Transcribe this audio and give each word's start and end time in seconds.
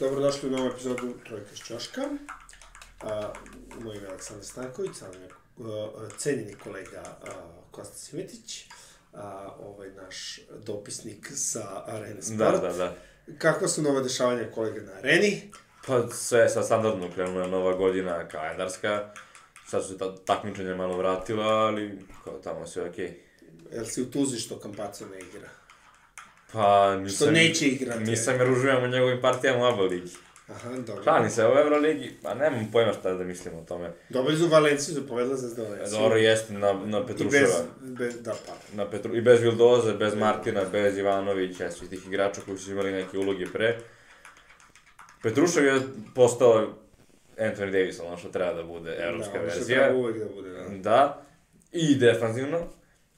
Dobrodošli 0.00 0.48
u 0.48 0.52
novu 0.52 0.68
epizodu 0.68 1.14
Trojka 1.26 1.50
iz 1.52 1.58
Ćoška. 1.58 2.00
A, 3.00 3.32
moj 3.80 3.96
ime 3.96 4.06
je 4.06 4.08
Aleksandar 4.08 4.44
Stanković, 4.44 4.96
sa 4.96 5.08
mnom 5.08 5.22
je 5.22 5.28
a, 5.58 6.08
cenjeni 6.18 6.54
kolega 6.54 7.00
a, 7.00 7.16
Kosta 7.70 7.94
Simetić, 7.96 8.64
a, 9.12 9.56
ovaj 9.60 9.90
naš 9.90 10.40
dopisnik 10.66 11.30
sa 11.34 11.84
Arene 11.86 12.22
Sport. 12.22 12.38
Da, 12.38 12.58
da, 12.58 12.72
da. 12.72 12.96
Kakva 13.38 13.68
su 13.68 13.82
nova 13.82 14.00
dešavanja 14.00 14.50
kolega 14.54 14.80
na 14.80 14.92
Areni? 14.92 15.52
Pa 15.86 16.08
sve 16.08 16.48
sa 16.48 16.62
standardno 16.62 17.10
krenula 17.14 17.46
nova 17.46 17.76
godina 17.76 18.28
kalendarska. 18.28 19.12
Sad 19.66 19.82
su 19.82 19.88
se 19.88 19.98
ta 19.98 20.16
takmičenja 20.16 20.76
malo 20.76 20.96
vratila, 20.96 21.46
ali 21.46 21.98
kao 22.24 22.38
tamo 22.44 22.66
sve 22.66 22.88
okej. 22.88 23.06
Okay. 23.06 23.74
Jel 23.74 23.84
si 23.84 24.02
u 24.02 24.10
tuzi 24.10 24.38
što 24.38 24.58
Kampaco 24.58 25.06
ne 25.06 25.18
igra? 25.18 25.59
Pa 26.52 26.96
nisam... 26.96 27.26
Što 27.26 27.30
neće 27.30 27.66
igrati. 27.66 28.04
Nisam 28.04 28.40
jer 28.40 28.50
uživam 28.50 28.84
u 28.84 28.88
njegovim 28.88 29.20
partijama 29.20 29.58
u 29.58 29.64
ABA 29.64 29.82
ligi. 29.82 30.10
Aha, 30.48 30.70
dobro. 30.86 31.04
Šalim 31.04 31.30
se, 31.30 31.46
u 31.46 31.58
Euroligi, 31.58 32.10
pa 32.22 32.34
nemam 32.34 32.68
pojma 32.72 32.92
šta 32.92 33.12
da 33.12 33.24
mislim 33.24 33.54
o 33.54 33.62
tome. 33.62 33.92
Dobili 34.08 34.36
su 34.38 34.48
Valenciju, 34.48 34.94
su 34.94 35.08
povedla 35.08 35.36
za 35.36 35.62
Valenciju. 35.62 35.98
Dobro, 35.98 36.18
jeste 36.18 36.52
na, 36.52 36.72
na 36.72 36.98
I 36.98 37.02
bez, 37.02 37.06
Petruševa. 37.06 37.64
bez, 37.80 38.22
da, 38.22 38.34
pa. 38.46 38.76
Na 38.76 38.90
Petru, 38.90 39.16
I 39.16 39.20
bez 39.20 39.40
Vildoze, 39.40 39.94
bez 39.94 40.14
Martina, 40.14 40.64
bez 40.72 40.98
Ivanovića, 40.98 41.70
svih 41.70 41.90
tih 41.90 42.06
igrača 42.06 42.40
koji 42.46 42.58
su 42.58 42.70
imali 42.70 42.92
neke 42.92 43.18
uloge 43.18 43.46
pre. 43.52 43.78
Petrušev 45.22 45.64
je 45.64 45.80
postao 46.14 46.66
Anthony 47.38 47.70
Davis, 47.72 48.00
ono 48.00 48.16
što 48.16 48.28
treba 48.28 48.52
da 48.52 48.62
bude 48.62 48.96
evropska 49.00 49.32
da, 49.32 49.40
ono 49.40 49.50
što 49.50 49.58
verzija. 49.58 49.84
treba 49.84 49.98
uvek 49.98 50.18
da 50.18 50.24
bude, 50.34 50.50
da. 50.50 50.68
Da, 50.68 51.22
i 51.72 51.94
defanzivno. 51.94 52.58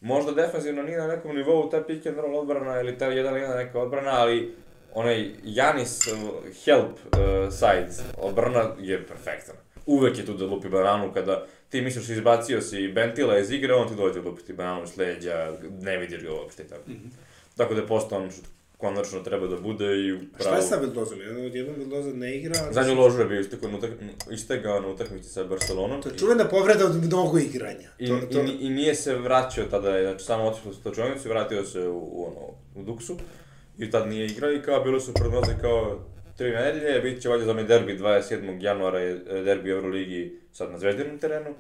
Možda 0.03 0.33
defanzivno 0.33 0.83
nije 0.83 0.99
na 0.99 1.07
nekom 1.07 1.37
nivou 1.37 1.71
ta 1.71 1.83
pick 1.87 2.07
and 2.07 2.17
roll 2.17 2.37
odbrana 2.37 2.81
ili 2.81 2.99
ta 2.99 3.07
jedan 3.07 3.37
jedna 3.37 3.55
neka 3.55 3.81
odbrana, 3.81 4.11
ali 4.11 4.55
onaj 4.95 5.31
Janis 5.45 6.07
uh, 6.07 6.19
help 6.65 6.91
uh, 6.91 7.53
side 7.53 7.89
odbrana 8.19 8.75
je 8.79 9.07
perfektan. 9.07 9.57
Uvek 9.87 10.19
je 10.19 10.27
tu 10.27 10.35
da 10.35 10.47
lupi 10.47 10.69
bananu 10.69 11.13
kada 11.13 11.47
ti 11.69 11.81
misliš 11.81 12.09
izbacio 12.09 12.61
si 12.61 12.89
Bentila 12.89 13.39
iz 13.39 13.51
igre, 13.51 13.75
on 13.75 13.89
ti 13.89 13.95
dođe 13.95 14.21
lupiti 14.21 14.53
bananu 14.53 14.87
s 14.87 14.97
leđa, 14.97 15.53
ne 15.81 15.97
vidiš 15.97 16.23
ga 16.23 16.33
uopšte 16.33 16.63
i 16.63 16.67
tako. 16.67 16.91
Mm 16.91 16.93
-hmm. 16.93 17.11
Tako 17.57 17.75
da 17.75 17.81
je 17.81 17.87
postao 17.87 18.31
što 18.31 18.49
konačno 18.83 19.21
treba 19.21 19.47
da 19.47 19.57
bude 19.59 19.87
i 19.99 20.11
A 20.11 20.17
pravo... 20.33 20.45
šta 20.45 20.57
je 20.57 20.63
sa 20.63 20.77
Vildozom? 20.77 21.21
Jedan 21.21 21.47
od 21.47 21.55
jednog 21.55 21.77
Vildoza 21.79 22.11
ne 22.15 22.37
igra. 22.37 22.55
a- 22.61 22.73
Zadnju 22.73 22.95
ložu 22.95 23.21
je 23.21 23.27
bio 23.27 23.41
istekao 23.41 23.71
na, 23.71 23.79
utak, 23.79 23.91
istegao 24.31 24.81
na 24.81 24.89
utakmici 24.89 25.29
sa 25.29 25.45
Barcelonom. 25.45 26.03
To 26.03 26.09
je 26.09 26.19
čuvena 26.19 26.45
povreda 26.47 26.87
od 26.87 27.05
mnogo 27.05 27.39
igranja. 27.41 27.89
I, 27.99 28.07
to, 28.09 28.19
to, 28.33 28.41
i, 28.41 28.51
I 28.61 28.71
nije 28.71 28.95
se 28.95 29.15
vraćao 29.17 29.65
tada, 29.67 30.03
znači 30.03 30.25
samo 30.25 30.45
otišao 30.45 30.71
u 30.71 30.83
točionicu 30.85 31.29
i 31.29 31.31
vratio 31.31 31.65
se 31.65 31.81
u, 31.81 31.99
u, 31.99 32.27
ono, 32.27 32.47
u 32.75 32.85
Duksu. 32.85 33.17
I 33.79 33.91
tad 33.91 34.09
nije 34.09 34.27
igrao 34.27 34.53
i 34.53 34.63
kao 34.63 34.85
bilo 34.85 35.01
su 35.01 35.15
prognoze 35.15 35.53
kao 35.61 36.05
tri 36.37 36.51
nedelje, 36.51 37.01
bit 37.01 37.23
će 37.23 37.29
valjda 37.29 37.45
za 37.45 37.51
onaj 37.51 37.65
derbi 37.65 37.99
27. 37.99 38.63
januara 38.63 38.99
je 38.99 39.15
derbi 39.45 39.71
Euroligi 39.71 40.41
sad 40.53 40.71
na 40.71 40.79
zvezdinom 40.79 41.19
terenu. 41.19 41.55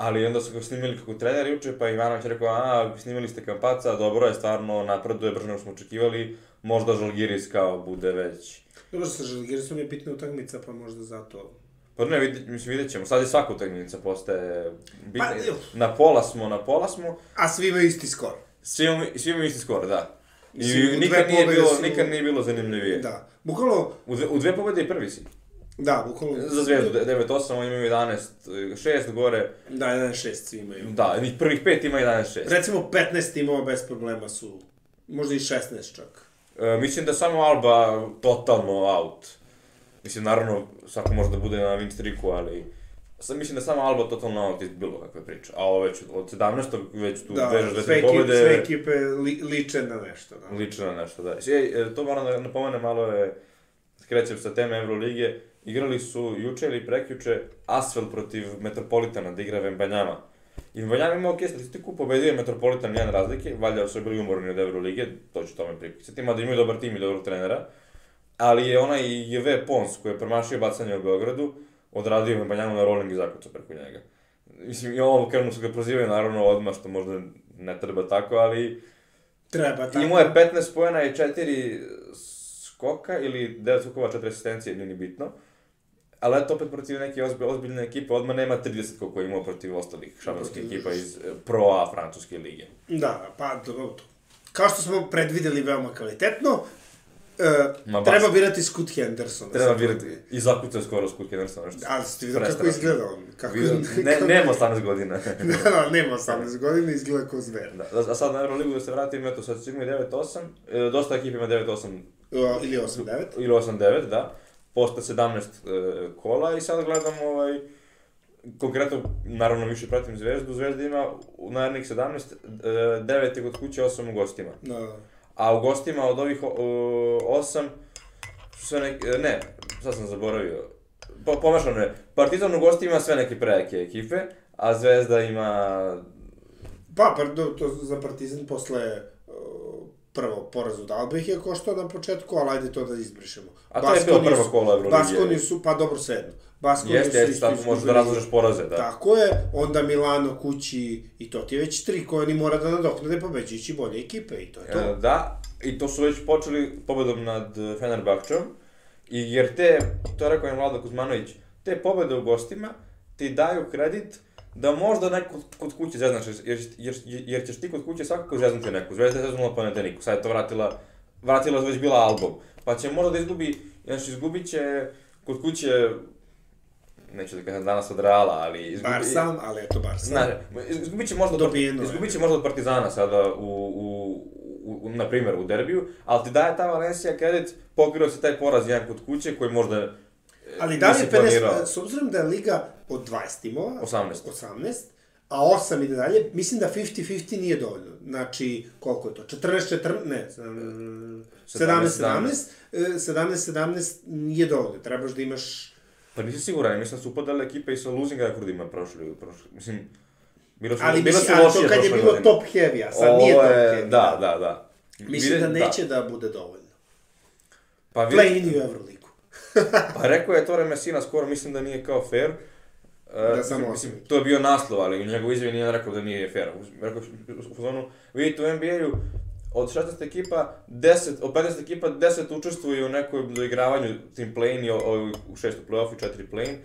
Ali 0.00 0.26
onda 0.26 0.40
su 0.40 0.52
ga 0.52 0.62
snimili 0.62 0.98
kako 0.98 1.14
trener 1.14 1.46
juče, 1.46 1.78
pa 1.78 1.88
Ivanović 1.88 2.24
rekao, 2.24 2.48
a, 2.48 2.94
snimili 2.98 3.28
ste 3.28 3.44
Kampaca, 3.44 3.96
dobro 3.96 4.26
je, 4.26 4.34
stvarno 4.34 4.84
napreduje, 4.84 5.32
brže 5.32 5.46
nego 5.46 5.58
smo 5.58 5.72
očekivali, 5.72 6.36
možda 6.62 6.92
Žalgiris 6.92 7.48
kao 7.52 7.78
bude 7.78 8.12
već. 8.12 8.60
Dobro, 8.92 9.06
sa 9.06 9.24
Žalgirisom 9.24 9.78
je 9.78 9.84
bitna 9.84 10.12
utakmica, 10.12 10.60
pa 10.66 10.72
možda 10.72 11.02
zato... 11.02 11.52
Pa 11.96 12.04
ne, 12.04 12.18
vid, 12.18 12.48
mislim, 12.48 12.70
vidjet 12.70 12.92
ćemo, 12.92 13.06
sad 13.06 13.20
je 13.20 13.26
svaka 13.28 13.52
utakmica 13.52 13.98
postaje 13.98 14.72
bitna. 15.06 15.28
Pa, 15.72 15.78
na 15.78 15.94
pola 15.94 16.22
smo, 16.22 16.48
na 16.48 16.58
pola 16.58 16.88
smo, 16.88 17.18
A 17.36 17.48
svi 17.48 17.68
imaju 17.68 17.86
isti 17.86 18.06
skor. 18.06 18.32
Svi 18.62 18.84
imamo, 18.84 19.04
svi 19.16 19.30
imamo 19.30 19.44
isti 19.44 19.58
skor, 19.58 19.86
da. 19.86 20.20
I 20.54 20.64
dve 20.64 20.96
nikad 20.96 21.28
nije, 21.28 21.46
bilo, 21.46 21.68
su- 21.68 21.82
nikad 21.82 22.08
nije 22.08 22.22
bilo 22.22 22.42
zanimljivije. 22.42 22.98
Da. 22.98 23.28
Bukvalno, 23.44 23.92
U, 24.06 24.16
dve, 24.16 24.26
u 24.26 24.38
dve 24.38 24.56
pobede 24.56 24.82
i 24.82 24.88
prvi 24.88 25.10
si. 25.10 25.20
Da, 25.78 26.04
bukvalno... 26.08 26.48
Za 26.48 26.62
zvezdu 26.62 26.98
9-8, 26.98 27.52
oni 27.52 27.66
imaju 27.66 27.90
11, 27.90 28.16
6 28.46 29.12
gore. 29.12 29.50
Da, 29.68 29.86
1-6 29.86 30.34
svi 30.34 30.58
imaju. 30.58 30.84
Da, 30.90 31.18
njih 31.22 31.32
prvih 31.38 31.60
pet 31.64 31.84
ima 31.84 31.98
11-6. 31.98 32.48
Recimo 32.48 32.90
15 32.92 33.32
timova 33.32 33.64
bez 33.64 33.86
problema 33.86 34.28
su, 34.28 34.58
možda 35.08 35.34
i 35.34 35.38
16 35.38 35.94
čak. 35.94 36.26
E, 36.58 36.78
mislim 36.80 37.04
da 37.04 37.12
samo 37.12 37.40
Alba 37.40 38.08
totalno 38.20 38.72
out. 38.72 39.26
Mislim, 40.04 40.24
naravno, 40.24 40.66
svako 40.86 41.14
može 41.14 41.30
da 41.30 41.36
bude 41.36 41.58
na 41.58 41.76
win 41.78 41.90
streaku, 41.90 42.30
ali... 42.30 42.64
Sad 43.18 43.36
mislim 43.36 43.54
da 43.54 43.60
samo 43.60 43.80
Alba 43.80 44.08
totalno 44.08 44.46
out 44.46 44.62
iz 44.62 44.68
bilo 44.68 45.00
kakve 45.00 45.24
priče. 45.24 45.52
A 45.56 45.64
ovo 45.64 45.80
već 45.80 45.96
od 46.12 46.32
17. 46.32 46.78
već 46.92 47.26
tu 47.26 47.32
Da, 47.32 47.48
vežeš 47.48 47.72
dve 47.72 47.82
sve, 47.82 48.02
pobede. 48.02 48.36
sve 48.36 48.54
ekipe 48.54 48.90
li, 48.90 49.40
liče 49.42 49.82
na 49.82 49.96
nešto, 49.96 50.34
da. 50.38 50.56
Liče 50.56 50.84
na 50.84 50.94
nešto, 50.94 51.22
da. 51.22 51.30
E, 51.30 51.80
e, 51.80 51.94
to 51.94 52.04
moram 52.04 52.24
da 52.24 52.40
napomenem 52.40 52.82
malo 52.82 53.06
je, 53.06 53.34
skrećem 53.98 54.38
sa 54.38 54.54
teme 54.54 54.78
Evrolige, 54.78 55.40
igrali 55.64 55.98
su 55.98 56.34
juče 56.38 56.66
ili 56.66 56.86
prekjuče 56.86 57.40
Asvel 57.66 58.10
protiv 58.10 58.44
Metropolitana 58.60 59.32
da 59.32 59.42
igra 59.42 59.58
Vembanjama. 59.58 60.20
I 60.74 60.80
Vembanjama 60.80 61.14
ima 61.14 61.30
ok 61.30 61.40
statistiku, 61.48 61.96
pobedio 61.96 62.26
je 62.26 62.36
Metropolitan 62.36 62.96
jedan 62.96 63.12
razlike, 63.12 63.54
valjda 63.58 63.88
su 63.88 64.00
bili 64.00 64.20
umorni 64.20 64.50
od 64.50 64.58
Evrolige, 64.58 65.06
to 65.32 65.44
ću 65.44 65.56
tome 65.56 65.78
pripisati, 65.78 66.22
mada 66.22 66.42
imaju 66.42 66.56
dobar 66.56 66.80
tim 66.80 66.96
i 66.96 67.00
dobrog 67.00 67.24
trenera. 67.24 67.68
Ali 68.36 68.68
je 68.68 68.78
onaj 68.78 69.00
JV 69.34 69.66
Pons 69.66 69.96
koji 70.02 70.12
je 70.12 70.18
promašio 70.18 70.58
bacanje 70.58 70.96
u 70.96 71.02
Beogradu, 71.02 71.54
odradio 71.92 72.38
Vembanjamu 72.38 72.76
na 72.76 72.84
rolling 72.84 73.12
i 73.12 73.14
zakucao 73.14 73.52
preko 73.52 73.74
njega. 73.74 74.00
Mislim, 74.58 74.94
i 74.94 75.00
ovo 75.00 75.28
krenu 75.28 75.52
su 75.52 75.60
ga 75.60 75.68
prozivaju 75.68 76.08
naravno 76.08 76.44
odmah, 76.44 76.74
što 76.74 76.88
možda 76.88 77.20
ne 77.58 77.80
treba 77.80 78.08
tako, 78.08 78.34
ali 78.34 78.82
Treba 79.50 79.76
tako. 79.76 79.98
Imao 79.98 80.18
je 80.18 80.32
15 80.34 80.74
pojena 80.74 81.02
i 81.02 81.12
4 81.12 81.80
skoka 82.64 83.18
ili 83.18 83.60
9 83.60 83.80
skokova, 83.80 84.12
4 84.12 84.26
asistencije, 84.26 84.76
nije 84.76 84.86
ni 84.86 84.94
bitno. 84.94 85.32
Ali 86.20 86.36
eto 86.36 86.54
opet 86.54 86.70
protiv 86.70 87.00
neke 87.00 87.24
ozbilj, 87.24 87.46
ozbiljne 87.46 87.82
ekipe, 87.82 88.12
odmah 88.14 88.36
nema 88.36 88.58
30 88.58 88.98
koliko 88.98 89.20
je 89.20 89.26
imao 89.26 89.44
protiv 89.44 89.76
ostalih 89.76 90.12
šampionskih 90.22 90.64
ekipa 90.64 90.92
iz 90.92 91.16
eh, 91.16 91.20
Pro 91.44 91.64
A 91.64 91.90
francuske 91.92 92.38
lige. 92.38 92.64
Da, 92.88 93.34
pa 93.38 93.60
dobro. 93.66 93.96
Kao 94.52 94.68
što 94.68 94.82
smo 94.82 95.10
predvideli 95.10 95.60
veoma 95.60 95.94
kvalitetno, 95.94 96.62
Ma, 97.86 98.04
treba 98.04 98.28
birati 98.28 98.62
Scoot 98.62 98.90
Hendersona. 98.90 99.52
Treba 99.52 99.74
birati. 99.74 100.06
I 100.30 100.40
zakucao 100.40 100.82
skoro 100.82 101.08
Scoot 101.08 101.30
Henderson, 101.30 101.64
nešto. 101.66 101.80
Ali 101.88 102.04
ste 102.04 102.26
vidio 102.26 102.40
kako 102.42 102.66
izgleda 102.66 103.04
on? 103.06 103.22
Kako, 103.36 103.54
Vidio- 103.54 104.04
Ne, 104.04 104.20
nema 104.20 104.52
18 104.52 104.82
godina. 104.82 105.18
da, 105.64 105.70
da, 105.70 105.90
nema 105.90 106.14
18 106.14 106.58
godina, 106.58 106.92
izgleda 106.92 107.28
kao 107.28 107.40
zver. 107.40 107.70
da, 107.92 108.00
a 108.02 108.14
sad 108.14 108.32
na 108.34 108.40
Euroligu 108.40 108.74
da 108.74 108.80
se 108.80 108.90
vratim, 108.92 109.26
eto 109.26 109.42
sad 109.42 109.68
imali 109.68 109.86
9-8, 109.86 110.38
e, 110.68 110.90
dosta 110.90 111.14
ekipa 111.16 111.36
ima 111.38 111.46
9-8 111.48 112.00
O, 112.32 112.60
ili 112.62 112.76
8-9. 112.78 113.24
ili 113.38 113.48
8-9, 113.48 114.08
da. 114.08 114.36
Posle 114.74 115.14
17 115.14 115.38
e, 115.38 116.10
kola 116.22 116.56
i 116.56 116.60
sad 116.60 116.84
gledam 116.84 117.14
ovaj, 117.24 117.60
konkretno, 118.58 119.02
naravno 119.24 119.66
više 119.66 119.88
pratim 119.88 120.16
Zvezdu, 120.16 120.54
Zvezda 120.54 120.82
ima 120.82 121.06
u 121.36 121.50
narednih 121.50 121.90
17, 121.90 122.32
e, 122.64 122.68
9 123.02 123.36
je 123.36 123.42
kod 123.42 123.60
kuće, 123.60 123.82
8 123.82 124.10
u 124.10 124.14
gostima. 124.14 124.50
Da, 124.62 124.74
da. 124.74 124.96
A 125.34 125.56
u 125.56 125.60
gostima 125.60 126.04
od 126.04 126.18
ovih 126.18 126.42
8 126.42 127.64
su 128.56 128.66
sve 128.66 128.80
neke, 128.80 129.08
e, 129.08 129.18
ne, 129.18 129.40
sad 129.82 129.94
sam 129.94 130.06
zaboravio, 130.06 130.64
po, 131.24 131.40
pomešano 131.40 131.80
je, 131.80 131.94
Partizan 132.14 132.54
u 132.54 132.60
gostima 132.60 132.90
ima 132.90 133.00
sve 133.00 133.16
neke 133.16 133.40
prejake 133.40 133.76
ekipe, 133.76 134.16
a 134.56 134.74
Zvezda 134.74 135.20
ima 135.20 135.80
Pa, 136.96 137.14
pardon, 137.16 137.56
to 137.58 137.68
za 137.68 138.00
Partizan 138.00 138.46
posle 138.46 139.02
prvo 140.12 140.50
poraz 140.52 140.80
od 140.80 140.90
Albe 140.90 141.18
ih 141.18 141.28
je 141.28 141.38
koštao 141.38 141.74
na 141.76 141.88
početku, 141.88 142.36
ali 142.36 142.50
ajde 142.50 142.72
to 142.72 142.84
da 142.84 142.94
izbrišemo. 142.94 143.50
A 143.68 143.80
to 143.80 143.94
je 143.94 144.04
bilo 144.04 144.22
prvo 144.22 144.44
kolo 144.50 144.72
Evrolige. 144.72 144.96
Baskoni 144.96 145.38
su, 145.38 145.62
pa 145.62 145.74
dobro, 145.74 145.98
sedno. 145.98 146.32
Baskoni 146.60 146.94
Jeste, 146.94 147.10
su 147.10 147.18
jeste, 147.18 147.40
tako 147.40 147.62
možeš 147.66 147.84
da 147.84 147.92
razložeš 147.92 148.30
poraze, 148.30 148.64
da. 148.64 148.76
Tako 148.76 149.16
je, 149.16 149.50
onda 149.54 149.82
Milano 149.82 150.38
kući 150.38 151.04
i 151.18 151.30
to 151.30 151.40
ti 151.40 151.54
je 151.54 151.60
već 151.60 151.84
tri 151.84 152.06
koje 152.06 152.22
oni 152.22 152.34
mora 152.34 152.58
da 152.58 152.70
nadoknade 152.70 153.20
pobeđujući 153.20 153.72
bolje 153.74 154.00
ekipe 154.00 154.34
i 154.34 154.52
to 154.52 154.60
je 154.60 154.72
to. 154.72 154.78
E, 154.78 154.96
Da, 155.00 155.42
i 155.62 155.78
to 155.78 155.88
su 155.88 156.02
već 156.02 156.16
počeli 156.26 156.80
pobedom 156.86 157.24
nad 157.24 157.54
Fenerbahčom, 157.78 158.42
i 159.10 159.32
jer 159.32 159.54
te, 159.54 159.78
to 160.18 160.24
je 160.24 160.30
rekao 160.30 160.48
je 160.48 160.56
Vlada 160.56 160.82
Kuzmanović, 160.82 161.30
te 161.64 161.82
pobede 161.82 162.14
u 162.14 162.22
gostima 162.22 162.68
ti 163.16 163.28
daju 163.28 163.64
kredit 163.70 164.20
da 164.54 164.72
možda 164.72 165.10
neko 165.10 165.34
kod 165.58 165.76
kuće 165.76 165.98
zeznaš, 165.98 166.24
jer, 166.44 166.58
jer, 166.78 166.94
jer 167.04 167.46
ćeš 167.46 167.60
ti 167.60 167.70
kod 167.70 167.84
kuće 167.84 168.04
svakako 168.04 168.38
zeznuti 168.38 168.70
neku. 168.70 168.94
Zvezda 168.94 169.20
je 169.20 169.26
zeznula 169.26 169.54
Paneteniku, 169.54 170.02
sad 170.02 170.16
je 170.16 170.22
to 170.22 170.28
vratila, 170.28 170.80
vratila 171.22 171.60
već 171.60 171.78
bila 171.78 171.96
album. 171.96 172.34
Pa 172.64 172.76
će 172.76 172.92
možda 172.92 173.10
da 173.10 173.18
izgubi, 173.18 173.58
znači 173.84 174.10
izgubit 174.10 174.50
će 174.50 174.86
kod 175.24 175.42
kuće, 175.42 175.90
neću 177.12 177.36
da 177.36 177.42
kažem 177.42 177.64
danas 177.64 177.90
od 177.90 178.00
Reala, 178.00 178.32
ali 178.32 178.66
izgubi... 178.66 178.92
Bar 178.92 179.04
sam, 179.04 179.38
ali 179.42 179.62
eto 179.62 179.80
bar 179.80 179.98
sam. 179.98 180.08
Znaš, 180.08 180.28
izgubit 180.68 181.08
će 181.08 181.14
možda, 181.14 181.36
Dobijeno 181.36 181.82
je. 181.82 181.86
izgubit 181.86 182.12
će 182.12 182.18
možda 182.18 182.36
od 182.36 182.42
Partizana 182.42 182.90
sada 182.90 183.34
u, 183.34 183.46
u, 183.74 184.12
u, 184.64 184.80
u, 184.82 184.90
na 184.90 185.08
primjer, 185.08 185.34
u 185.34 185.44
derbiju, 185.44 185.88
ali 186.04 186.24
ti 186.24 186.30
daje 186.30 186.56
ta 186.56 186.66
Valencija 186.66 187.16
kredit, 187.16 187.54
pokrio 187.74 188.10
se 188.10 188.20
taj 188.20 188.38
poraz 188.38 188.68
jedan 188.68 188.86
kod 188.86 188.96
kuće 189.06 189.36
koji 189.36 189.52
možda 189.52 189.92
Ali 190.58 190.78
da 190.78 190.90
li 190.90 191.00
je 191.00 191.10
planirao. 191.10 191.54
50, 191.54 191.66
s 191.66 191.76
obzirom 191.76 192.10
da 192.10 192.18
je 192.18 192.24
liga 192.24 192.68
od 192.88 193.08
20 193.10 193.18
timova, 193.42 193.80
18. 193.82 194.14
18 194.24 194.74
a 195.28 195.38
8 195.38 195.84
ide 195.84 195.94
dalje, 195.96 196.30
mislim 196.32 196.60
da 196.60 196.68
50-50 196.68 197.40
nije 197.40 197.56
dovoljno. 197.56 197.90
Znači, 198.04 198.66
koliko 198.80 199.08
je 199.08 199.14
to? 199.14 199.22
14-14, 199.22 200.04
ne, 200.04 200.28
17-17, 201.48 202.44
17-17 202.72 203.96
nije 204.06 204.46
dovoljno. 204.46 204.78
Trebaš 204.78 205.10
da 205.10 205.22
imaš... 205.22 205.74
Pa 206.14 206.22
nisi 206.22 206.38
siguran, 206.40 206.78
mislim 206.78 206.98
da 206.98 207.02
su 207.02 207.10
upadale 207.10 207.44
ekipe 207.44 207.72
i 207.72 207.76
sa 207.76 207.90
losing 207.90 208.20
rekordima 208.20 208.68
prošli, 208.68 209.14
prošli, 209.14 209.50
mislim, 209.52 209.88
bilo 210.56 210.76
su, 210.76 210.82
Ali, 210.86 211.02
bilo 211.02 211.18
su 211.18 211.26
ali 211.34 211.52
to 211.54 211.68
kad 211.68 211.84
je 211.84 211.90
bilo 211.90 212.02
godine. 212.04 212.22
top 212.22 212.42
heavy, 212.44 212.88
a 212.88 212.92
sad 212.92 213.18
nije 213.18 213.34
Ovo 213.34 213.42
top 213.42 213.50
je- 213.50 213.56
heavy. 213.56 213.88
Da, 213.88 214.16
da, 214.20 214.38
da. 214.38 214.70
Mislim 215.00 215.40
da 215.40 215.46
Vide- 215.46 215.60
neće 215.60 215.84
da, 215.84 216.02
bude 216.02 216.28
dovoljno. 216.28 216.70
Pa, 217.92 218.04
vidi, 218.04 218.16
Play-in 218.16 218.48
u 218.50 218.62
Euroligu. 218.62 218.99
Pa 219.94 220.02
rekao 220.04 220.34
je 220.34 220.46
Tore 220.46 220.64
Messina 220.64 221.00
skoro, 221.00 221.26
mislim 221.26 221.52
da 221.52 221.60
nije 221.60 221.84
kao 221.84 222.02
fair. 222.02 222.30
E, 223.08 223.36
Da 223.36 223.42
samo 223.44 223.70
mislim, 223.70 223.92
to 224.08 224.14
je 224.14 224.20
bio 224.20 224.38
naslov, 224.38 224.80
ali 224.80 225.00
u 225.00 225.06
njegovoj 225.06 225.34
izjavi 225.34 225.52
nije 225.52 225.72
rekao 225.72 225.92
da 225.92 226.00
nije 226.00 226.30
fair. 226.30 226.48
Rekao 226.80 227.02
u 227.50 227.54
fazonu, 227.56 227.84
vidite 228.14 228.42
u 228.44 228.48
NBA-u, 228.48 228.92
od 229.54 229.68
16 229.70 230.02
ekipa, 230.02 230.54
10, 230.68 230.88
od 231.22 231.32
15 231.32 231.62
ekipa, 231.62 231.88
10 231.88 232.00
učestvuju 232.30 232.86
u 232.86 232.90
nekom 232.90 233.34
doigravanju 233.34 233.94
tim 234.14 234.34
play-in 234.34 234.64
i 234.64 234.70
o- 234.70 234.78
u 235.28 235.36
šestu 235.36 235.60
play-off 235.68 235.96
i 235.96 236.00
četiri 236.00 236.26
play-in. 236.26 236.56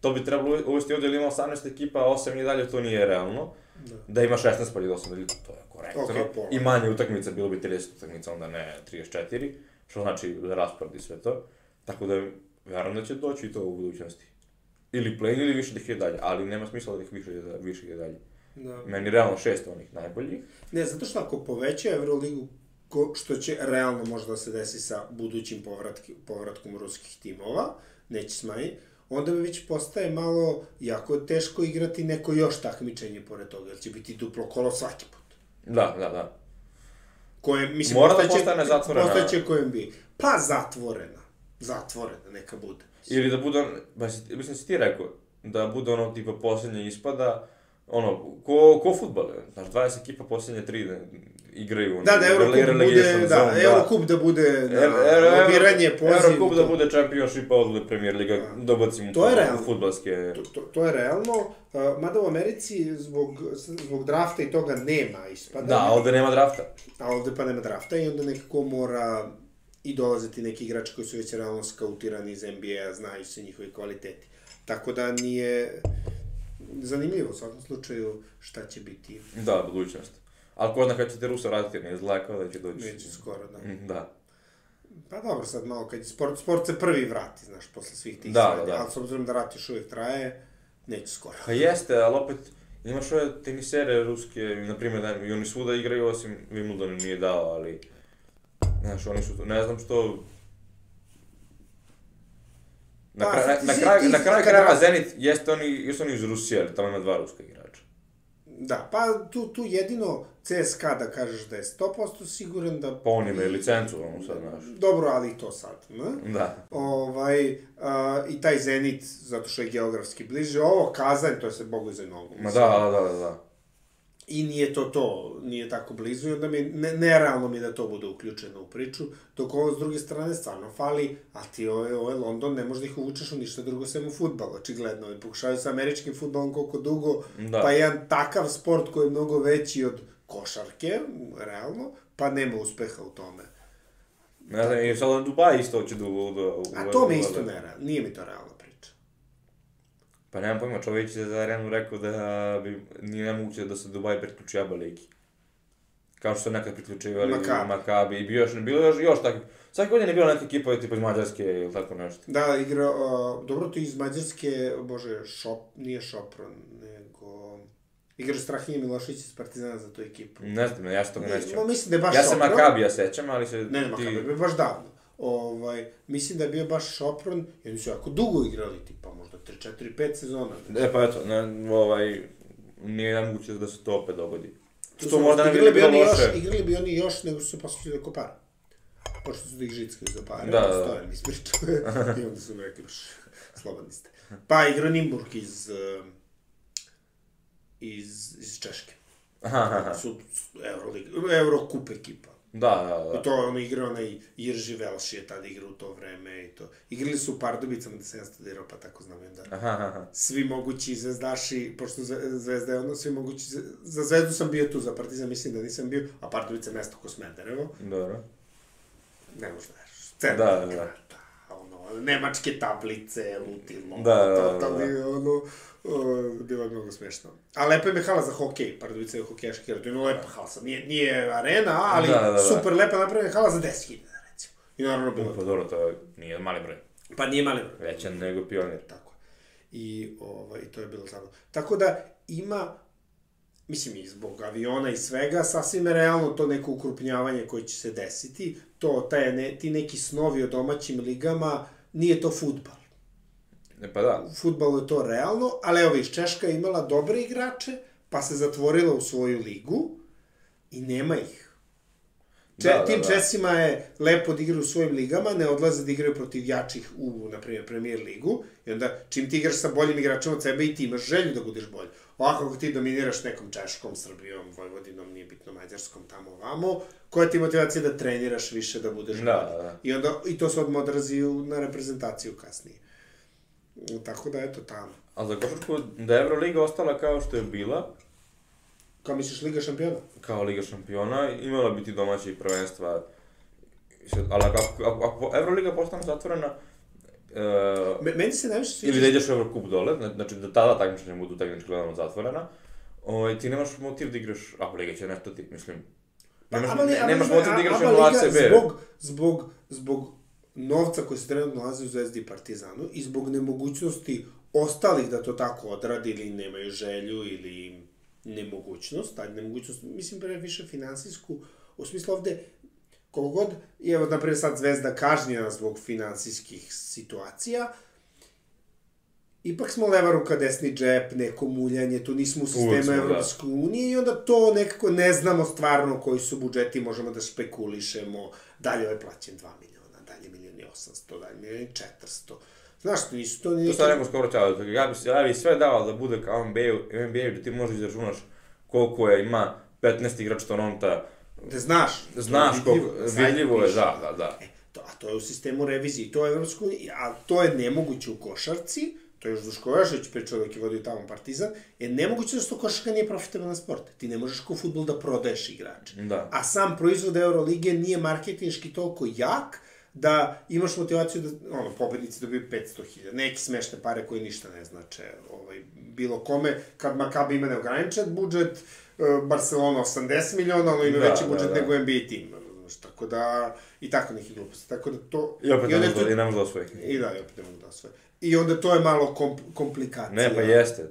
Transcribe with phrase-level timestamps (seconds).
[0.00, 3.06] To bi trebalo uvesti ovdje, ili ima 18 ekipa, a 8 i dalje, to nije
[3.06, 3.52] realno.
[3.76, 3.94] Da.
[4.08, 4.42] Da ima 16
[4.74, 6.02] pa ili 8, da li to je korektno.
[6.34, 6.46] Pola.
[6.50, 9.52] I manje utakmica, bilo bi 30 utakmica, onda ne 34,
[9.88, 11.44] što znači raspored i sve to.
[11.84, 12.14] Tako da,
[12.66, 14.24] vjerujem da će doći i to u budućnosti.
[14.92, 17.58] Ili play ili više da ih je dalje, ali nema smisla da ih više, ide-
[17.60, 18.18] više ide dalje.
[18.54, 18.82] Da.
[18.86, 20.40] Meni realno šest onih najboljih.
[20.72, 22.48] Ne, zato što ako poveća Euroligu,
[22.88, 27.74] ko, što će realno možda da se desi sa budućim povratki, povratkom ruskih timova,
[28.08, 28.76] neće smanjiti,
[29.10, 33.90] onda mi već postaje malo jako teško igrati neko još takmičenje pored toga, jer će
[33.90, 35.36] biti duplo kolo svaki put.
[35.74, 36.36] Da, da, da.
[37.40, 39.06] Koje, mislim, Mora da postane zatvorena.
[39.06, 39.92] Postaće kojem bi.
[40.16, 41.21] Pa zatvorena.
[41.62, 42.84] Zatvorena, neka bude.
[43.08, 43.64] Ili da bude,
[43.94, 45.06] ba, mislim si ti rekao,
[45.42, 47.48] da bude ono tipa posljednje ispada,
[47.86, 51.00] ono, ko, ko futbol, znaš, 20 ekipa posljednje tri ne,
[51.54, 51.94] igraju.
[51.94, 54.72] ono, Da, da Eurocup relegation bude, zone, da, Eurocup da bude Er-
[55.06, 56.14] er- lobiranje, poziv.
[56.14, 58.48] Eurocup da bude championship, odle Premier Liga, Da.
[58.56, 59.62] dobacimo To je realno.
[59.64, 60.32] futbalske...
[60.34, 61.32] To, to, to je realno,
[61.72, 65.66] uh, mada u Americi zbog, zbog drafta i toga nema ispada.
[65.66, 66.62] Da, ovde nema drafta.
[66.98, 69.30] A ovde pa nema drafta i onda nekako mora
[69.84, 74.26] i dolaziti neki igrači koji su već realno skautirani iz NBA-a, znaju se njihovi kvaliteti.
[74.64, 75.82] Tako da nije
[76.82, 79.20] zanimljivo u svakom slučaju šta će biti.
[79.36, 80.12] Da, budućnost.
[80.54, 82.84] Ali ko zna kad će te Rusa vratiti, ne izgleda kao da će doći.
[82.84, 83.58] Neće skoro, da.
[83.58, 84.12] Mm, Da.
[85.10, 88.32] Pa dobro, sad malo, kad je sport, sport se prvi vrati, znaš, posle svih tih
[88.32, 88.76] Da, stvari, da.
[88.76, 90.46] ali s obzirom da rat još uvijek traje,
[90.86, 91.38] neće skoro.
[91.46, 92.36] Pa jeste, ali opet,
[92.84, 97.16] imaš ove tenisere ruske, na primjer, da, i oni svuda igraju, osim Wimbledon im nije
[97.16, 97.80] dao, ali...
[98.82, 100.24] Znaš, oni su, ne znam što...
[103.14, 106.60] Na, Pa, kraju, na, kraju, na kraju krajeva Zenit, jeste oni, jesu oni iz Rusije,
[106.60, 107.82] ali tamo ima dva ruska igrača.
[108.46, 112.98] Da, pa tu, tu jedino CSKA da kažeš da je 100% siguran da...
[112.98, 114.64] Pa on ima i licencu, ono sad, znaš.
[114.78, 116.32] Dobro, ali i to sad, ne?
[116.32, 116.66] Da.
[116.70, 121.64] Ovaj, a, I taj Zenit, zato što je geografski bliže, ovo Kazanj, to je se
[121.64, 122.34] Bogu za nogu.
[122.38, 123.51] Ma da, da, da, da.
[124.34, 127.88] I nije to to, nije tako blizu i onda mi, ne, nerealno mi da to
[127.88, 129.04] bude uključeno u priču,
[129.36, 132.86] dok ovo s druge strane stvarno fali, a ti ovo je London, ne možeš da
[132.86, 135.12] ih uvučeš u ništa drugo sem u futbal, očigledno.
[135.12, 137.60] I pokušavaju sa američkim futbalom koliko dugo, Da.
[137.60, 141.00] pa jedan takav sport koji je mnogo veći od košarke,
[141.38, 143.42] realno, pa nema uspeha u tome.
[144.48, 146.04] Ne znam, i sad Dubaj isto će da...
[146.04, 148.20] da A to mi isto nerealno, nije mi to
[148.58, 148.61] priča.
[150.32, 154.20] Pa nemam pojma, čovjek je za arenu rekao da bi nije nemoguće da se Dubaj
[154.20, 155.08] priključi ABA ligi.
[156.18, 157.68] Kao što su nekad priključivali Makabi.
[157.68, 159.42] Makabi i bio još, bilo još, još takvih.
[159.72, 162.22] Svake godine je bilo neka ekipa tipa iz Mađarske ili tako nešto.
[162.26, 167.58] Da, igra, uh, dobro to iz Mađarske, bože, šop, nije Šopron, nego...
[168.16, 170.42] Igra Strahinje Milošević iz Partizana za tu ekipu.
[170.44, 171.68] Ne znam, ja se toga ne sjećam.
[171.68, 172.50] mislim da je baš Ja se Šopron.
[172.50, 174.90] Makabija sećam, ali se Ne, ne, Makabi, je bio baš davno.
[175.18, 179.38] Ovaj, mislim da je bio baš Šopron, i oni su jako dugo igrali, tipa možda
[179.38, 180.56] 3, 4, 5 sezona.
[180.78, 182.28] E pa eto, ne, ovaj,
[182.84, 184.54] nije nemoguće da se to opet dogodi.
[184.96, 186.22] Tu Što možda ne bi bilo loše.
[186.22, 188.38] Još, igrali bi oni još, nego su se posle oko para.
[189.24, 190.84] Pošto su da ih žickali za pare, Da, da, da, da.
[190.84, 191.60] Stojan ispričao.
[192.20, 193.02] I onda su mi rekli, baš,
[193.62, 194.10] slobodni ste.
[194.46, 195.70] Pa igra Nimburg iz,
[197.80, 198.94] iz, iz Češke.
[199.42, 199.94] Aha, aha, aha.
[199.94, 200.16] Su
[200.64, 202.31] Eurolig, Eurocup ekipa.
[202.54, 203.20] Da, da, da.
[203.20, 206.70] I to ono igra onaj Irži Velš je tada igrao u to vreme i to.
[206.90, 209.42] Igrali su u Pardubicama da se ja studirao, pa tako znam onda.
[209.50, 210.06] Aha, aha.
[210.12, 213.44] Svi mogući zvezdaši, pošto Zve- Zvezda je ono, svi mogući,
[213.82, 216.96] za Zvezdu sam bio tu, za Partizan mislim da nisam bio, a Pardubica je mesto
[216.96, 218.24] ko Smederevo, Dobro.
[219.38, 220.14] ne možda veriš.
[220.20, 220.72] Da, da, da.
[220.72, 221.21] igrata, ono,
[221.94, 225.08] nemačke tablice, lutilo, Da, da, da, da.
[225.08, 225.42] ono,
[225.84, 226.04] o,
[226.40, 227.30] bilo je mnogo smešno.
[227.54, 230.86] A lepa je hala za hokej, Pardubica je hokejaški igra, to je lepa hala, nije,
[230.86, 232.38] nije arena, ali Da, da, da.
[232.38, 233.98] super lepa napravljena hala za 10.000,
[234.32, 234.54] recimo.
[234.76, 235.76] I naravno bilo, Pa dobro, to
[236.16, 236.76] nije mali broj.
[237.16, 237.88] pa nije mali broj.
[237.88, 238.78] Veća nego pionir.
[238.80, 239.12] Tako.
[239.72, 241.30] I ovaj, to je bilo zabavno.
[241.50, 241.96] Tako da
[242.28, 242.74] ima,
[243.68, 247.90] mislim i zbog aviona i svega, sasvim je realno to neko ukrupnjavanje koje će se
[247.90, 248.60] desiti.
[248.78, 252.82] To, taj, ne, ti neki snovi o domaćim ligama, nije to futbal.
[253.82, 254.26] E pa da.
[254.30, 258.36] U futbalu je to realno, ali evo viš, Češka je imala dobre igrače, pa se
[258.36, 259.90] zatvorila u svoju ligu
[260.70, 261.41] i nema ih.
[262.58, 263.08] Če, Da, da, tim da.
[263.08, 267.28] Česima je lepo da igraju u svojim ligama, ne odlaze da igraju protiv jačih u,
[267.32, 270.74] na primjer, premier ligu, i onda čim ti igraš sa boljim igračima od sebe i
[270.74, 271.88] ti imaš želju da budeš bolji.
[272.18, 276.80] Ovako ako ti dominiraš nekom Češkom, Srbijom, Vojvodinom, nije bitno Mađarskom, tamo ovamo,
[277.10, 279.56] koja ti motivacija da treniraš više, da budeš Da, bolji.
[279.56, 279.78] da, da.
[279.82, 282.76] I, onda, I to se odmah odrazi na reprezentaciju kasnije.
[284.04, 284.92] Tako da, eto, tamo.
[285.14, 287.94] A za košarku, da je Euroliga ostala kao što je bila,
[289.02, 289.96] Kao misliš Liga šampiona?
[290.20, 293.04] kao Liga šampiona, imala bi ti domaćih prvenstva,
[294.00, 297.36] i sad- ali ako, ako, ako Euroliga postane zatvorena, uh,
[298.02, 298.92] Me, meni se najviše sviđa...
[298.92, 302.48] ili da ideš u Eurocup dole, zna- znači da tada takmičenja budu tehnički gledano zatvorena,
[303.04, 305.76] ovaj, ti nemaš motiv da igraš, a Liga će nešto ti, mislim,
[306.50, 308.36] nemaš, Aba li- ne, nemaš motiv da igraš u ACB.
[308.48, 310.08] Zbog, zbog, zbog
[310.54, 315.32] novca koji se trenutno nalazi u Zvezdi i Partizanu i zbog nemogućnosti ostalih da to
[315.32, 317.86] tako odradi ili nemaju želju ili
[318.24, 321.38] nemogućnost, ajde nemogućnost, mislim pre više finansijsku,
[321.76, 322.44] u smislu ovde,
[323.10, 323.48] koliko god,
[323.80, 327.72] i evo, naprijed sad Zvezda kažnjena zbog finansijskih situacija,
[329.44, 333.02] ipak smo leva ruka, desni džep, neko muljanje, tu nismo u sistemu smo, da.
[333.02, 338.30] Evropske unije i onda to nekako ne znamo stvarno koji su budžeti, možemo da špekulišemo,
[338.58, 341.68] dalje ovaj plaćen 2 miliona, dalje milion i 800, dalje milion i
[342.04, 342.34] 400.
[342.82, 343.66] Znaš, to nisu to ni...
[343.66, 346.60] To sad neko skoro čao, ja bi, ja bi sve dao da bude kao NBA,
[347.08, 348.16] NBA da ti možeš izračunaš
[348.66, 351.06] koliko je, ima 15 igrač Toronta,
[351.50, 351.92] Da znaš.
[352.16, 354.38] znaš koliko, vidljivo, je, da, da, da.
[354.40, 356.64] E, to, a to je u sistemu revizije, to je Evropsko
[356.96, 360.80] a to je nemoguće u košarci, to je još Duško Jošović pričao dok je vodio
[360.80, 363.82] tamo Partizan, je nemoguće da što košarka nije profitabilan sport.
[363.98, 365.94] Ti ne možeš kao futbol da prodaješ igrače.
[365.96, 366.28] Da.
[366.32, 369.60] A sam proizvod Euroligije nije marketinški toliko jak
[369.94, 375.02] da imaš motivaciju da, ono, pobednici dobiju 500.000, neke smešne pare koje ništa ne znače
[375.30, 378.58] ovaj, bilo kome, kad Maccabi ima neograničen budžet,
[378.98, 381.54] e, Barcelona 80 miliona, ono ima Da, veći da, budžet da.
[381.54, 382.28] nego NBA tim,
[382.60, 385.38] znaš, tako da, i tako neki gluposti, tako da to...
[385.42, 386.66] I opet ne onda može da, i ne može da osvoji.
[386.84, 387.94] I da, i opet ne mogu da osvoje.
[388.20, 390.28] I onda to je malo komp komplikacija.
[390.28, 390.88] Ne, pa jeste.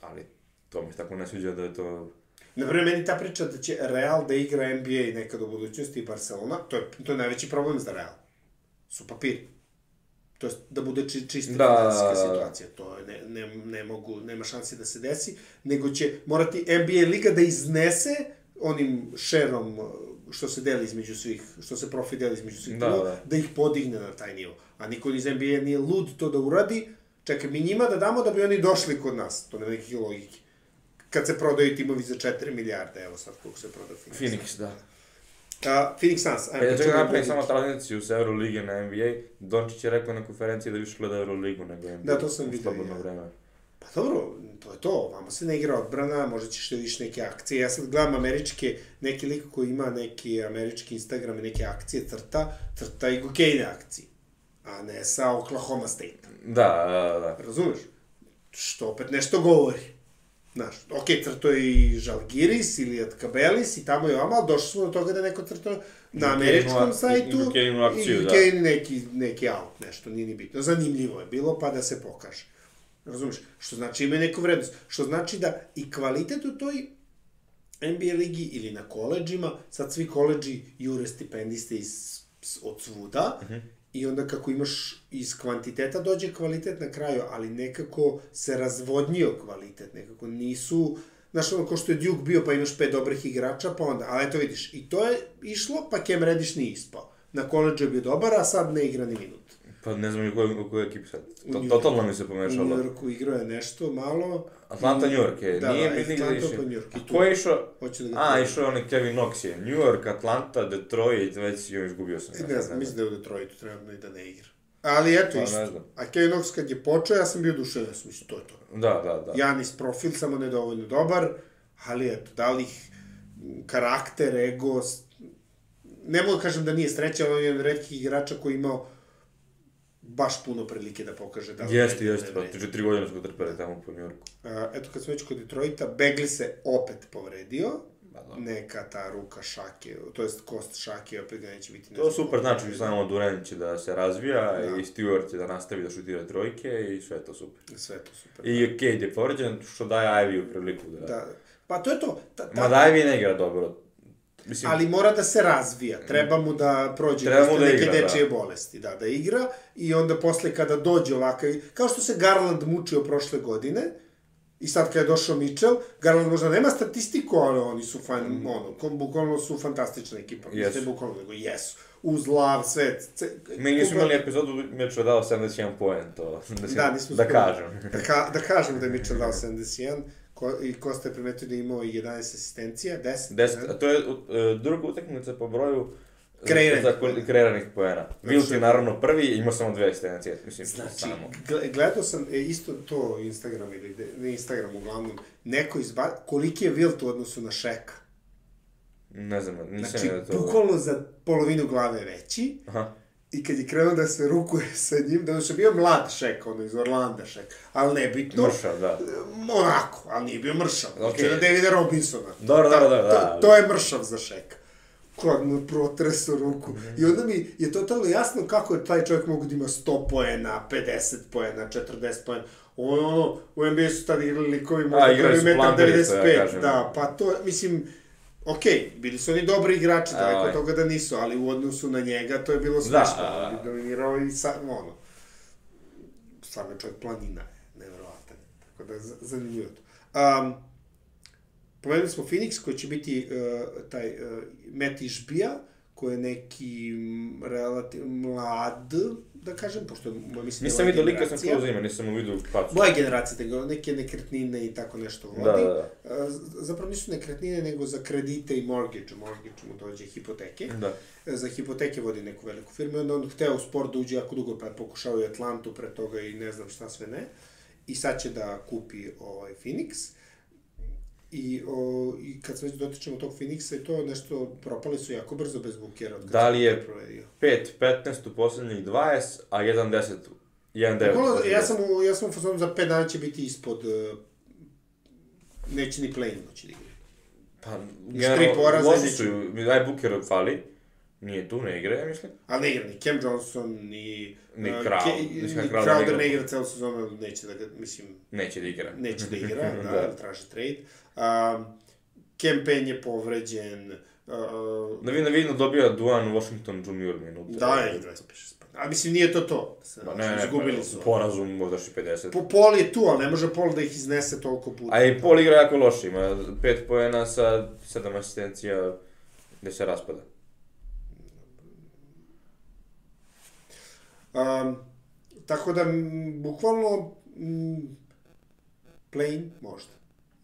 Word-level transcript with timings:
Ali, 0.00 0.26
to 0.68 0.82
mi 0.82 0.92
tako 0.92 1.16
ne 1.16 1.26
sviđa 1.26 1.50
da 1.50 1.62
je 1.62 1.74
to... 1.74 2.12
Na 2.56 2.68
primjer, 2.68 2.84
meni 2.92 3.04
ta 3.04 3.14
priča 3.16 3.44
da 3.44 3.58
će 3.58 3.76
Real 3.80 4.26
da 4.26 4.34
igra 4.34 4.74
NBA 4.76 5.14
nekad 5.20 5.42
u 5.42 5.46
budućnosti 5.46 6.00
i 6.00 6.04
Barcelona, 6.06 6.56
to 6.56 6.76
je, 6.76 6.82
to 7.04 7.12
je 7.12 7.18
najveći 7.18 7.48
problem 7.50 7.78
za 7.78 7.92
Real. 7.92 8.12
Su 8.88 9.06
papiri. 9.06 9.48
To 10.38 10.46
je 10.46 10.52
da 10.70 10.82
bude 10.82 11.08
či, 11.08 11.28
čista 11.28 11.52
Da, 11.52 11.64
da, 11.64 11.76
finansijska 11.76 12.08
da, 12.08 12.14
da. 12.14 12.34
situacija. 12.34 12.68
To 12.76 12.98
je, 12.98 13.06
ne, 13.06 13.22
ne, 13.28 13.56
ne 13.56 13.84
mogu, 13.84 14.20
nema 14.20 14.44
šanse 14.44 14.76
da 14.76 14.84
se 14.84 14.98
desi, 14.98 15.36
nego 15.64 15.90
će 15.90 16.12
morati 16.26 16.58
NBA 16.60 17.08
liga 17.10 17.30
da 17.30 17.40
iznese 17.40 18.10
onim 18.60 19.12
šerom 19.16 19.78
što 20.30 20.48
se 20.48 20.60
deli 20.60 20.84
između 20.84 21.14
svih, 21.16 21.42
što 21.62 21.76
se 21.76 21.90
profit 21.90 22.18
deli 22.18 22.34
između 22.34 22.62
svih 22.62 22.78
Da, 22.78 22.88
da. 22.88 23.20
da 23.24 23.36
ih 23.36 23.48
podigne 23.56 23.98
na 24.00 24.12
taj 24.12 24.34
nivo. 24.34 24.54
A 24.78 24.88
niko 24.88 25.10
iz 25.10 25.24
NBA 25.26 25.60
nije 25.62 25.78
lud 25.78 26.08
to 26.16 26.30
da 26.30 26.38
uradi, 26.38 26.88
čekaj, 27.24 27.50
mi 27.50 27.60
njima 27.60 27.84
da 27.84 27.96
damo 27.96 28.22
da 28.22 28.30
bi 28.30 28.42
oni 28.42 28.60
došli 28.60 29.00
kod 29.00 29.16
nas. 29.16 29.48
To 29.50 29.58
nema 29.58 29.70
nekih 29.70 30.00
logike. 30.00 30.38
Kad 31.16 31.26
se 31.26 31.38
prodaju 31.38 31.76
timovi 31.76 32.02
za 32.02 32.14
4 32.14 32.54
milijarde, 32.54 33.04
evo 33.04 33.16
sad 33.16 33.34
koliko 33.42 33.60
se 33.60 33.72
prodao 33.72 33.96
Phoenix. 33.96 34.18
Phoenix, 34.18 34.58
da. 34.58 34.72
A, 35.70 35.96
Phoenix 36.00 36.18
Suns, 36.18 36.48
pričamo 36.50 36.76
čekaj 36.76 36.94
o 36.94 37.04
napravim 37.04 37.26
samo 37.26 37.42
tranziciju 37.42 38.00
s 38.00 38.10
Eurolige 38.10 38.62
na 38.62 38.82
NBA, 38.82 39.12
Dončić 39.40 39.84
je 39.84 39.90
rekao 39.90 40.14
na 40.14 40.26
konferenciji 40.26 40.72
da 40.72 40.78
više 40.78 40.96
gleda 40.98 41.16
Euroligu 41.16 41.64
nego 41.64 41.88
NBA. 41.88 42.12
Da, 42.12 42.18
to 42.18 42.28
sam 42.28 42.44
vidio, 42.44 42.62
slobodno 42.62 42.94
ja. 42.94 42.98
vreme. 42.98 43.22
Pa 43.78 43.86
dobro, 43.94 44.34
to 44.60 44.72
je 44.72 44.80
to, 44.80 45.10
vamo 45.12 45.30
se 45.30 45.44
ne 45.44 45.58
igra 45.58 45.78
odbrana, 45.78 46.26
možda 46.26 46.50
ćeš 46.50 46.70
da 46.70 46.76
vidiš 46.76 46.98
neke 46.98 47.22
akcije. 47.22 47.60
Ja 47.60 47.68
sad 47.68 47.90
gledam 47.90 48.14
američke, 48.14 48.78
neki 49.00 49.26
lik 49.26 49.44
koji 49.52 49.70
ima 49.70 49.90
neki 49.90 50.44
američki 50.44 50.94
Instagram 50.94 51.38
i 51.38 51.42
neke 51.42 51.64
akcije 51.64 52.08
crta, 52.08 52.58
crta 52.78 53.08
i 53.08 53.20
gokejne 53.20 53.64
akcije, 53.64 54.06
a 54.64 54.82
ne 54.82 55.04
sa 55.04 55.32
Oklahoma 55.32 55.88
State. 55.88 56.28
Da, 56.44 56.86
da, 56.86 57.20
da. 57.20 57.36
Razumeš? 57.46 57.78
Što 58.50 58.88
opet 58.88 59.10
nešto 59.10 59.40
govori. 59.40 59.95
Znaš, 60.56 60.74
ok, 60.90 61.06
crto 61.24 61.50
je 61.50 61.72
i 61.72 61.98
Žalgiris 61.98 62.78
ili 62.78 63.02
Atkabelis 63.02 63.76
i 63.76 63.84
tamo 63.84 64.08
i 64.08 64.12
ovamo, 64.12 64.34
ali 64.36 64.46
došli 64.48 64.68
smo 64.68 64.84
do 64.86 64.92
toga 64.92 65.12
da 65.12 65.18
je 65.18 65.30
neko 65.30 65.42
crto 65.42 65.82
na 66.12 66.32
američkom 66.32 66.92
sajtu 66.92 67.38
i 67.54 67.80
akciju, 67.82 68.22
i 68.22 68.24
da. 68.24 68.60
neki, 68.60 69.02
neki 69.12 69.48
out, 69.48 69.80
nešto, 69.86 70.10
nije 70.10 70.26
ni 70.26 70.34
bitno. 70.34 70.62
Zanimljivo 70.62 71.20
je 71.20 71.26
bilo, 71.26 71.58
pa 71.58 71.70
da 71.70 71.82
se 71.82 72.02
pokaže. 72.02 72.44
Razumeš? 73.04 73.36
Što 73.58 73.76
znači 73.76 74.04
ima 74.04 74.16
neku 74.16 74.40
vrednost. 74.40 74.74
Što 74.88 75.04
znači 75.04 75.38
da 75.38 75.60
i 75.74 75.90
kvalitet 75.90 76.44
u 76.44 76.58
toj 76.58 76.86
NBA 77.80 78.14
ligi 78.18 78.42
ili 78.42 78.70
na 78.70 78.88
koleđima, 78.88 79.52
sad 79.70 79.92
svi 79.92 80.06
koleđi 80.06 80.60
jure 80.78 81.06
stipendiste 81.06 81.76
iz, 81.76 82.20
od 82.62 82.80
svuda, 82.80 83.40
i 84.00 84.06
onda 84.06 84.26
kako 84.26 84.50
imaš 84.50 85.02
iz 85.10 85.38
kvantiteta 85.38 86.00
dođe 86.00 86.32
kvalitet 86.34 86.80
na 86.80 86.90
kraju, 86.90 87.22
ali 87.30 87.50
nekako 87.50 88.20
se 88.32 88.56
razvodnio 88.56 89.38
kvalitet, 89.44 89.94
nekako 89.94 90.26
nisu, 90.26 90.98
znaš 91.32 91.52
ono 91.52 91.66
ko 91.66 91.76
što 91.76 91.92
je 91.92 91.98
Duke 91.98 92.22
bio 92.24 92.42
pa 92.44 92.52
imaš 92.52 92.78
pet 92.78 92.92
dobrih 92.92 93.26
igrača, 93.26 93.74
pa 93.78 93.84
onda, 93.84 94.06
ali 94.08 94.24
eto 94.24 94.38
vidiš, 94.38 94.74
i 94.74 94.88
to 94.88 95.08
je 95.08 95.18
išlo, 95.42 95.88
pa 95.90 96.04
Cam 96.04 96.22
Reddish 96.22 96.56
nije 96.56 96.72
ispao. 96.72 97.12
Na 97.32 97.48
koleđu 97.48 97.84
je 97.84 97.90
bio 97.90 98.00
dobar, 98.00 98.34
a 98.34 98.44
sad 98.44 98.74
ne 98.74 98.86
igra 98.86 99.06
ni 99.06 99.14
minut. 99.20 99.46
Pa 99.86 99.96
ne 99.96 100.10
znam 100.10 100.28
u 100.28 100.34
kojoj, 100.34 100.54
u 100.72 100.80
ekipi 100.80 101.08
sad. 101.08 101.20
U 101.44 101.52
To, 101.52 101.60
totalno 101.68 102.02
mi 102.02 102.14
se 102.14 102.24
U 102.24 102.28
pomešalo. 102.28 102.64
New 102.68 102.78
Yorku 102.78 103.08
igrao 103.10 103.38
je 103.38 103.44
nešto 103.44 103.92
malo. 103.92 104.46
Atlanta, 104.68 105.06
New 105.06 105.18
York 105.18 105.42
je. 105.42 105.60
Da, 105.60 105.72
Nije 105.72 105.88
da, 105.88 105.94
mi 105.94 106.00
nigde 106.00 106.38
išao. 106.38 106.50
pa 106.56 106.62
New 106.62 106.70
York. 106.70 106.96
I 106.96 107.12
ko 107.12 107.24
je 107.24 107.32
išao? 107.32 107.72
Hoće 107.78 108.04
da 108.04 108.20
A, 108.20 108.40
išao 108.40 108.62
je 108.62 108.68
onaj 108.68 108.88
Kevin 108.88 109.16
Knox 109.16 109.46
je. 109.46 109.56
New 109.56 109.78
York, 109.78 110.06
Atlanta, 110.08 110.64
Detroit, 110.64 111.36
već 111.36 111.70
joj 111.70 111.86
izgubio 111.86 112.20
sam. 112.20 112.34
Ne 112.48 112.62
znam, 112.62 112.78
mislim 112.78 112.96
da 112.96 113.02
je 113.02 113.08
u 113.08 113.16
Detroitu 113.16 113.56
trenutno 113.56 113.92
i 113.92 113.98
da 113.98 114.08
ne 114.08 114.30
igra. 114.30 114.48
Ali 114.82 115.14
eto, 115.14 115.38
Pa, 115.38 115.42
isto. 115.42 115.58
ne. 115.60 115.80
A 115.96 116.06
Kevin 116.06 116.30
Knox 116.30 116.54
kad 116.54 116.70
je 116.70 116.82
počeo, 116.82 117.16
ja 117.16 117.26
sam 117.26 117.42
bio 117.42 117.52
dušen, 117.52 117.82
ja 117.82 117.94
sam 117.94 118.06
mislio, 118.06 118.26
to 118.28 118.36
je 118.36 118.42
to. 118.46 118.76
Da, 118.76 119.00
da, 119.04 119.22
da. 119.26 119.32
Janis 119.36 119.72
profil, 119.72 120.10
samo 120.10 120.38
nedovoljno 120.38 120.86
dobar, 120.86 121.28
ali 121.86 122.08
eto, 122.08 122.30
da 122.36 122.52
li 122.52 122.62
ih 122.62 122.90
karakter, 123.66 124.36
ego, 124.36 124.82
ne 126.06 126.22
mogu 126.22 126.36
da 126.36 126.42
kažem 126.42 126.64
da 126.64 126.72
nije 126.72 126.88
sreća, 126.88 127.24
ali 127.24 127.32
on 127.34 127.38
je 127.40 127.44
jedan 127.44 127.62
redkih 127.62 128.00
igrača 128.00 128.34
koji 128.42 128.52
je 128.52 128.58
imao 128.58 128.88
baš 130.08 130.44
puno 130.44 130.66
prilike 130.66 131.04
da 131.04 131.12
pokaže 131.12 131.54
da 131.54 131.64
Jeste, 131.64 132.04
jeste, 132.04 132.34
pa 132.34 132.40
ti 132.46 132.60
četiri 132.60 132.82
godine 132.82 133.08
smo 133.08 133.20
trpeli 133.20 133.56
tamo 133.56 133.82
po. 133.86 133.92
A, 134.44 134.70
eto, 134.74 134.90
kad 134.92 135.02
smo 135.02 135.12
već 135.12 135.22
kod 135.22 135.38
Detroita, 135.38 135.86
Begli 135.86 136.28
se 136.28 136.54
opet 136.64 137.08
povredio, 137.10 137.70
da. 138.00 138.36
neka 138.38 138.90
ta 138.90 139.10
ruka 139.10 139.42
šake, 139.42 139.96
to 140.12 140.22
jest 140.22 140.40
kost 140.44 140.76
šake, 140.76 141.20
opet 141.20 141.40
ga 141.40 141.48
neće 141.48 141.72
biti... 141.72 141.94
To 141.94 142.10
znam 142.10 142.12
super 142.12 142.40
znači 142.40 142.78
samo 142.78 143.04
Durant 143.04 143.46
će 143.46 143.56
da 143.56 143.78
se 143.78 143.94
razvija 143.94 144.52
Da. 144.52 144.76
i 144.76 144.84
Stewart 144.84 145.30
će 145.30 145.36
da 145.36 145.46
nastavi 145.46 145.82
da 145.82 145.90
šutira 145.90 146.26
trojke 146.26 146.86
i 146.90 147.00
sve 147.00 147.16
je 147.16 147.24
to 147.24 147.34
super. 147.34 147.78
Sve 147.78 147.98
to 147.98 148.10
super. 148.14 148.46
I 148.46 148.78
Cade 148.78 149.06
je 149.06 149.14
povređen, 149.14 149.58
što 149.74 149.84
daje 149.84 150.26
Ivy 150.26 150.48
u 150.48 150.52
priliku 150.52 150.86
da... 150.90 151.06
Da, 151.06 151.26
pa 151.66 151.82
to 151.82 151.90
je 151.90 152.00
to. 152.00 152.20
Ta, 152.34 152.50
ta, 152.50 152.60
Mada 152.60 152.86
Ivy 152.88 153.04
ne 153.04 153.16
igra 153.16 153.34
dobro. 153.34 153.85
Mislim, 154.46 154.70
Ali 154.70 154.88
mora 154.88 155.12
da 155.12 155.22
se 155.24 155.42
razvija, 155.42 155.98
treba 156.06 156.38
mu 156.38 156.52
da 156.54 156.94
prođe 156.96 157.24
Treba 157.24 157.52
mu 157.52 157.58
da 157.58 157.64
neke 157.64 157.82
igra, 157.82 157.92
dečije 157.92 158.24
da. 158.24 158.30
bolesti, 158.30 158.78
da, 158.78 158.96
da 158.96 159.06
igra 159.06 159.46
i 159.74 159.94
onda 159.94 160.20
posle 160.20 160.54
kada 160.54 160.76
dođe 160.76 161.14
ovakav, 161.14 161.50
kao 161.74 161.88
što 161.88 162.00
se 162.00 162.14
Garland 162.18 162.62
mučio 162.62 163.00
prošle 163.00 163.38
godine, 163.38 163.82
I 164.60 164.68
sad 164.68 164.92
kad 164.92 165.02
je 165.02 165.08
došao 165.08 165.36
Mitchell, 165.36 165.76
Garland 166.00 166.28
možda 166.30 166.48
nema 166.48 166.70
statistiku, 166.70 167.36
ali 167.36 167.58
oni 167.58 167.82
su 167.82 167.98
fan, 167.98 168.24
mm. 168.24 168.46
ono, 168.46 168.72
kom, 168.80 168.98
bukvalno 168.98 169.38
su 169.38 169.58
fantastična 169.58 170.18
ekipa. 170.18 170.48
Yes. 170.50 170.74
Ne 170.74 170.80
bukvalno, 170.80 171.16
nego 171.16 171.32
jesu. 171.32 171.76
Uz 172.02 172.26
lav, 172.26 172.62
sve. 172.62 173.00
Ce, 173.14 173.30
Mi 173.58 173.72
nismo 173.72 173.90
kupa- 173.90 173.98
imali 173.98 174.14
epizodu, 174.14 174.52
Mitchell 174.54 174.98
je 174.98 175.04
dao 175.04 175.22
71 175.22 175.68
poen, 175.78 176.12
to 176.16 176.40
da, 176.48 176.66
Da, 176.74 176.90
nismo 176.90 177.16
da 177.16 177.28
kažem. 177.28 177.80
Da, 177.92 177.98
ka, 177.98 178.30
da 178.32 178.40
kažem 178.40 178.80
da 178.80 178.86
je 178.86 178.92
Mitchell 178.92 179.18
dao 179.18 179.32
71, 179.32 180.02
ko, 180.36 180.58
i 180.62 180.72
Kosta 180.74 181.08
je 181.08 181.14
primetio 181.14 181.48
da 181.48 181.54
je 181.54 181.60
imao 181.60 181.84
i 181.84 181.92
11 181.92 182.18
asistencija, 182.18 182.96
10. 182.96 183.02
Deset, 183.30 183.58
ne? 183.58 183.68
a 183.68 183.72
to 183.74 183.88
je 183.88 183.98
uh, 183.98 184.16
druga 184.62 184.86
utakmica 184.86 185.34
po 185.34 185.48
broju 185.48 185.80
uh, 185.80 185.88
Kreiranih 186.44 186.84
za 186.84 186.92
poena. 186.92 187.26
kreiranih 187.26 187.62
poena. 187.74 188.06
Znači- 188.22 188.36
Wilt 188.36 188.52
je 188.52 188.60
naravno 188.60 189.00
prvi 189.00 189.22
i 189.24 189.36
imao 189.36 189.52
samo 189.52 189.74
dve 189.74 189.88
asistencije, 189.88 190.38
mislim, 190.44 190.66
Znači, 190.66 190.94
samo. 190.94 191.30
gle- 191.48 191.72
gledao 191.72 192.02
sam 192.02 192.26
e, 192.32 192.38
isto 192.38 192.72
to 192.74 193.18
Instagram 193.20 193.72
ili 193.74 193.96
ne 194.18 194.30
Instagram 194.30 194.76
uglavnom, 194.76 195.12
neko 195.44 195.78
izba... 195.78 196.10
koliki 196.26 196.64
je 196.64 196.74
Wilt 196.74 197.04
u 197.04 197.08
odnosu 197.08 197.40
na 197.40 197.50
Šeka. 197.50 197.94
Ne 199.10 199.40
znam, 199.40 199.56
nisam 199.70 199.90
Znači, 199.90 200.06
znači, 200.08 200.30
to... 200.32 200.38
bukvalno 200.38 200.78
za 200.78 201.04
polovinu 201.24 201.66
glave 201.66 202.04
veći. 202.04 202.58
Aha. 202.66 202.94
I 203.36 203.42
kad 203.44 203.58
je 203.58 203.66
krenuo 203.66 203.94
da 203.94 204.06
se 204.06 204.28
rukuje 204.28 204.66
sa 204.74 204.96
njim, 205.08 205.24
da 205.24 205.32
je 205.32 205.54
bio 205.56 205.74
mlad 205.74 206.12
Šek, 206.18 206.46
ono 206.46 206.64
iz 206.64 206.74
Orlanda 206.74 207.26
Šek, 207.26 207.54
ali 207.72 208.00
nebitno. 208.00 208.46
Mršav, 208.46 208.80
da. 208.80 208.98
Onako, 209.54 210.08
ali 210.10 210.24
nije 210.24 210.38
bio 210.38 210.54
mršav. 210.54 210.90
Okay. 211.00 211.30
na 211.30 211.36
Davida 211.36 211.70
Robinsona. 211.70 212.28
Dobro, 212.40 212.70
dobro, 212.70 212.88
dobro, 212.88 213.02
to, 213.02 213.08
da. 213.08 213.38
To 213.40 213.56
je 213.56 213.68
mršav 213.68 214.02
za 214.02 214.18
Šeka. 214.18 214.56
Kad 215.22 215.46
mu 215.46 215.66
protresu 215.66 216.36
ruku. 216.36 216.70
Mhm. 216.70 216.94
I 216.98 217.04
onda 217.04 217.24
mi 217.24 217.54
je 217.58 217.72
totalno 217.72 218.04
jasno 218.04 218.46
kako 218.46 218.74
je 218.74 218.84
taj 218.84 219.04
čovjek 219.04 219.26
mogu 219.26 219.44
da 219.44 219.54
ima 219.54 219.64
100 219.64 220.08
poena, 220.08 220.68
50 220.70 221.16
poena, 221.32 221.68
40 221.68 222.24
poena. 222.26 222.44
On, 222.76 223.04
ono, 223.04 223.38
u 223.56 223.66
NBA 223.66 223.88
su 223.88 224.06
tad 224.06 224.22
igrali 224.22 224.48
likovi 224.48 224.84
možda 224.84 225.12
igrali 225.12 225.28
koji 225.28 225.40
su 225.40 225.44
metar 225.44 225.60
plamberi, 225.60 226.04
što 226.04 226.14
ja 226.14 226.22
95, 226.22 226.36
kažem. 226.36 226.60
da, 226.60 226.92
pa 226.94 227.06
to, 227.06 227.32
mislim, 227.44 227.86
okej, 228.46 228.92
bili 228.96 229.18
su 229.18 229.32
oni 229.32 229.42
dobri 229.42 229.76
igrači, 229.76 230.12
daleko 230.12 230.40
Aj. 230.40 230.46
od 230.46 230.52
toga 230.52 230.72
da 230.72 230.84
nisu, 230.84 231.16
ali 231.16 231.36
u 231.36 231.48
odnosu 231.48 231.90
na 231.90 232.00
njega 232.00 232.44
to 232.44 232.52
je 232.52 232.58
bilo 232.60 232.76
Da, 232.76 232.82
smešno, 232.82 233.16
a- 233.18 233.48
on 233.50 233.64
dominirao 233.64 234.18
i 234.18 234.30
sa, 234.30 234.54
ono, 234.62 234.94
stvarno 236.42 236.72
je 236.72 236.78
čovjek 236.78 236.98
planina, 236.98 237.40
je, 237.40 237.48
nevjerovatan, 237.78 238.36
je. 238.36 238.66
tako 238.66 238.84
da 238.84 238.94
je 238.94 239.00
zanimljivo 239.20 239.66
to. 239.66 239.82
Um, 240.40 240.54
Pomenuli 241.80 242.08
smo 242.08 242.24
Phoenix, 242.24 242.62
koji 242.62 242.78
će 242.78 242.88
biti 242.88 243.28
uh, 243.30 243.90
taj 243.90 244.08
uh, 244.08 244.42
Matt 244.66 245.02
Išbija, 245.02 245.60
koji 245.96 246.14
je 246.14 246.18
neki 246.18 246.90
mm, 246.92 247.44
relativ 247.44 248.06
mlad, 248.06 248.92
da 249.34 249.56
kažem, 249.56 249.86
pošto 249.86 250.08
je, 250.08 250.14
mislim, 250.14 250.64
Nisam 250.64 250.84
moja 250.84 250.86
vidio 250.86 251.02
lika 251.02 251.26
sam 251.26 251.38
skroz 251.38 251.64
ima, 251.64 251.80
nisam 251.80 252.14
vidio 252.14 252.38
facu. 252.52 252.74
Moja 252.74 252.94
generacija, 252.94 253.38
nego 253.38 253.66
neke 253.66 253.92
nekretnine 253.92 254.66
i 254.66 254.74
tako 254.74 254.98
nešto 254.98 255.28
vodi. 255.28 255.42
Da, 255.44 255.52
da, 255.52 255.90
da. 256.04 256.24
Uh, 256.24 256.32
zapravo 256.60 256.90
nisu 256.90 257.10
nekretnine, 257.10 257.62
nego 257.62 257.86
za 257.86 258.02
kredite 258.02 258.58
i 258.58 258.62
mortgage. 258.62 259.14
Mortgage 259.14 259.62
mu 259.68 259.78
dođe 259.78 260.04
hipoteke. 260.04 260.66
Da. 260.66 260.92
Za 261.26 261.48
hipoteke 261.48 262.00
vodi 262.00 262.22
neku 262.22 262.46
veliku 262.46 262.72
firmu 262.72 262.98
i 262.98 263.00
onda 263.00 263.14
on 263.14 263.28
hteo 263.30 263.54
u 263.54 263.58
sport 263.58 263.92
da 263.92 263.98
uđe 263.98 264.16
jako 264.16 264.34
dugo, 264.34 264.58
pa 264.58 264.66
je 264.66 264.76
pokušao 264.76 265.20
i 265.20 265.26
Atlantu 265.26 265.74
pre 265.74 265.94
toga 265.94 266.20
i 266.20 266.32
ne 266.32 266.52
znam 266.52 266.68
šta 266.68 266.88
sve 266.88 267.06
ne. 267.06 267.28
I 267.86 267.94
sad 267.94 268.22
će 268.22 268.30
da 268.30 268.58
kupi 268.68 269.04
ovaj 269.20 269.52
Phoenix. 269.64 270.10
I, 271.38 271.62
o, 271.68 271.78
I 272.20 272.40
kad 272.40 272.58
se 272.58 272.66
već 272.66 272.74
dotičemo 272.74 273.16
tog 273.16 273.32
Phoenixa 273.32 273.76
i 273.76 273.84
to 273.84 274.04
nešto, 274.04 274.46
propali 274.56 274.98
su 274.98 275.12
jako 275.12 275.34
brzo 275.34 275.60
bez 275.60 275.76
Bukera. 275.76 276.18
Da 276.18 276.48
li 276.48 276.60
je- 276.60 276.72
Booker 276.72 276.86
provedio. 276.86 277.24
5, 277.40 277.66
15 277.78 278.26
u 278.26 278.34
poslednjih 278.34 278.84
20, 278.84 279.20
a 279.50 279.58
1, 279.58 279.90
10, 279.90 280.02
1, 280.74 280.98
9. 280.98 281.06
Bukvalno, 281.08 281.44
ja 281.44 281.62
sam, 281.62 281.76
u, 281.76 282.02
ja 282.02 282.14
sam 282.14 282.28
u 282.28 282.32
fazonu 282.32 282.58
za 282.58 282.66
5 282.68 282.86
dana 282.86 283.08
će 283.08 283.18
biti 283.18 283.44
ispod, 283.44 283.78
uh, 283.78 284.18
neće 285.70 286.02
ni 286.02 286.12
play 286.12 286.32
moći 286.46 286.66
da 286.66 286.72
igra. 286.72 286.86
Pa, 287.60 287.80
poraza 288.54 288.90
loši 288.90 289.08
su, 289.08 289.22
aj 289.68 289.80
Booker 289.82 290.20
fali, 290.24 290.62
nije 291.20 291.48
tu, 291.48 291.62
ne 291.62 291.78
igra, 291.80 291.94
ja 291.94 292.06
mislim. 292.06 292.32
Ali 292.46 292.62
ne 292.62 292.70
igra 292.70 292.88
ni 292.88 292.94
Cam 292.94 293.18
Johnson, 293.22 293.70
ni... 293.72 294.36
Ni 294.56 294.70
uh, 294.70 294.76
Crowder. 294.76 295.04
Ke- 295.04 295.42
Mislim, 295.42 295.64
ni 295.64 295.70
Crowder 295.70 296.16
ne 296.16 296.28
igra. 296.28 296.46
celu 296.46 296.64
sezonu, 296.64 297.10
neće 297.12 297.46
da 297.46 297.54
ga, 297.54 297.64
mislim, 297.78 298.08
Neće 298.30 298.60
da 298.60 298.66
igra. 298.68 298.92
neće 298.98 299.26
da 299.26 299.36
igra, 299.36 299.62
da, 299.76 299.82
Da. 299.82 299.90
da. 299.92 300.16
traži 300.16 300.50
trade. 300.50 300.76
Um, 301.16 301.64
Payne 302.38 302.88
je 302.88 303.02
povređen, 303.02 303.92
uh, 304.26 305.02
Da 305.02 305.10
vi 305.10 305.22
navidno 305.22 305.52
dobija 305.52 305.88
Duan 305.88 306.32
Washington 306.32 306.76
Jr. 306.78 307.20
minute. 307.20 307.58
da 307.58 307.74
je 307.74 308.00
25 308.00 308.56
A 308.76 308.88
mislim, 308.88 309.12
nije 309.12 309.32
to 309.32 309.40
to. 309.40 309.78
Se, 309.82 310.00
Ma 310.04 310.14
ne, 310.14 310.36
izgubili 310.44 310.84
su. 310.84 311.00
Porazum 311.00 311.56
možda 311.56 311.76
i 311.76 312.04
50. 312.04 312.32
Po, 312.32 312.48
Pol 312.48 312.76
je 312.78 312.92
tu, 312.92 313.00
ali 313.00 313.24
ne 313.24 313.30
može 313.30 313.54
Pol 313.54 313.72
da 313.74 313.82
ih 313.82 313.90
iznese 313.90 314.40
toliko 314.40 314.70
puta. 314.70 314.96
A 314.96 315.04
i 315.04 315.20
Paul 315.20 315.40
igra 315.40 315.56
jako 315.56 315.76
loše, 315.76 316.08
ima 316.08 316.18
5 316.18 316.86
poena 316.88 317.26
sa 317.26 317.68
7 317.94 318.18
asistencija 318.18 318.96
gde 319.62 319.72
se 319.72 319.86
raspada. 319.86 320.22
Um, 324.34 324.76
tako 325.46 325.72
da, 325.72 325.80
m, 325.82 326.42
bukvalno, 326.42 327.12
m, 327.36 327.96
plain 329.10 329.50
možda. 329.60 329.90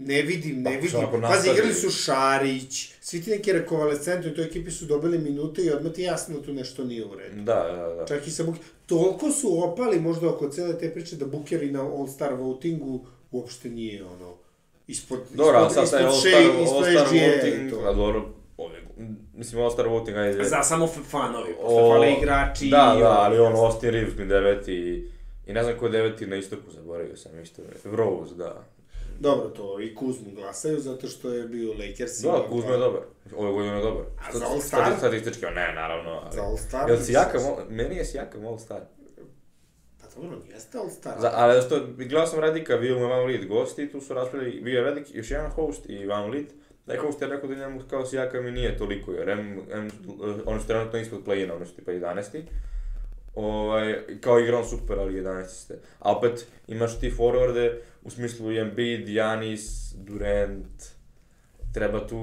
Ne 0.06 0.22
vidim, 0.22 0.56
ne 0.62 0.64
Pa, 0.64 0.70
vidim. 0.70 1.20
Pazi, 1.22 1.48
nastavi- 1.48 1.52
igrali 1.54 1.74
su 1.74 1.90
Šarić, 1.90 2.90
svi 3.00 3.22
ti 3.22 3.30
neki 3.30 3.52
rekovalescenti 3.52 4.28
u 4.28 4.34
toj 4.34 4.44
ekipi 4.44 4.70
su 4.70 4.84
dobili 4.84 5.18
minute 5.18 5.62
i 5.62 5.70
odmah 5.70 5.92
ti 5.92 6.02
jasno 6.02 6.38
da 6.38 6.42
tu 6.44 6.52
nešto 6.52 6.84
nije 6.84 7.04
u 7.04 7.14
redu. 7.14 7.42
Da, 7.42 7.54
da, 7.76 7.94
da. 7.94 8.04
Čak 8.06 8.26
i 8.26 8.30
sa 8.30 8.42
Buker. 8.42 8.62
Toliko 8.86 9.30
su 9.30 9.64
opali 9.64 10.00
možda 10.00 10.28
oko 10.28 10.48
cele 10.48 10.78
te 10.78 10.90
priče 10.90 11.16
da 11.16 11.26
Buker 11.26 11.62
i 11.62 11.70
na 11.70 11.80
All-Star 11.82 12.34
votingu 12.34 13.06
uopšte 13.30 13.68
nije 13.70 14.04
ono 14.04 14.34
ispod 14.86 15.18
Dobro, 15.34 15.66
ispod, 15.70 15.88
sad 15.88 16.00
ispod 16.00 16.62
ispod 16.62 16.84
All-Star 16.84 17.06
SGA 17.08 17.16
i 17.16 17.30
voting, 17.36 17.70
to. 17.70 17.88
a 17.88 17.92
dobro, 17.92 18.28
ove, 18.56 18.78
mislim 19.34 19.62
All-Star 19.62 19.88
voting, 19.88 20.16
ajde. 20.16 20.44
Za 20.44 20.62
samo 20.62 20.86
fanovi, 20.86 21.54
posle 21.62 21.80
fale 21.88 22.12
igrači. 22.12 22.68
Da, 22.68 22.96
da, 23.00 23.10
ali 23.10 23.38
on. 23.38 23.52
Austin 23.56 23.90
Reeves 23.90 24.16
mi 24.18 24.26
deveti 24.26 24.72
i, 24.72 25.08
i 25.46 25.52
ne 25.52 25.62
znam 25.64 25.78
ko 25.78 25.86
je 25.86 25.92
deveti 25.92 26.26
na 26.26 26.36
istoku, 26.36 26.70
zaboravio 26.70 27.16
sam 27.16 27.40
isto. 27.42 27.62
Rose, 27.84 28.34
da. 28.34 28.64
Dobro, 29.22 29.48
to 29.48 29.80
i 29.80 29.94
Kuzmu 29.94 30.30
glasaju 30.34 30.80
zato 30.80 31.06
što 31.06 31.32
je 31.32 31.48
bio 31.48 31.72
Lakers. 31.72 32.18
Da, 32.22 32.46
Kuzma 32.50 32.72
je 32.72 32.78
dobar. 32.78 33.02
Ove 33.36 33.52
godine 33.52 33.76
je 33.76 33.82
dobar. 33.82 34.04
A 34.28 34.38
za 34.38 34.46
All-Star? 34.46 34.80
stati- 34.84 34.98
Statistički, 34.98 35.44
ne, 35.54 35.72
naravno. 35.74 36.10
Ali... 36.10 36.34
Za 36.34 36.42
All-Star? 36.42 36.88
Jel 36.88 36.96
si 36.96 37.12
mislim, 37.12 37.14
jaka, 37.14 37.38
meni 37.68 37.96
je 37.96 38.04
Sijakam 38.04 38.46
All-Star. 38.46 38.80
Pa 40.00 40.20
dobro, 40.20 40.38
jeste 40.54 40.78
All-Star. 40.78 41.20
Za, 41.20 41.30
ali 41.34 41.62
što, 41.62 41.80
gledao 41.96 42.26
sam 42.26 42.40
Radika, 42.40 42.76
bio 42.76 42.98
mu 42.98 43.04
je 43.04 43.08
Van 43.08 43.24
Lit 43.26 43.48
gosti, 43.48 43.90
tu 43.92 44.00
su 44.00 44.14
raspravili, 44.14 44.60
bio 44.60 44.78
je 44.78 44.84
Radik, 44.84 45.14
još 45.14 45.30
jedan 45.30 45.50
host 45.50 45.88
i 45.88 46.06
Van 46.06 46.30
Lit. 46.30 46.52
Taj 46.86 46.96
host 46.96 47.22
je 47.22 47.28
rekao 47.28 47.48
da 47.48 47.54
njemu 47.54 47.80
kao 47.90 48.06
Sijakam 48.06 48.46
i 48.46 48.52
nije 48.52 48.78
toliko, 48.78 49.12
jer 49.12 49.28
em, 49.28 49.60
em, 49.72 49.90
oni 50.46 50.60
su 50.60 50.66
trenutno 50.66 50.98
ispod 50.98 51.20
play-ina, 51.26 51.56
oni 51.56 51.66
su 51.66 51.76
tipa 51.76 51.92
11. 51.92 52.42
Ovaj, 53.34 54.04
kao 54.20 54.40
igra 54.40 54.58
on 54.58 54.68
super, 54.68 54.98
ali 54.98 55.22
11 55.22 55.46
ste. 55.46 55.78
A 55.98 56.16
opet 56.16 56.46
imaš 56.68 57.00
ti 57.00 57.10
forwarde, 57.10 57.78
u 58.02 58.10
smislu 58.10 58.52
Embiid, 58.52 59.08
Janis, 59.08 59.92
Durant, 59.94 60.82
treba 61.74 62.06
tu... 62.06 62.16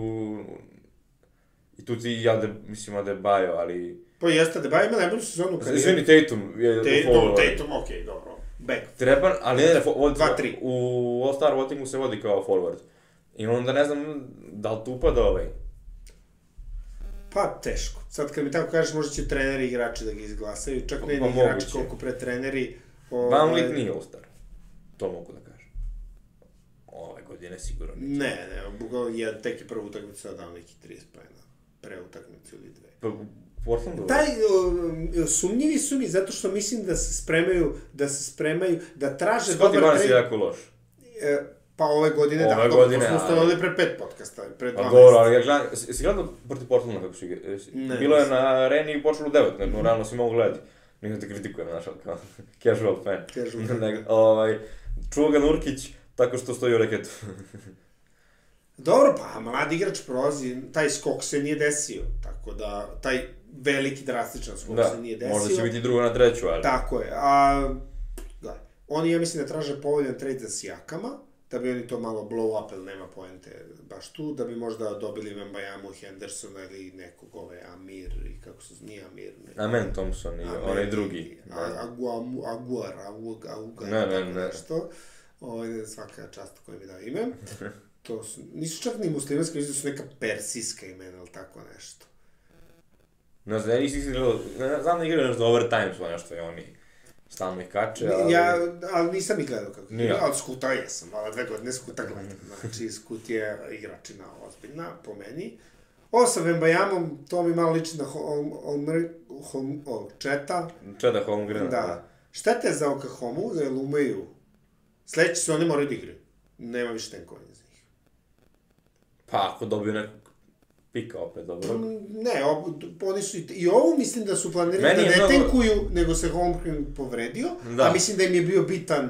I 1.78 1.86
tu 1.86 2.00
ti 2.00 2.20
ja, 2.24 2.36
de, 2.36 2.50
mislim, 2.68 2.98
Adebayo, 2.98 3.54
ali... 3.58 4.04
Pa 4.20 4.30
jeste, 4.30 4.60
ba 4.60 4.84
ima 4.84 4.98
najbolju 4.98 5.22
sezonu 5.22 5.60
kad 5.60 5.76
Izvini, 5.76 6.06
Tatum 6.06 6.54
je 6.58 6.84
Te, 6.84 7.04
dobro, 7.04 7.22
forwardu. 7.22 7.36
Tatum, 7.36 7.72
okej, 7.84 8.04
dobro. 8.04 8.38
Back. 8.60 8.82
Treba, 8.98 9.36
ali 9.42 9.62
ne, 9.62 9.74
Dva, 10.16 10.36
tri. 10.38 10.58
u 10.62 11.24
All-Star 11.26 11.56
votingu 11.56 11.86
se 11.86 11.98
vodi 11.98 12.22
kao 12.22 12.46
forward. 12.48 12.78
I 13.38 13.48
onda 13.48 13.74
ne 13.74 13.86
znam 13.86 14.28
da 14.52 14.72
li 14.72 14.86
tu 14.86 14.92
upada 14.92 15.24
ovaj. 15.24 15.46
Pa, 17.34 17.60
teško. 17.64 18.02
Sad 18.10 18.32
kad 18.32 18.44
mi 18.44 18.52
tako 18.52 18.72
kažeš, 18.72 18.94
možda 18.94 19.14
će 19.14 19.28
treneri 19.28 19.64
i 19.64 19.68
igrači 19.68 20.06
da 20.06 20.14
ga 20.14 20.22
izglasaju. 20.22 20.88
Čak 20.88 21.00
ne 21.08 21.20
Pa, 21.20 21.26
ni 21.26 21.32
igrači 21.32 21.54
moguće. 21.54 21.72
koliko 21.72 21.98
pre 21.98 22.18
treneri. 22.18 22.78
Van 23.12 23.54
Lit 23.54 23.76
nije 23.76 23.92
All-Star. 23.92 24.24
To 24.98 25.12
mogu 25.12 25.34
da 25.34 25.40
kažem. 25.40 25.70
Ove 26.88 27.22
godine 27.24 27.60
sigurno 27.60 27.94
neće. 27.98 28.20
Ne, 28.20 28.48
ne, 28.50 28.78
bukvalno 28.80 29.10
je 29.10 29.42
tek 29.42 29.62
je 29.62 29.68
prvu 29.68 29.86
utakmicu 29.86 30.22
sad 30.22 30.38
dao 30.38 30.52
neki 30.52 30.74
30 30.88 31.00
pojena. 31.14 31.42
Pre 31.82 32.02
utakmicu 32.02 32.56
ili 32.56 32.74
dve. 32.74 32.90
Pa, 33.00 33.12
Portlandu? 33.66 34.08
Taj, 34.08 34.28
o, 35.24 35.28
sumnjivi 35.28 35.78
su 35.78 35.98
mi 35.98 36.08
zato 36.08 36.32
što 36.32 36.52
mislim 36.52 36.84
da 36.84 36.96
se 36.96 37.14
spremaju, 37.14 37.76
da 37.94 38.10
se 38.10 38.32
spremaju, 38.32 38.80
da 38.96 39.18
traže 39.18 39.52
Scottie 39.52 39.68
dobar 39.68 39.82
Barnes 39.82 40.04
je 40.04 40.10
jako 40.10 40.36
loš. 40.36 40.58
E, 41.22 41.38
pa 41.80 41.86
ove 41.86 42.10
godine, 42.10 42.46
Ove 42.46 42.68
da, 42.68 42.76
godine, 42.76 43.06
to 43.06 43.08
smo 43.08 43.18
ustanovili 43.18 43.60
pre 43.60 43.76
pet 43.76 43.98
podcasta, 44.00 44.42
pre 44.60 44.72
dva 44.72 44.84
Pa 44.84 44.90
dobro, 44.90 45.18
ali 45.18 45.36
ja 45.36 45.42
gledam, 45.42 45.68
si 45.74 45.94
si 45.94 46.04
gledao 46.04 46.28
protiv 46.48 46.68
Portlanda 46.68 47.02
kako 47.02 47.14
su 47.14 47.26
igrali? 47.26 47.60
Ne, 47.74 47.98
Bilo 47.98 48.18
je 48.18 48.28
na 48.28 48.38
areni 48.38 48.94
i 48.94 49.04
počelo 49.04 49.28
u 49.28 49.32
devet, 49.32 49.60
ne, 49.60 49.68
no, 49.68 49.82
realno 49.82 50.06
si 50.06 50.16
mogu 50.16 50.36
gledati. 50.36 50.60
Nisam 51.02 51.22
te 51.22 51.28
kritikujem, 51.28 51.70
znaš, 51.70 51.86
kao 52.04 52.18
casual 52.64 52.96
fan. 53.04 53.18
Casual 53.34 53.66
fan, 53.68 53.80
da. 53.80 54.14
ovaj, 54.14 54.60
čuo 55.14 55.30
ga 55.30 55.40
Nurkić 55.40 55.90
tako 56.16 56.38
što 56.38 56.54
stoji 56.54 56.76
u 56.76 56.78
reketu. 56.78 57.10
Dobro, 58.78 59.16
pa 59.18 59.40
mlad 59.40 59.72
igrač 59.72 60.00
prolazi, 60.06 60.58
taj 60.74 60.90
skok 60.90 61.24
se 61.24 61.40
nije 61.40 61.56
desio, 61.56 62.02
tako 62.24 62.52
da, 62.52 63.00
taj 63.02 63.28
veliki 63.62 64.04
drastičan 64.04 64.58
skok 64.58 64.76
da, 64.76 64.84
se 64.84 65.02
nije 65.02 65.18
desio. 65.18 65.34
možda 65.34 65.56
će 65.56 65.62
biti 65.62 65.82
drugo 65.82 66.02
na 66.02 66.14
treću, 66.14 66.48
ali... 66.48 66.64
Tako 66.64 67.00
je, 67.00 67.12
a, 67.14 67.70
gledaj, 68.42 68.60
oni, 68.88 69.12
ja 69.12 69.20
mislim 69.20 69.44
da 69.44 69.50
traže 69.50 69.82
povoljan 69.82 70.18
trade 70.20 70.40
za 70.40 70.50
Sijakama, 70.50 71.29
da 71.52 71.60
bi 71.60 71.72
oni 71.72 71.88
to 71.88 72.00
malo 72.00 72.30
blow 72.30 72.66
up, 72.66 72.72
ili 72.72 72.86
nema 72.86 73.08
poente 73.08 73.66
baš 73.90 74.14
tu, 74.14 74.34
da 74.34 74.46
bi 74.46 74.56
možda 74.56 74.90
dobili 74.90 75.34
Vembajamu, 75.34 75.92
Hendersona 75.92 76.64
ili 76.64 76.92
nekog 76.92 77.36
ove 77.36 77.62
Amir, 77.74 78.12
i 78.26 78.42
kako 78.42 78.62
se 78.62 78.74
nije 78.82 79.04
Amir, 79.12 79.34
ne. 79.46 79.64
Amen 79.64 79.94
Thompson 79.94 80.40
i 80.40 80.44
onaj 80.44 80.86
drugi. 80.86 81.38
A, 81.52 81.88
Aguam, 81.88 82.38
Aguar, 82.46 82.94
Aguar, 83.00 83.38
Aguar, 83.48 83.90
Ne, 83.92 84.08
ne, 84.08 84.26
ne. 84.26 84.34
nešto. 84.34 84.90
Ovo 85.40 85.86
svaka 85.86 86.28
čast 86.32 86.60
koji 86.66 86.80
mi 86.80 86.86
dao 86.86 87.00
ime. 87.00 87.28
To 88.04 88.24
su, 88.24 88.42
nisu 88.54 88.84
čak 88.84 88.94
ni 89.00 89.10
muslimanske, 89.10 89.58
mislim 89.58 89.74
da 89.74 89.80
su 89.80 89.88
neka 89.88 90.04
persijska 90.20 90.86
imena, 90.86 91.18
ili 91.18 91.28
tako 91.32 91.60
nešto. 91.74 92.06
Ne 93.46 93.60
znam, 93.60 93.76
ja 93.76 93.80
nisam 93.82 94.00
igrao, 94.00 94.40
znam 94.82 95.00
da 95.00 95.06
igraju 95.06 95.28
nešto 95.28 95.46
overtime 95.46 95.94
su 95.98 96.04
nešto 96.04 96.36
i 96.36 96.40
oni 96.40 96.79
stalno 97.30 97.62
ih 97.62 97.70
kače, 97.70 98.08
ali... 98.08 98.34
Ja, 98.34 98.58
ali 98.94 99.12
nisam 99.12 99.40
ih 99.40 99.48
gledao 99.48 99.74
kako. 99.74 99.88
Ni 99.94 100.06
ja. 100.06 100.26
Od 100.26 100.38
Skuta 100.38 100.72
jesam, 100.72 101.10
ali 101.14 101.34
dve 101.34 101.46
godine 101.46 101.72
Skuta 101.72 102.04
gledam. 102.04 102.38
Znači, 102.62 102.90
Skut 102.90 103.30
je 103.30 103.60
igračina 103.72 104.26
ozbiljna, 104.48 104.90
po 105.06 105.16
meni. 105.16 105.58
Ovo 106.12 106.28
sa 106.28 106.42
Vembajamom, 106.42 107.26
to 107.30 107.44
mi 107.44 107.56
malo 107.56 107.72
liči 107.72 107.98
na 107.98 108.04
Hol, 108.04 108.50
Holmr, 108.64 109.10
Holm, 109.52 109.84
o, 109.86 110.10
Četa. 110.18 110.70
Čeda 111.00 111.24
Holmgren. 111.26 111.70
Da. 111.70 112.10
Šteta 112.32 112.68
je 112.68 112.74
za 112.74 112.90
Oklahomu, 112.90 113.52
jer 113.56 113.74
umeju. 113.74 114.26
Sledeći 115.06 115.42
se 115.42 115.54
oni 115.54 115.66
moraju 115.66 115.88
da 115.88 115.96
igraju. 115.96 116.18
Nema 116.58 116.92
više 116.92 117.12
tenkovanja 117.12 117.54
za 117.54 117.64
njih. 117.72 117.84
Pa 119.26 119.54
ako 119.56 119.66
dobiju 119.66 119.94
nekog 119.94 120.19
pika 120.92 121.20
opet, 121.20 121.46
dobro. 121.46 121.78
Ne, 122.10 122.44
ob, 122.46 122.74
oni 123.04 123.22
su 123.22 123.38
i, 123.38 123.46
i 123.50 123.68
ovo 123.68 123.98
mislim 123.98 124.26
da 124.26 124.36
su 124.36 124.52
planirali 124.52 124.84
Meni 124.86 125.04
da 125.04 125.10
ne 125.10 125.16
mnogo- 125.18 125.28
tenkuju, 125.30 125.90
nego 125.92 126.14
se 126.14 126.30
Holmgren 126.30 126.86
povredio, 126.96 127.48
Da. 127.78 127.84
a 127.84 127.94
mislim 127.94 128.18
da 128.18 128.24
im 128.24 128.36
je 128.36 128.42
bio 128.42 128.64
bitan 128.64 129.10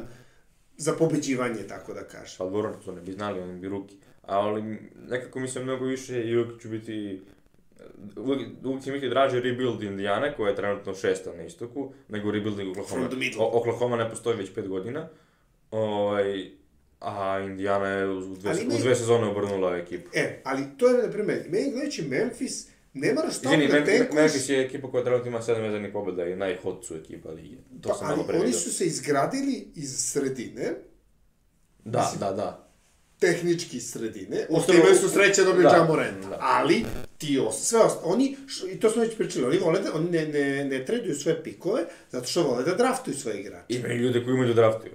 za 0.78 0.94
pobeđivanje, 0.94 1.64
tako 1.64 1.94
da 1.94 2.04
kažem. 2.04 2.36
Pa 2.38 2.44
dobro, 2.46 2.74
to 2.86 2.92
ne 2.92 3.02
bi 3.02 3.12
znali, 3.12 3.40
oni 3.40 3.60
bi 3.60 3.70
ruki. 3.70 3.96
Ali 4.22 4.62
nekako 5.10 5.40
mislim 5.40 5.64
mnogo 5.64 5.86
više 5.86 6.24
i 6.24 6.38
uvijek 6.38 6.62
ću 6.62 6.70
biti 6.70 7.22
uvijek, 8.18 8.50
će 8.84 8.92
mi 8.92 8.98
biti 8.98 9.10
draže 9.10 9.40
rebuild 9.40 9.84
Indijane, 9.84 10.36
koja 10.36 10.50
je 10.50 10.56
trenutno 10.56 10.96
šesta 10.96 11.34
na 11.34 11.44
istoku, 11.44 11.94
nego 12.10 12.32
rebuilding 12.32 12.72
Oklahoma. 12.72 13.10
Oklahoma 13.40 13.98
ne 13.98 14.10
postoji 14.10 14.38
već 14.38 14.54
pet 14.56 14.68
godina. 14.68 15.08
Ovaj, 15.72 16.52
a 17.00 17.40
Indijana 17.42 17.88
je 17.88 18.08
u 18.08 18.36
dve, 18.36 18.50
Ali 18.50 18.68
u 18.68 18.78
dve 18.78 18.96
sezone 18.96 19.28
obrnula 19.28 19.78
ekipu. 19.78 20.10
E, 20.14 20.42
ali 20.44 20.64
to 20.78 20.88
je, 20.88 21.04
na 21.04 21.12
primjer, 21.12 21.44
meni 21.50 21.72
gledajući 21.72 22.02
Memphis, 22.02 22.66
ne 22.94 23.14
moraš 23.14 23.34
stalno 23.34 23.56
Izvini, 23.56 23.72
da 23.72 23.80
Mem- 23.82 23.86
tenkuješ, 23.88 24.14
Memphis 24.16 24.50
je 24.50 24.62
ekipa 24.62 24.92
koja 24.92 25.04
trenutno 25.04 25.28
ima 25.28 25.42
sedam 25.42 25.64
vezanih 25.64 25.92
pobjeda 25.94 26.26
i 26.26 26.36
najhot 26.36 26.86
su 26.86 26.96
ekipa 26.96 27.30
lige. 27.30 27.56
To 27.82 27.90
pa, 27.90 27.96
sam 27.96 28.08
ali 28.10 28.40
oni 28.40 28.54
su 28.54 28.74
se 28.74 28.86
izgradili 28.86 29.68
iz 29.76 29.96
sredine, 30.02 30.74
Da, 31.86 32.14
da, 32.20 32.32
da. 32.32 32.70
tehnički 33.20 33.78
iz 33.78 33.92
sredine, 33.92 34.46
Upravo, 34.50 34.74
imali 34.76 34.96
su 34.96 35.10
sreće 35.10 35.44
dobiju 35.44 35.64
da, 35.64 35.70
Jamorenta, 35.70 36.30
da. 36.30 36.38
ali 36.42 36.86
ti 37.18 37.40
os, 37.40 37.56
sve 37.60 37.80
osta, 37.80 38.00
oni, 38.04 38.38
š- 38.48 38.68
i 38.68 38.80
to 38.80 38.90
smo 38.90 39.02
već 39.02 39.16
pričali, 39.18 39.46
oni 39.46 39.58
vole 39.58 39.80
da, 39.80 39.94
oni 39.94 40.12
ne, 40.12 40.28
ne, 40.28 40.66
ne 40.66 40.86
traduju 40.86 41.16
sve 41.16 41.44
pikove, 41.44 41.82
zato 42.10 42.28
što 42.28 42.44
vole 42.44 42.64
da 42.64 42.76
draftuju 42.76 43.16
svoje 43.16 43.40
igrače. 43.40 43.66
Imaju 43.70 43.98
ljude 43.98 44.24
koji 44.24 44.34
imaju 44.34 44.48
da 44.48 44.62
draftuju. 44.62 44.92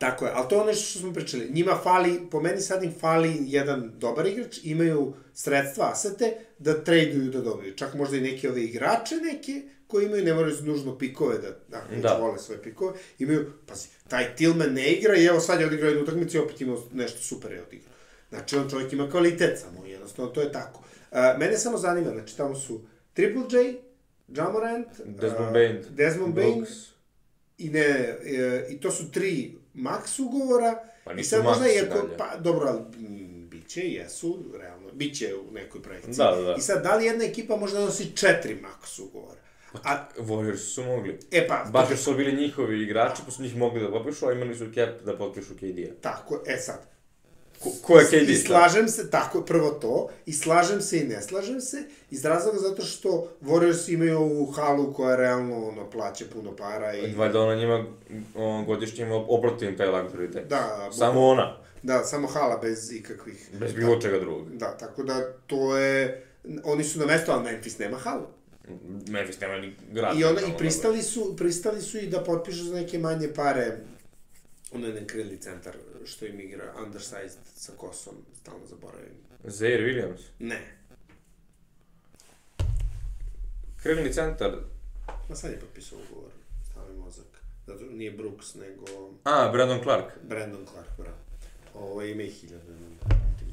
Tako 0.00 0.24
je, 0.26 0.32
ali 0.34 0.48
to 0.48 0.54
je 0.54 0.60
ono 0.60 0.74
što 0.74 0.98
smo 0.98 1.12
pričali. 1.12 1.50
Njima 1.50 1.78
fali, 1.82 2.20
po 2.30 2.40
meni 2.40 2.60
sad 2.60 2.82
im 2.82 2.92
fali 3.00 3.36
jedan 3.40 3.92
dobar 3.98 4.26
igrač, 4.26 4.58
imaju 4.62 5.14
sredstva, 5.34 5.90
asete, 5.92 6.34
da 6.58 6.84
traduju 6.84 7.30
da 7.30 7.40
dobiju. 7.40 7.76
Čak 7.76 7.94
možda 7.94 8.16
i 8.16 8.20
neke 8.20 8.50
ove 8.50 8.62
igrače 8.64 9.14
neke, 9.16 9.62
koji 9.86 10.06
imaju, 10.06 10.24
ne 10.24 10.34
moraju 10.34 10.56
nužno 10.62 10.98
pikove 10.98 11.38
da, 11.38 11.48
da, 11.68 11.84
Da. 11.96 12.08
da. 12.08 12.18
vole 12.20 12.38
svoje 12.38 12.62
pikove, 12.62 12.92
imaju, 13.18 13.52
pazi, 13.66 13.88
taj 14.08 14.36
Tillman 14.36 14.72
ne 14.72 14.92
igra 14.92 15.16
i 15.16 15.24
evo 15.24 15.40
sad 15.40 15.60
je 15.60 15.66
odigrao 15.66 15.88
jednu 15.88 16.02
utakmicu 16.02 16.36
i 16.36 16.40
opet 16.40 16.60
imao 16.60 16.82
nešto 16.92 17.18
super 17.22 17.52
je 17.52 17.62
odigrao. 17.62 17.94
Znači, 18.28 18.56
on 18.56 18.70
čovjek 18.70 18.92
ima 18.92 19.10
kvalitet 19.10 19.58
samo, 19.58 19.86
jednostavno, 19.86 20.30
to 20.30 20.40
je 20.40 20.52
tako. 20.52 20.78
Uh, 21.10 21.18
mene 21.38 21.56
samo 21.58 21.78
zanima, 21.78 22.10
znači, 22.10 22.36
tamo 22.36 22.54
su 22.54 22.80
Triple 23.14 23.42
J, 23.50 23.74
Jamorant, 24.28 24.88
Desmond 25.04 25.46
uh, 25.46 25.52
Bain, 25.52 25.82
Desmond 25.90 26.34
Bain, 26.34 26.54
Brooks. 26.54 26.72
i 27.58 27.70
ne, 27.70 27.80
e, 28.24 28.66
i 28.70 28.80
to 28.80 28.90
su 28.90 29.10
tri 29.10 29.59
max 29.74 30.18
ugovora, 30.22 30.84
Pa 31.04 31.12
i 31.12 31.24
sad 31.24 31.44
možda 31.44 31.64
iako, 31.68 32.08
pa 32.18 32.36
dobro, 32.36 32.68
ali 32.68 32.80
mm, 32.80 33.48
biće, 33.48 33.80
jesu, 33.80 34.44
realno, 34.60 34.88
biće 34.92 35.34
u 35.48 35.52
nekoj 35.52 35.82
projekciji. 35.82 36.14
Da, 36.14 36.30
da, 36.36 36.42
da. 36.42 36.54
I 36.58 36.60
sad, 36.60 36.82
da 36.82 36.96
li 36.96 37.04
jedna 37.04 37.24
ekipa 37.24 37.56
možda 37.56 37.80
nosi 37.80 38.16
četiri 38.16 38.58
max 38.62 39.02
ugovora? 39.02 39.40
A, 39.84 40.08
Warriors 40.18 40.56
su 40.56 40.84
mogli. 40.84 41.18
e 41.30 41.46
pa, 41.48 41.64
Baš 41.72 41.88
su 42.00 42.14
bili 42.14 42.36
njihovi 42.36 42.82
igrači, 42.82 43.22
pa 43.24 43.30
su 43.30 43.42
njih 43.42 43.56
mogli 43.56 43.80
da 43.80 43.90
potpišu, 43.90 44.26
a 44.26 44.32
imali 44.32 44.54
su 44.54 44.66
cap 44.74 45.02
da 45.04 45.16
potpišu 45.16 45.54
KD-a. 45.54 46.00
tako, 46.00 46.42
e 46.46 46.56
sad, 46.56 46.89
Ko, 47.62 47.70
ko 47.82 47.98
je 47.98 48.06
KD? 48.06 48.30
I 48.30 48.36
slažem 48.36 48.88
se, 48.88 49.10
tako, 49.10 49.42
prvo 49.42 49.70
to, 49.70 50.08
i 50.26 50.32
slažem 50.32 50.80
se 50.80 50.98
i 50.98 51.04
ne 51.04 51.22
slažem 51.22 51.60
se, 51.60 51.82
iz 52.10 52.24
razloga 52.24 52.58
zato 52.58 52.82
što 52.82 53.28
Warriors 53.42 53.92
imaju 53.92 54.18
ovu 54.18 54.46
halu 54.46 54.92
koja 54.92 55.16
realno, 55.16 55.68
ono, 55.68 55.90
plaća 55.90 56.24
puno 56.32 56.56
para 56.56 56.94
i... 56.94 57.14
Valjda 57.14 57.40
ona 57.40 57.54
njima 57.54 57.84
on, 58.34 58.64
godišnje 58.64 59.04
ima 59.04 59.16
oprotim 59.16 59.76
taj 59.76 59.86
luxury 59.86 60.32
tax. 60.32 60.46
Da, 60.48 60.88
Samo 60.92 61.26
ona, 61.26 61.56
Da, 61.82 62.04
samo 62.04 62.28
hala 62.28 62.58
bez 62.58 62.92
ikakvih... 62.92 63.50
bez 63.52 63.72
bilo 63.72 64.00
čega 64.00 64.18
drugog. 64.18 64.50
Da, 64.56 64.76
tako 64.76 65.02
da 65.02 65.32
to 65.46 65.76
je... 65.76 66.26
Oni 66.64 66.84
su 66.84 66.98
na 66.98 67.06
mesto, 67.06 67.32
ali 67.32 67.44
Memphis 67.44 67.78
nema 67.78 67.96
halu. 67.96 68.26
Memphis 69.08 69.40
nema 69.40 69.58
ni 69.58 69.74
grad. 69.92 70.18
I 70.18 70.24
onda 70.24 70.40
i 70.40 70.58
pristali 70.58 71.02
su, 71.02 71.36
pristali 71.36 71.82
su 71.82 71.98
i 71.98 72.06
da 72.06 72.24
potpišu 72.24 72.64
za 72.64 72.74
neke 72.74 72.98
manje 72.98 73.28
pare 73.34 73.76
onaj 74.72 74.90
jedan 74.90 75.06
krilni 75.06 75.36
centar 75.36 75.76
što 76.06 76.26
im 76.26 76.40
igra 76.40 76.74
undersized 76.84 77.44
sa 77.54 77.72
kosom, 77.76 78.14
stalno 78.40 78.66
zaboravim. 78.66 79.14
Zaire 79.44 79.84
Williams. 79.84 80.20
Ne. 80.38 80.76
Krilni 83.82 84.12
centar. 84.12 84.52
Ma 85.28 85.36
sad 85.36 85.50
je 85.50 85.60
potpisao 85.60 85.98
ugovor, 86.10 86.30
stavi 86.70 86.96
mozak. 86.96 87.26
Zato 87.66 87.84
nije 87.84 88.10
Brooks, 88.10 88.54
nego 88.54 88.84
A, 89.24 89.50
Brandon 89.52 89.82
Clark. 89.82 90.12
Brandon 90.22 90.66
Clark, 90.66 90.88
bravo. 90.98 91.16
Ovo 91.74 92.02
ima 92.02 92.22
i 92.22 92.30
hiljadu. 92.30 92.72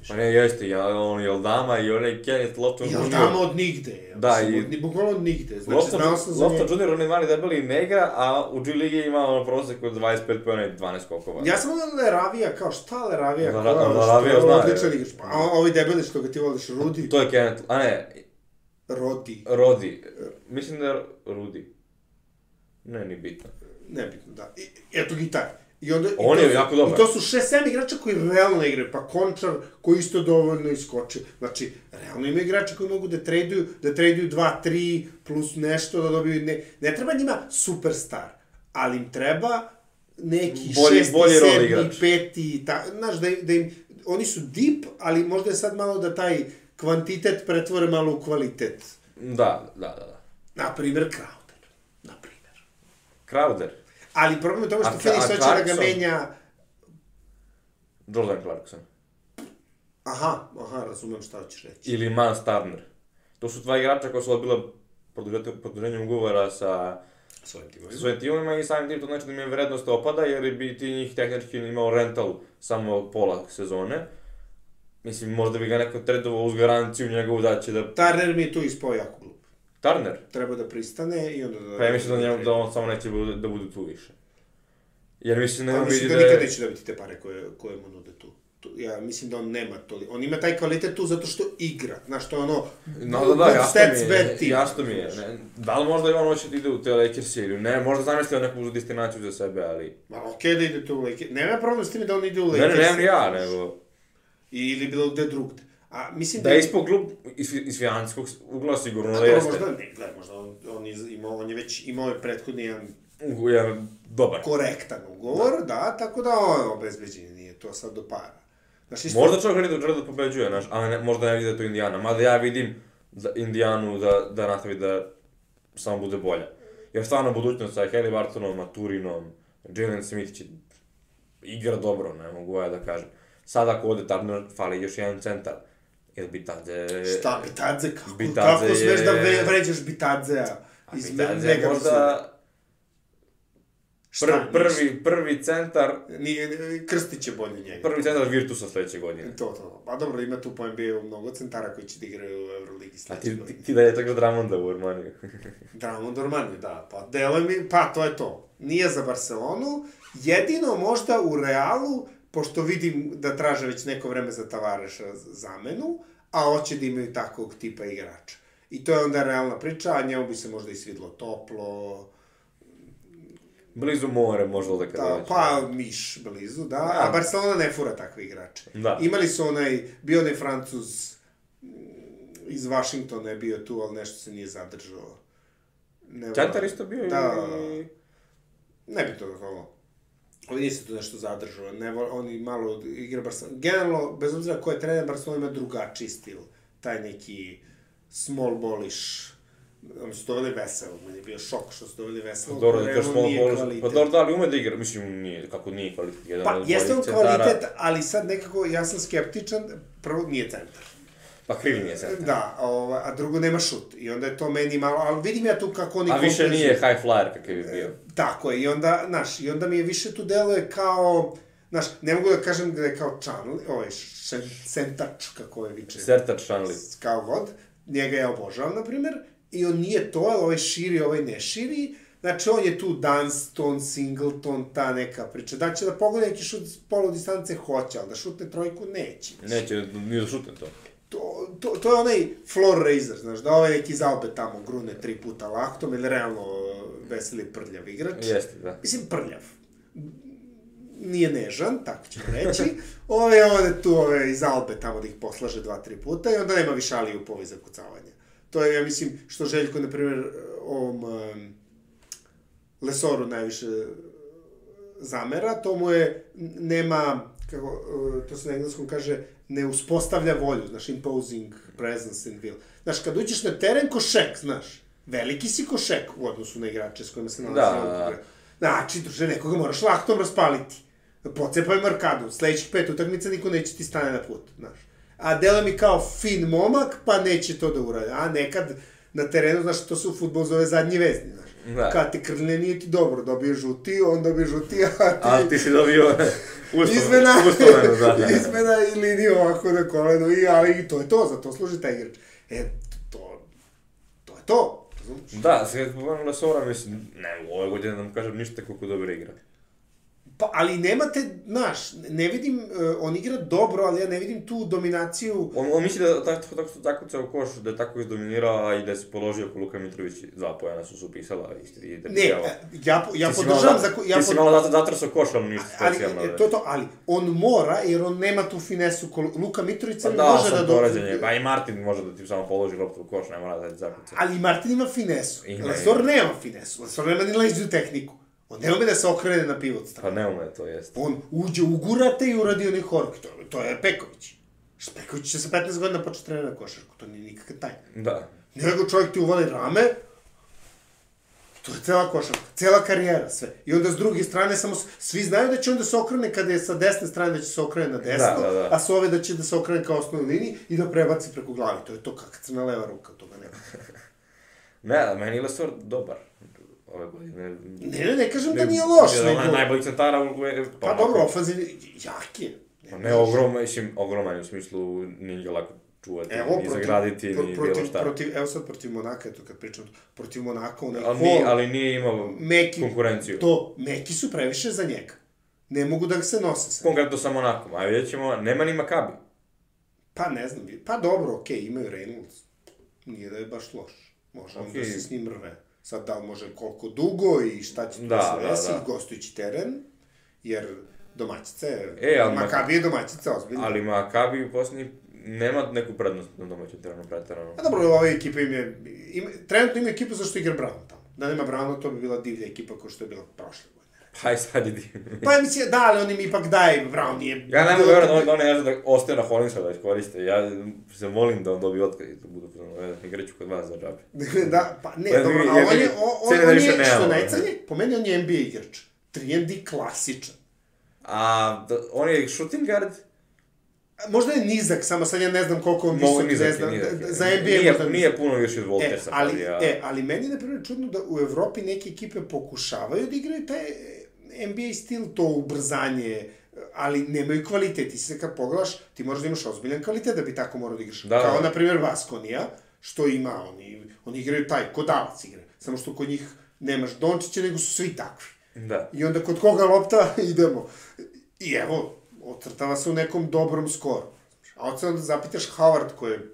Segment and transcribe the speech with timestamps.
[0.07, 3.11] Pa ne, jeste, ja, on je Aldama i onaj Kenneth Lofton Jel Jr.
[3.11, 4.13] tamo od nigde?
[4.15, 5.55] Da, i- od- ni- Bukvalno od nigde.
[5.55, 6.79] Znači, Lofton, znao sam za Lofton.
[6.79, 6.89] Jr.
[6.89, 10.17] on je mali debeli ne igra, a u G Ligi ima ono prosek od 25
[10.39, 11.41] pojena i 12 skokova.
[11.45, 15.09] Ja sam ono Leravija, kao šta Leravija, kao što Leravija zna, odličan igrač.
[15.17, 18.11] Pa, a ovi debeli što ga ti voliš, Rudi, To je Kenneth, a ne,
[18.89, 20.03] Rodi, Rodi.
[20.49, 21.73] Mislim da je Rudi.
[22.83, 23.49] Ne, ni bitno.
[23.89, 24.53] nebitno, da.
[24.57, 24.61] I,
[24.93, 25.43] eto gitar.
[25.81, 26.93] I onda, i On to je jako dobar.
[26.93, 31.21] I to su šest, sedam igrača koji realno igraju, pa Končar koji isto dovoljno iskoči.
[31.39, 36.09] Znači, realno ima igrača koji mogu da traduju, da traduju 2, 3 plus nešto da
[36.09, 38.29] dobiju, ne, ne treba njima superstar,
[38.73, 39.69] ali im treba
[40.17, 41.99] neki Bolji- šesti, bolji sedmi, igrač.
[41.99, 46.15] peti, ta, znaš, da, da im, oni su deep, ali možda je sad malo da
[46.15, 46.45] taj
[46.77, 48.83] kvantitet pretvore malo u kvalitet.
[49.15, 50.05] Da, da, da.
[50.05, 50.17] da.
[50.63, 51.63] Na primjer, Crowder.
[52.03, 52.63] Na primjer.
[53.29, 53.69] Crowder.
[54.17, 56.27] Ali problem je toga što A- Phoenix a hoće da ga menja...
[58.07, 58.79] Jordan Clarkson.
[60.03, 61.91] Aha, aha, razumem šta hoćeš reći.
[61.91, 62.81] Ili Mans Turner.
[63.39, 64.61] To su dva igrača koja su odbila
[65.61, 66.99] produženjem ugovora sa
[67.43, 67.99] Svojim sa timovima.
[67.99, 70.91] svojim timovima i samim tim to znači da im je vrednost opada jer bi ti
[70.91, 74.07] njih tehnički imao rental samo pola sezone.
[75.03, 77.95] Mislim, možda bi ga neko tradovao uz garanciju njegovu da će da...
[77.95, 79.19] Turner mi je tu ispao jako.
[79.93, 80.17] Turner?
[80.31, 81.77] Treba da pristane i onda da...
[81.77, 84.13] Pa ja mislim da, njemu, da on samo neće bude, da bude tu više.
[85.19, 87.75] Jer mislim da A on mislim da da nikad neće dobiti te pare koje, koje
[87.75, 88.27] mu nude tu.
[88.77, 89.99] Ja mislim da on nema to.
[90.09, 91.99] On ima taj kvalitet tu zato što igra.
[92.05, 92.65] Znaš, to je ono...
[93.01, 95.05] No, da, da, jasno mi je, team, jasno mi je.
[95.15, 98.03] Ne, da li možda i on hoće da ide u te Lakers ili ne, možda
[98.03, 99.93] zamislio neku destinaciju za sebe, ali...
[100.09, 101.31] Ma okej da ide tu u Lakers.
[101.31, 102.77] Nema problem s tim da on ide u Ne, Lakers.
[102.77, 103.77] ne, nemam ni ja, nego...
[104.51, 105.63] Ili bilo gde drugde.
[105.89, 109.51] A mislim Da je ispod klub iz, iz financijskog ugla sigurno da A dobro, jeste.
[109.51, 112.87] možda ne, gledaj, možda on, on, je imao, on je već imao je prethodni jedan
[113.49, 114.41] jedan dobar.
[114.41, 115.97] korektan ugovor, da.
[115.99, 118.41] tako da on obezbeđen nije to sad do para.
[118.87, 121.51] Znaš, isto, Možda čovjek da želi da pobeđuje, znaš, ali ne, možda ne vidi da
[121.51, 121.97] je to Indijana.
[121.97, 122.75] Mada ja vidim
[123.11, 125.11] za Indijanu da, da nastavi da
[125.75, 126.47] samo bude bolja.
[126.93, 129.31] Jer stvarno budućnost sa Kelly Bartonom, Maturinom,
[129.75, 130.43] Jalen Smith će
[131.41, 133.07] igra dobro, ne mogu ja da kažem.
[133.45, 135.53] Sad ako ode Turner, fali još jedan centar.
[136.17, 136.87] Jer Bitadze...
[137.19, 139.11] Šta, Bitadze, kako, Bitadze kako smeš je- da
[139.43, 140.45] vređaš Bitadzea
[140.85, 142.29] A iz Bitadze je možda
[144.11, 146.49] pr, Šta, prvi, prvi centar, Nije,
[146.87, 147.81] Krstić je bolji njega.
[147.83, 149.35] prvi centar Virtusa sledeće godine.
[149.35, 149.83] To, to.
[149.85, 152.99] Pa dobro, ima tu po NBA-u mnogo centara koji će da igraju u Euroligi A
[152.99, 153.57] sledeće ti, godine.
[153.57, 155.11] ti, ti dalje tako Dramonda u Armaniju.
[155.73, 156.87] Dramon Dormani, da.
[156.91, 158.49] Pa deluje mi, pa to je to.
[158.59, 164.49] Nije za Barcelonu, jedino možda u Realu, pošto vidim da traže već neko vreme za
[164.49, 165.99] Tavareša zamenu,
[166.31, 168.37] a hoće da imaju takvog tipa igrača.
[168.69, 172.09] I to je onda realna priča, a njemu bi se možda i svidlo toplo,
[173.73, 175.25] Blizu more, možda da kada da, hoće.
[175.27, 177.07] pa Miš blizu, da, Da.
[177.07, 178.71] a Barcelona ne fura takve igrače.
[178.73, 178.97] Da.
[179.01, 181.15] Imali su onaj, bio onaj Francuz
[181.61, 181.67] mm,
[182.47, 185.17] iz Vašingtona je bio tu, ali nešto se nije zadržao.
[186.11, 187.47] Ne, Centar isto bio Da.
[187.71, 187.85] i...
[188.87, 189.76] Ne bi to ovo.
[190.49, 193.57] Ovi nisu tu nešto zadržao, ne, oni malo igra Barcelona.
[193.59, 196.37] Generalno, bez obzira ko je trener, Barcelona ima drugačiji stil.
[196.81, 197.59] Taj neki
[198.09, 199.31] small ballish.
[200.03, 202.59] Oni su doveli veselo, meni je bio šok što su doveli veselo.
[202.59, 203.55] Dobro, da realno kažeš malo nije bolje.
[203.55, 203.81] kvalitet.
[203.81, 204.77] Pa dobro, da li ume da igra?
[204.77, 206.27] Mislim, nije, kako nije kvalitet.
[206.27, 209.63] Jedan Pa, od jeste on kvalitet, ali sad nekako, ja sam skeptičan,
[210.01, 210.83] prvo nije centar.
[211.47, 212.25] Pa kriv nije centar.
[212.25, 213.93] Da, ova, a drugo nema šut.
[213.97, 216.49] I onda je to meni malo, ali vidim ja tu kako oni A više kompenzuju.
[216.59, 217.91] nije high flyer kakav je bio.
[218.15, 221.37] Tako je, i onda, znaš, i onda mi je više tu deluje kao,
[221.69, 223.87] znaš, ne mogu da kažem da je kao čan, ovaj,
[224.65, 226.73] sentač, kako je viče, Sertač Šanli.
[226.99, 227.49] kao god,
[227.87, 229.13] njega ja obožavam, na primer,
[229.51, 233.81] i on nije to, ali ovaj širi, ovaj ne širi, znači on je tu Dunston,
[233.81, 238.09] Singleton, ta neka priča, da će da pogleda neki šut s polu distance, hoće, ali
[238.09, 239.33] da šutne trojku, neće.
[239.47, 240.65] Neće ni da šutne to.
[241.09, 245.15] To, to, to je onaj floor raiser, znaš, da ovaj neki zalbe tamo grune tri
[245.15, 246.45] puta laktom, ili realno
[247.09, 248.25] veseli prljav igrač.
[248.25, 248.79] Jeste, da.
[248.81, 249.41] Mislim, prljav.
[250.99, 252.63] Nije nežan, tako ćemo reći.
[253.07, 256.55] Ove, ode tu ove iz Albe tamo da ih poslaže dva, tri puta i onda
[256.55, 258.11] nema više ali upovi za kucavanje.
[258.49, 260.23] To je, ja mislim, što Željko, na primjer,
[260.61, 261.55] ovom um,
[262.81, 263.65] Lesoru najviše
[264.99, 266.25] zamera, to mu je,
[266.59, 272.41] nema, kako, uh, to se na engleskom kaže, ne uspostavlja volju, znaš, imposing presence in
[272.41, 272.55] will.
[272.83, 276.67] Znaš, kad uđeš na teren ko šek, znaš, veliki si ko šek u odnosu na
[276.67, 277.77] igrače s kojima se nalazi.
[277.77, 278.17] Da, da, da.
[278.59, 280.75] Znači, druže, nekoga moraš laktom raspaliti.
[281.35, 284.77] Pocepaj markadu, sledećih pet utakmica niko neće ti stane na put, znaš.
[285.17, 288.11] A dela mi kao fin momak, pa neće to da uradi.
[288.11, 288.75] A nekad
[289.17, 291.75] na terenu, znaš, to se u futbolu zove zadnji vezni, znaš.
[291.75, 291.89] Da.
[291.89, 295.19] Kad ti krlje nije ti dobro, dobije žuti, on dobije žuti, a ti...
[295.21, 296.07] Ali ti si dobio
[296.73, 296.91] uspomenu.
[296.93, 298.27] Izmena, Uspomenu, da, da.
[298.37, 301.81] izmena i liniju ovako na kolenu, i, ali i to je to, za to služi
[301.81, 302.13] taj igrač.
[302.49, 302.63] E,
[303.11, 303.41] to,
[304.25, 305.31] to je to, razumiješ?
[305.31, 309.11] Da, sad pogledam Lesora, mislim, ne, u ove godine da mu kažem ništa koliko dobro
[309.11, 309.31] igra.
[310.37, 314.65] Pa, ali nemate, znaš, ne vidim, uh, on igra dobro, ali ja ne vidim tu
[314.65, 315.51] dominaciju.
[315.55, 318.85] On, on misli da tako, tako su zakucao koš, da je tako izdominirao, a i
[318.85, 321.49] da se položio ko Luka Mitrović, dva pojena su se upisala
[321.81, 322.33] i, i da Ne, e,
[322.83, 323.87] ja, ja si podržavam za...
[324.05, 326.33] Ja ti si malo zato zatrasao koš, ali ništa ali, specijalno.
[326.33, 330.09] e, to to, ali on mora, jer on nema tu finesu, ko Luka Mitrović Pa
[330.09, 330.57] da, može da...
[330.57, 333.39] sam do- porađenje, pa i Martin može da ti samo položi loptu u koš, ne
[333.39, 334.15] mora da ti zakuca.
[334.17, 335.47] Ali Martin ima finesu.
[335.47, 336.01] Ima, ima.
[336.03, 336.83] nema finesu.
[336.83, 338.13] Lesor nema ni leđu tehniku.
[338.49, 340.09] On ne ume da se okrene na pivot stranu.
[340.09, 340.93] Pa ne ume to, jeste.
[340.95, 343.15] On uđe, ugurate i uradi onaj hork.
[343.17, 344.33] To, to je Peković.
[344.95, 346.95] Peković će sa 15 godina početi trenira košarku.
[346.97, 347.77] To nije nikakva tajna.
[348.03, 348.27] Da.
[348.55, 349.81] Nego čovjek ti uvali rame,
[351.61, 353.47] to je cela košarka, cela karijera, sve.
[353.65, 356.33] I onda s druge strane, samo, s- svi znaju da će on da se okrene
[356.33, 358.69] kada je sa desne strane da će se okrene na desno, Da, da, da.
[358.71, 361.53] a sa ove da će da se okrene kao osnovnoj liniji i da prebaci preko
[361.53, 361.79] glavi.
[361.85, 363.83] To je to kakva crna leva ruka, toga nema.
[364.83, 366.15] Ne, meni je Lesor dobar.
[366.87, 367.49] Ove godine.
[367.79, 369.57] Ne, ne, ne kažem da nije loš, Jedan od nego...
[369.57, 370.27] najboljih centara u...
[370.79, 371.63] Pa dobro, ofanzivni,
[372.03, 372.57] jak je.
[372.89, 375.73] Pa ne ogroman, mislim, ogroman u smislu nije ga lako
[376.03, 378.01] čuvati, Evo, ni protiv, zagraditi, pro, ni protiv, bilo šta.
[378.01, 381.99] protiv, evo sad protiv Monaka, eto kad pričam, protiv Monaka, onaj ali, nije, ali nije
[381.99, 383.39] imao Meki, konkurenciju.
[383.39, 385.13] To, Meki su previše za njega.
[385.69, 386.83] Ne mogu da se nose sa.
[386.83, 389.13] Konkretno sa Monakom, a vidjet ćemo, nema ni Makabi.
[390.13, 392.41] Pa ne znam, pa dobro, okej, imaju Reynolds.
[393.05, 393.91] Nije da je baš loš.
[394.33, 394.81] Može on Okej.
[394.81, 395.66] da se s njim rve.
[395.87, 398.19] Сад дал може колку дуго и шта ќе да,
[398.59, 398.79] се да, да.
[398.83, 399.69] гостујќи терен,
[400.43, 400.65] јер
[401.15, 401.69] домачице,
[402.01, 403.63] е, ал, макаби е домачица, озбилно.
[403.63, 407.53] Али макаби у Босни нема неку предност на домачите терен, претерано.
[407.57, 408.73] А добро, ова екипа им е,
[409.13, 410.99] им, тренутно има екипа зашто игра Брауно там.
[411.17, 413.71] Да нема Брауно, тоа би била дивна екипа која што е била прошла.
[414.23, 414.81] Pa i sad divno.
[415.23, 417.45] Pa mislim, da, ali on im ipak daje, Brown nije...
[417.49, 420.23] Ja ne mogu vjerovati da oni ne da ostaju na Hollinsa da ih koriste.
[420.23, 420.51] Ja
[420.93, 423.97] se molim da on dobije otkaz i da budu pozvano, igraću kod vas za džabe.
[424.51, 426.85] da, pa ne, Pa, dobro, a on mi- je, on, on, da on više je,
[426.85, 428.79] što najcanje, po meni on je NBA igrač.
[429.13, 430.35] 3 klasičan.
[431.03, 431.19] A
[431.69, 432.91] da, on je shooting guard,
[434.09, 436.93] Možda je nizak, samo sad ja ne znam koliko on visok, nizak ne znam, nizak
[436.93, 439.09] da- za NBA nije, možda nije puno više od E, Voltersa.
[439.13, 439.59] ali, pa ja...
[439.61, 443.45] e, ali meni je, na primjer, čudno da u Evropi neke ekipe pokušavaju da igraju
[443.45, 443.96] taj e,
[444.47, 446.29] NBA stil, to ubrzanje,
[446.73, 447.91] ali nemaju kvalitet.
[447.91, 450.83] Ti se kad pogledaš, ti možeš da imaš ozbiljan kvalitet da bi tako morao da
[450.83, 451.03] igraš.
[451.03, 451.47] Da, Kao, da.
[451.47, 452.49] na primjer, Vaskonija,
[452.81, 455.43] što ima, oni, oni igraju taj, kodavac igre.
[455.59, 456.21] Samo što kod njih
[456.59, 458.27] nemaš Dončića, nego su svi takvi.
[458.55, 458.89] Da.
[458.93, 460.69] I onda kod koga lopta, idemo.
[461.39, 464.05] I evo, ocrtava se u nekom dobrom skoru.
[464.55, 466.31] A od sada da zapitaš Howard, koji je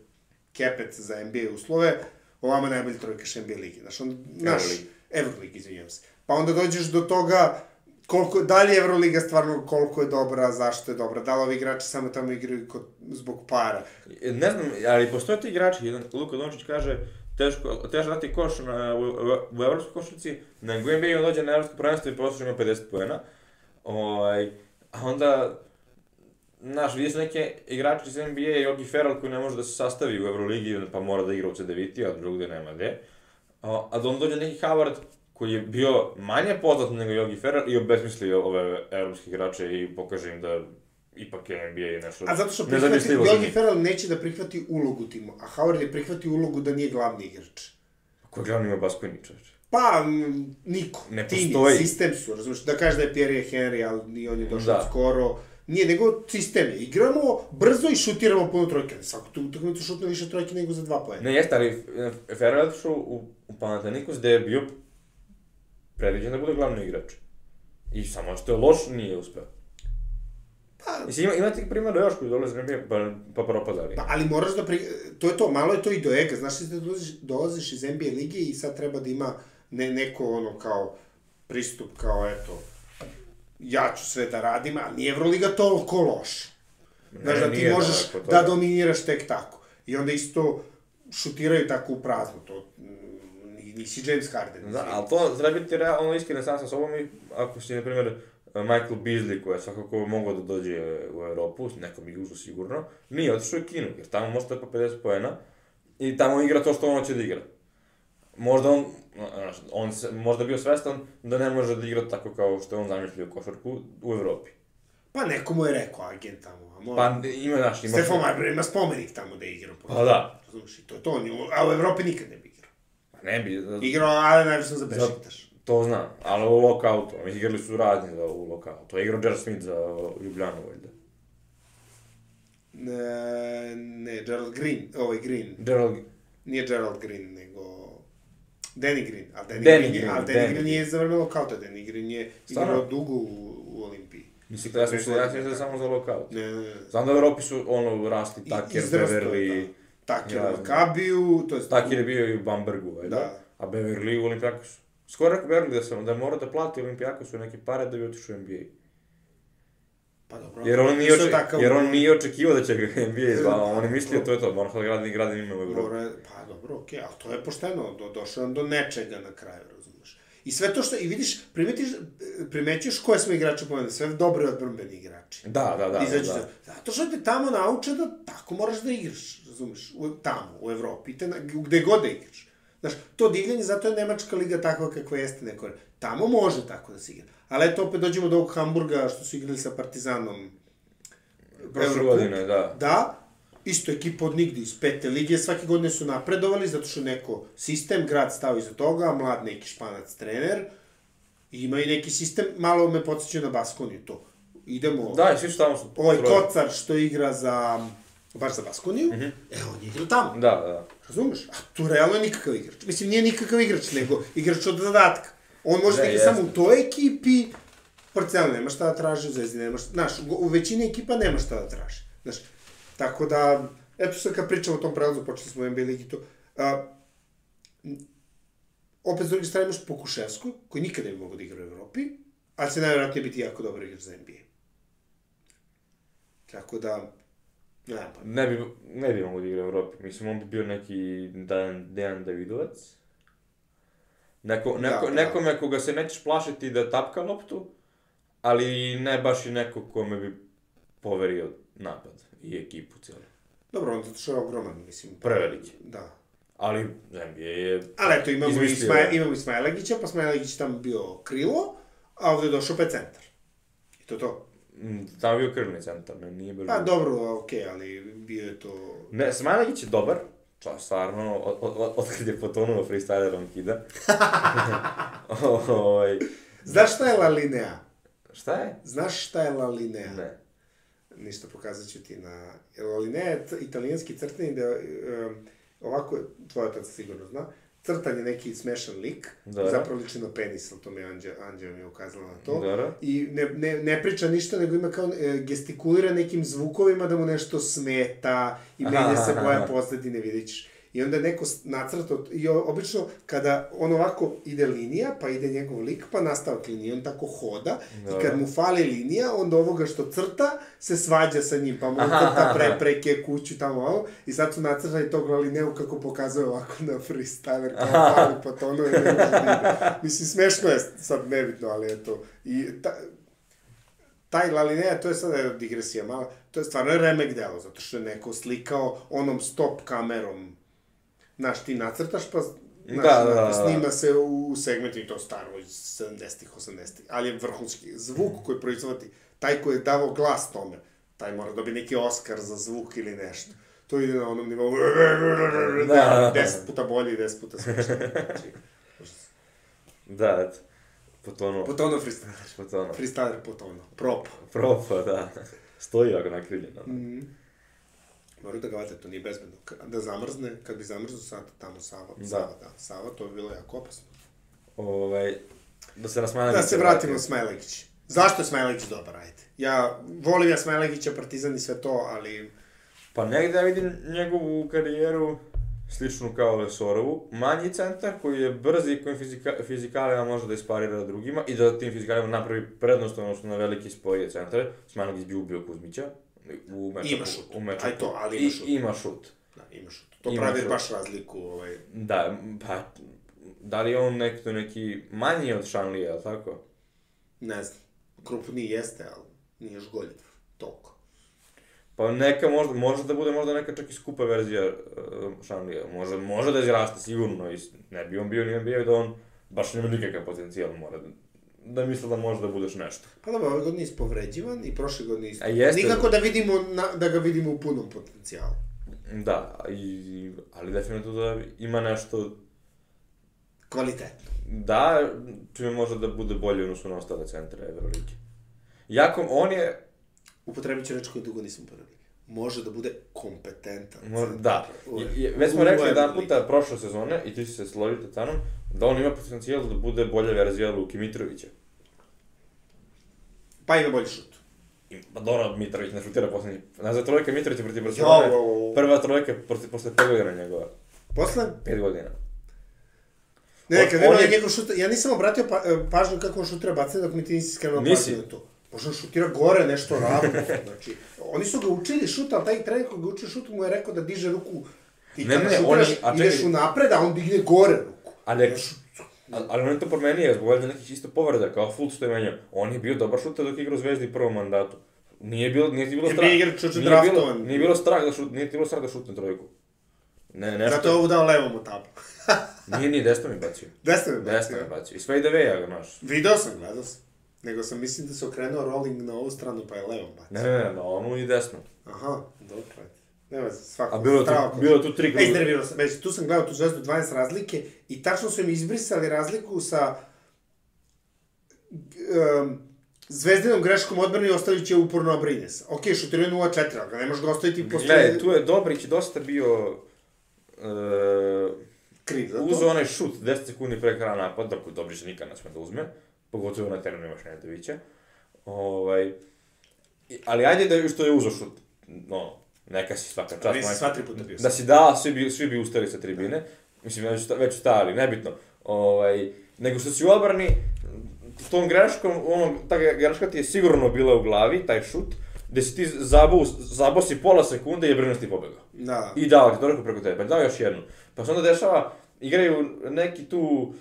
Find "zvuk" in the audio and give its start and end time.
337.98-338.44, 342.56-342.98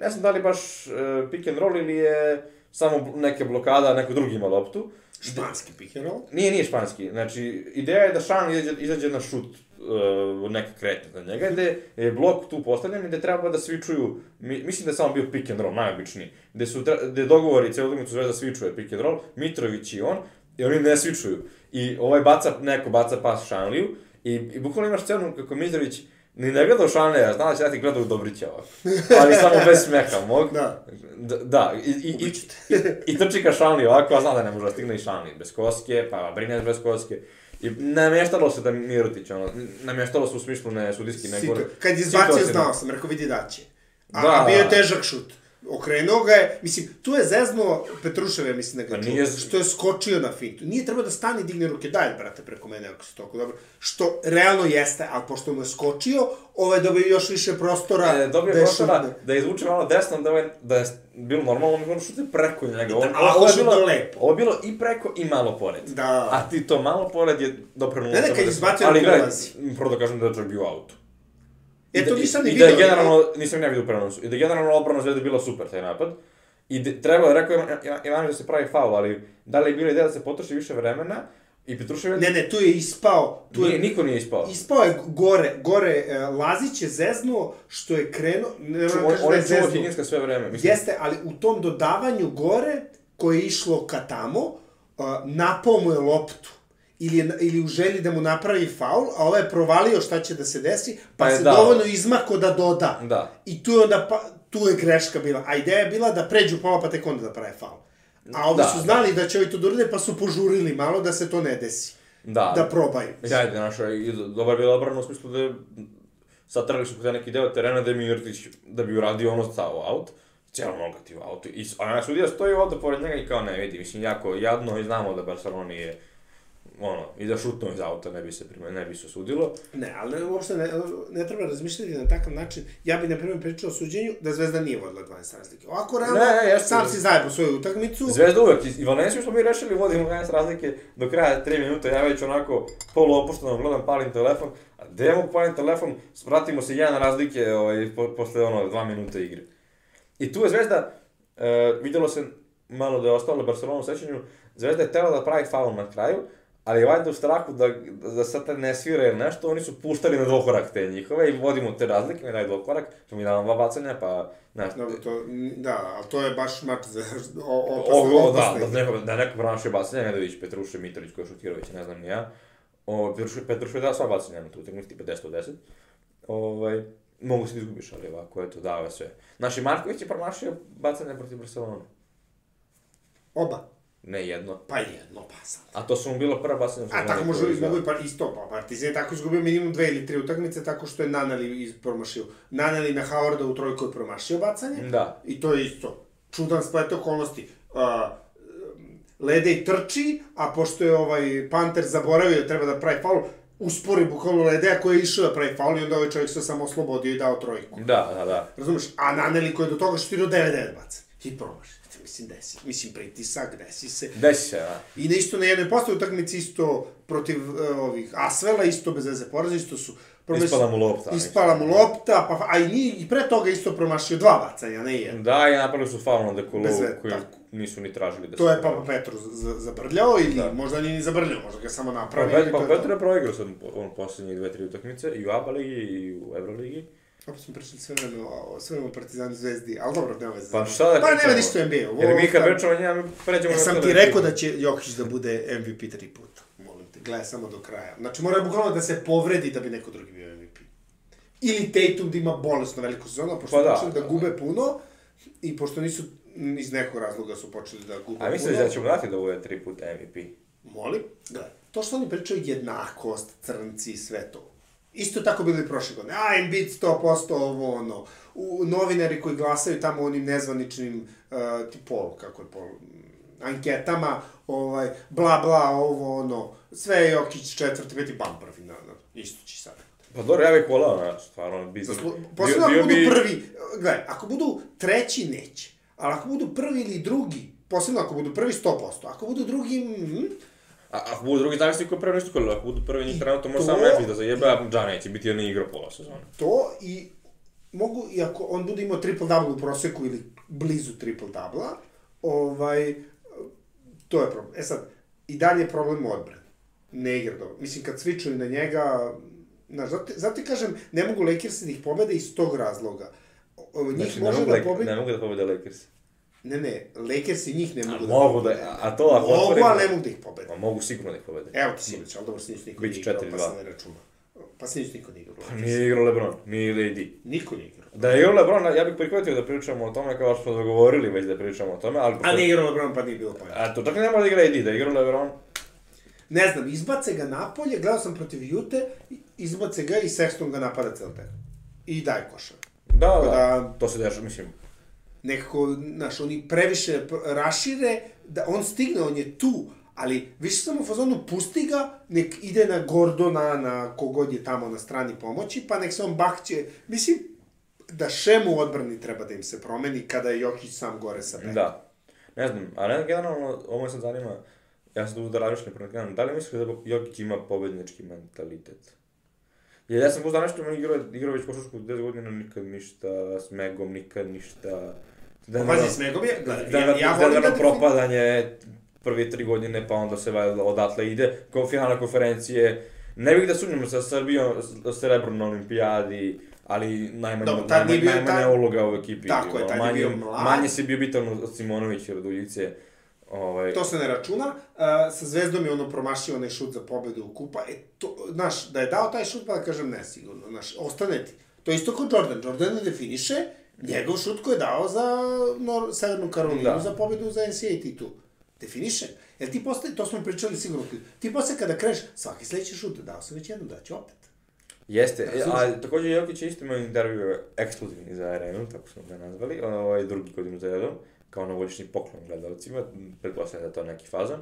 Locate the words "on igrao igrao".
370.68-371.32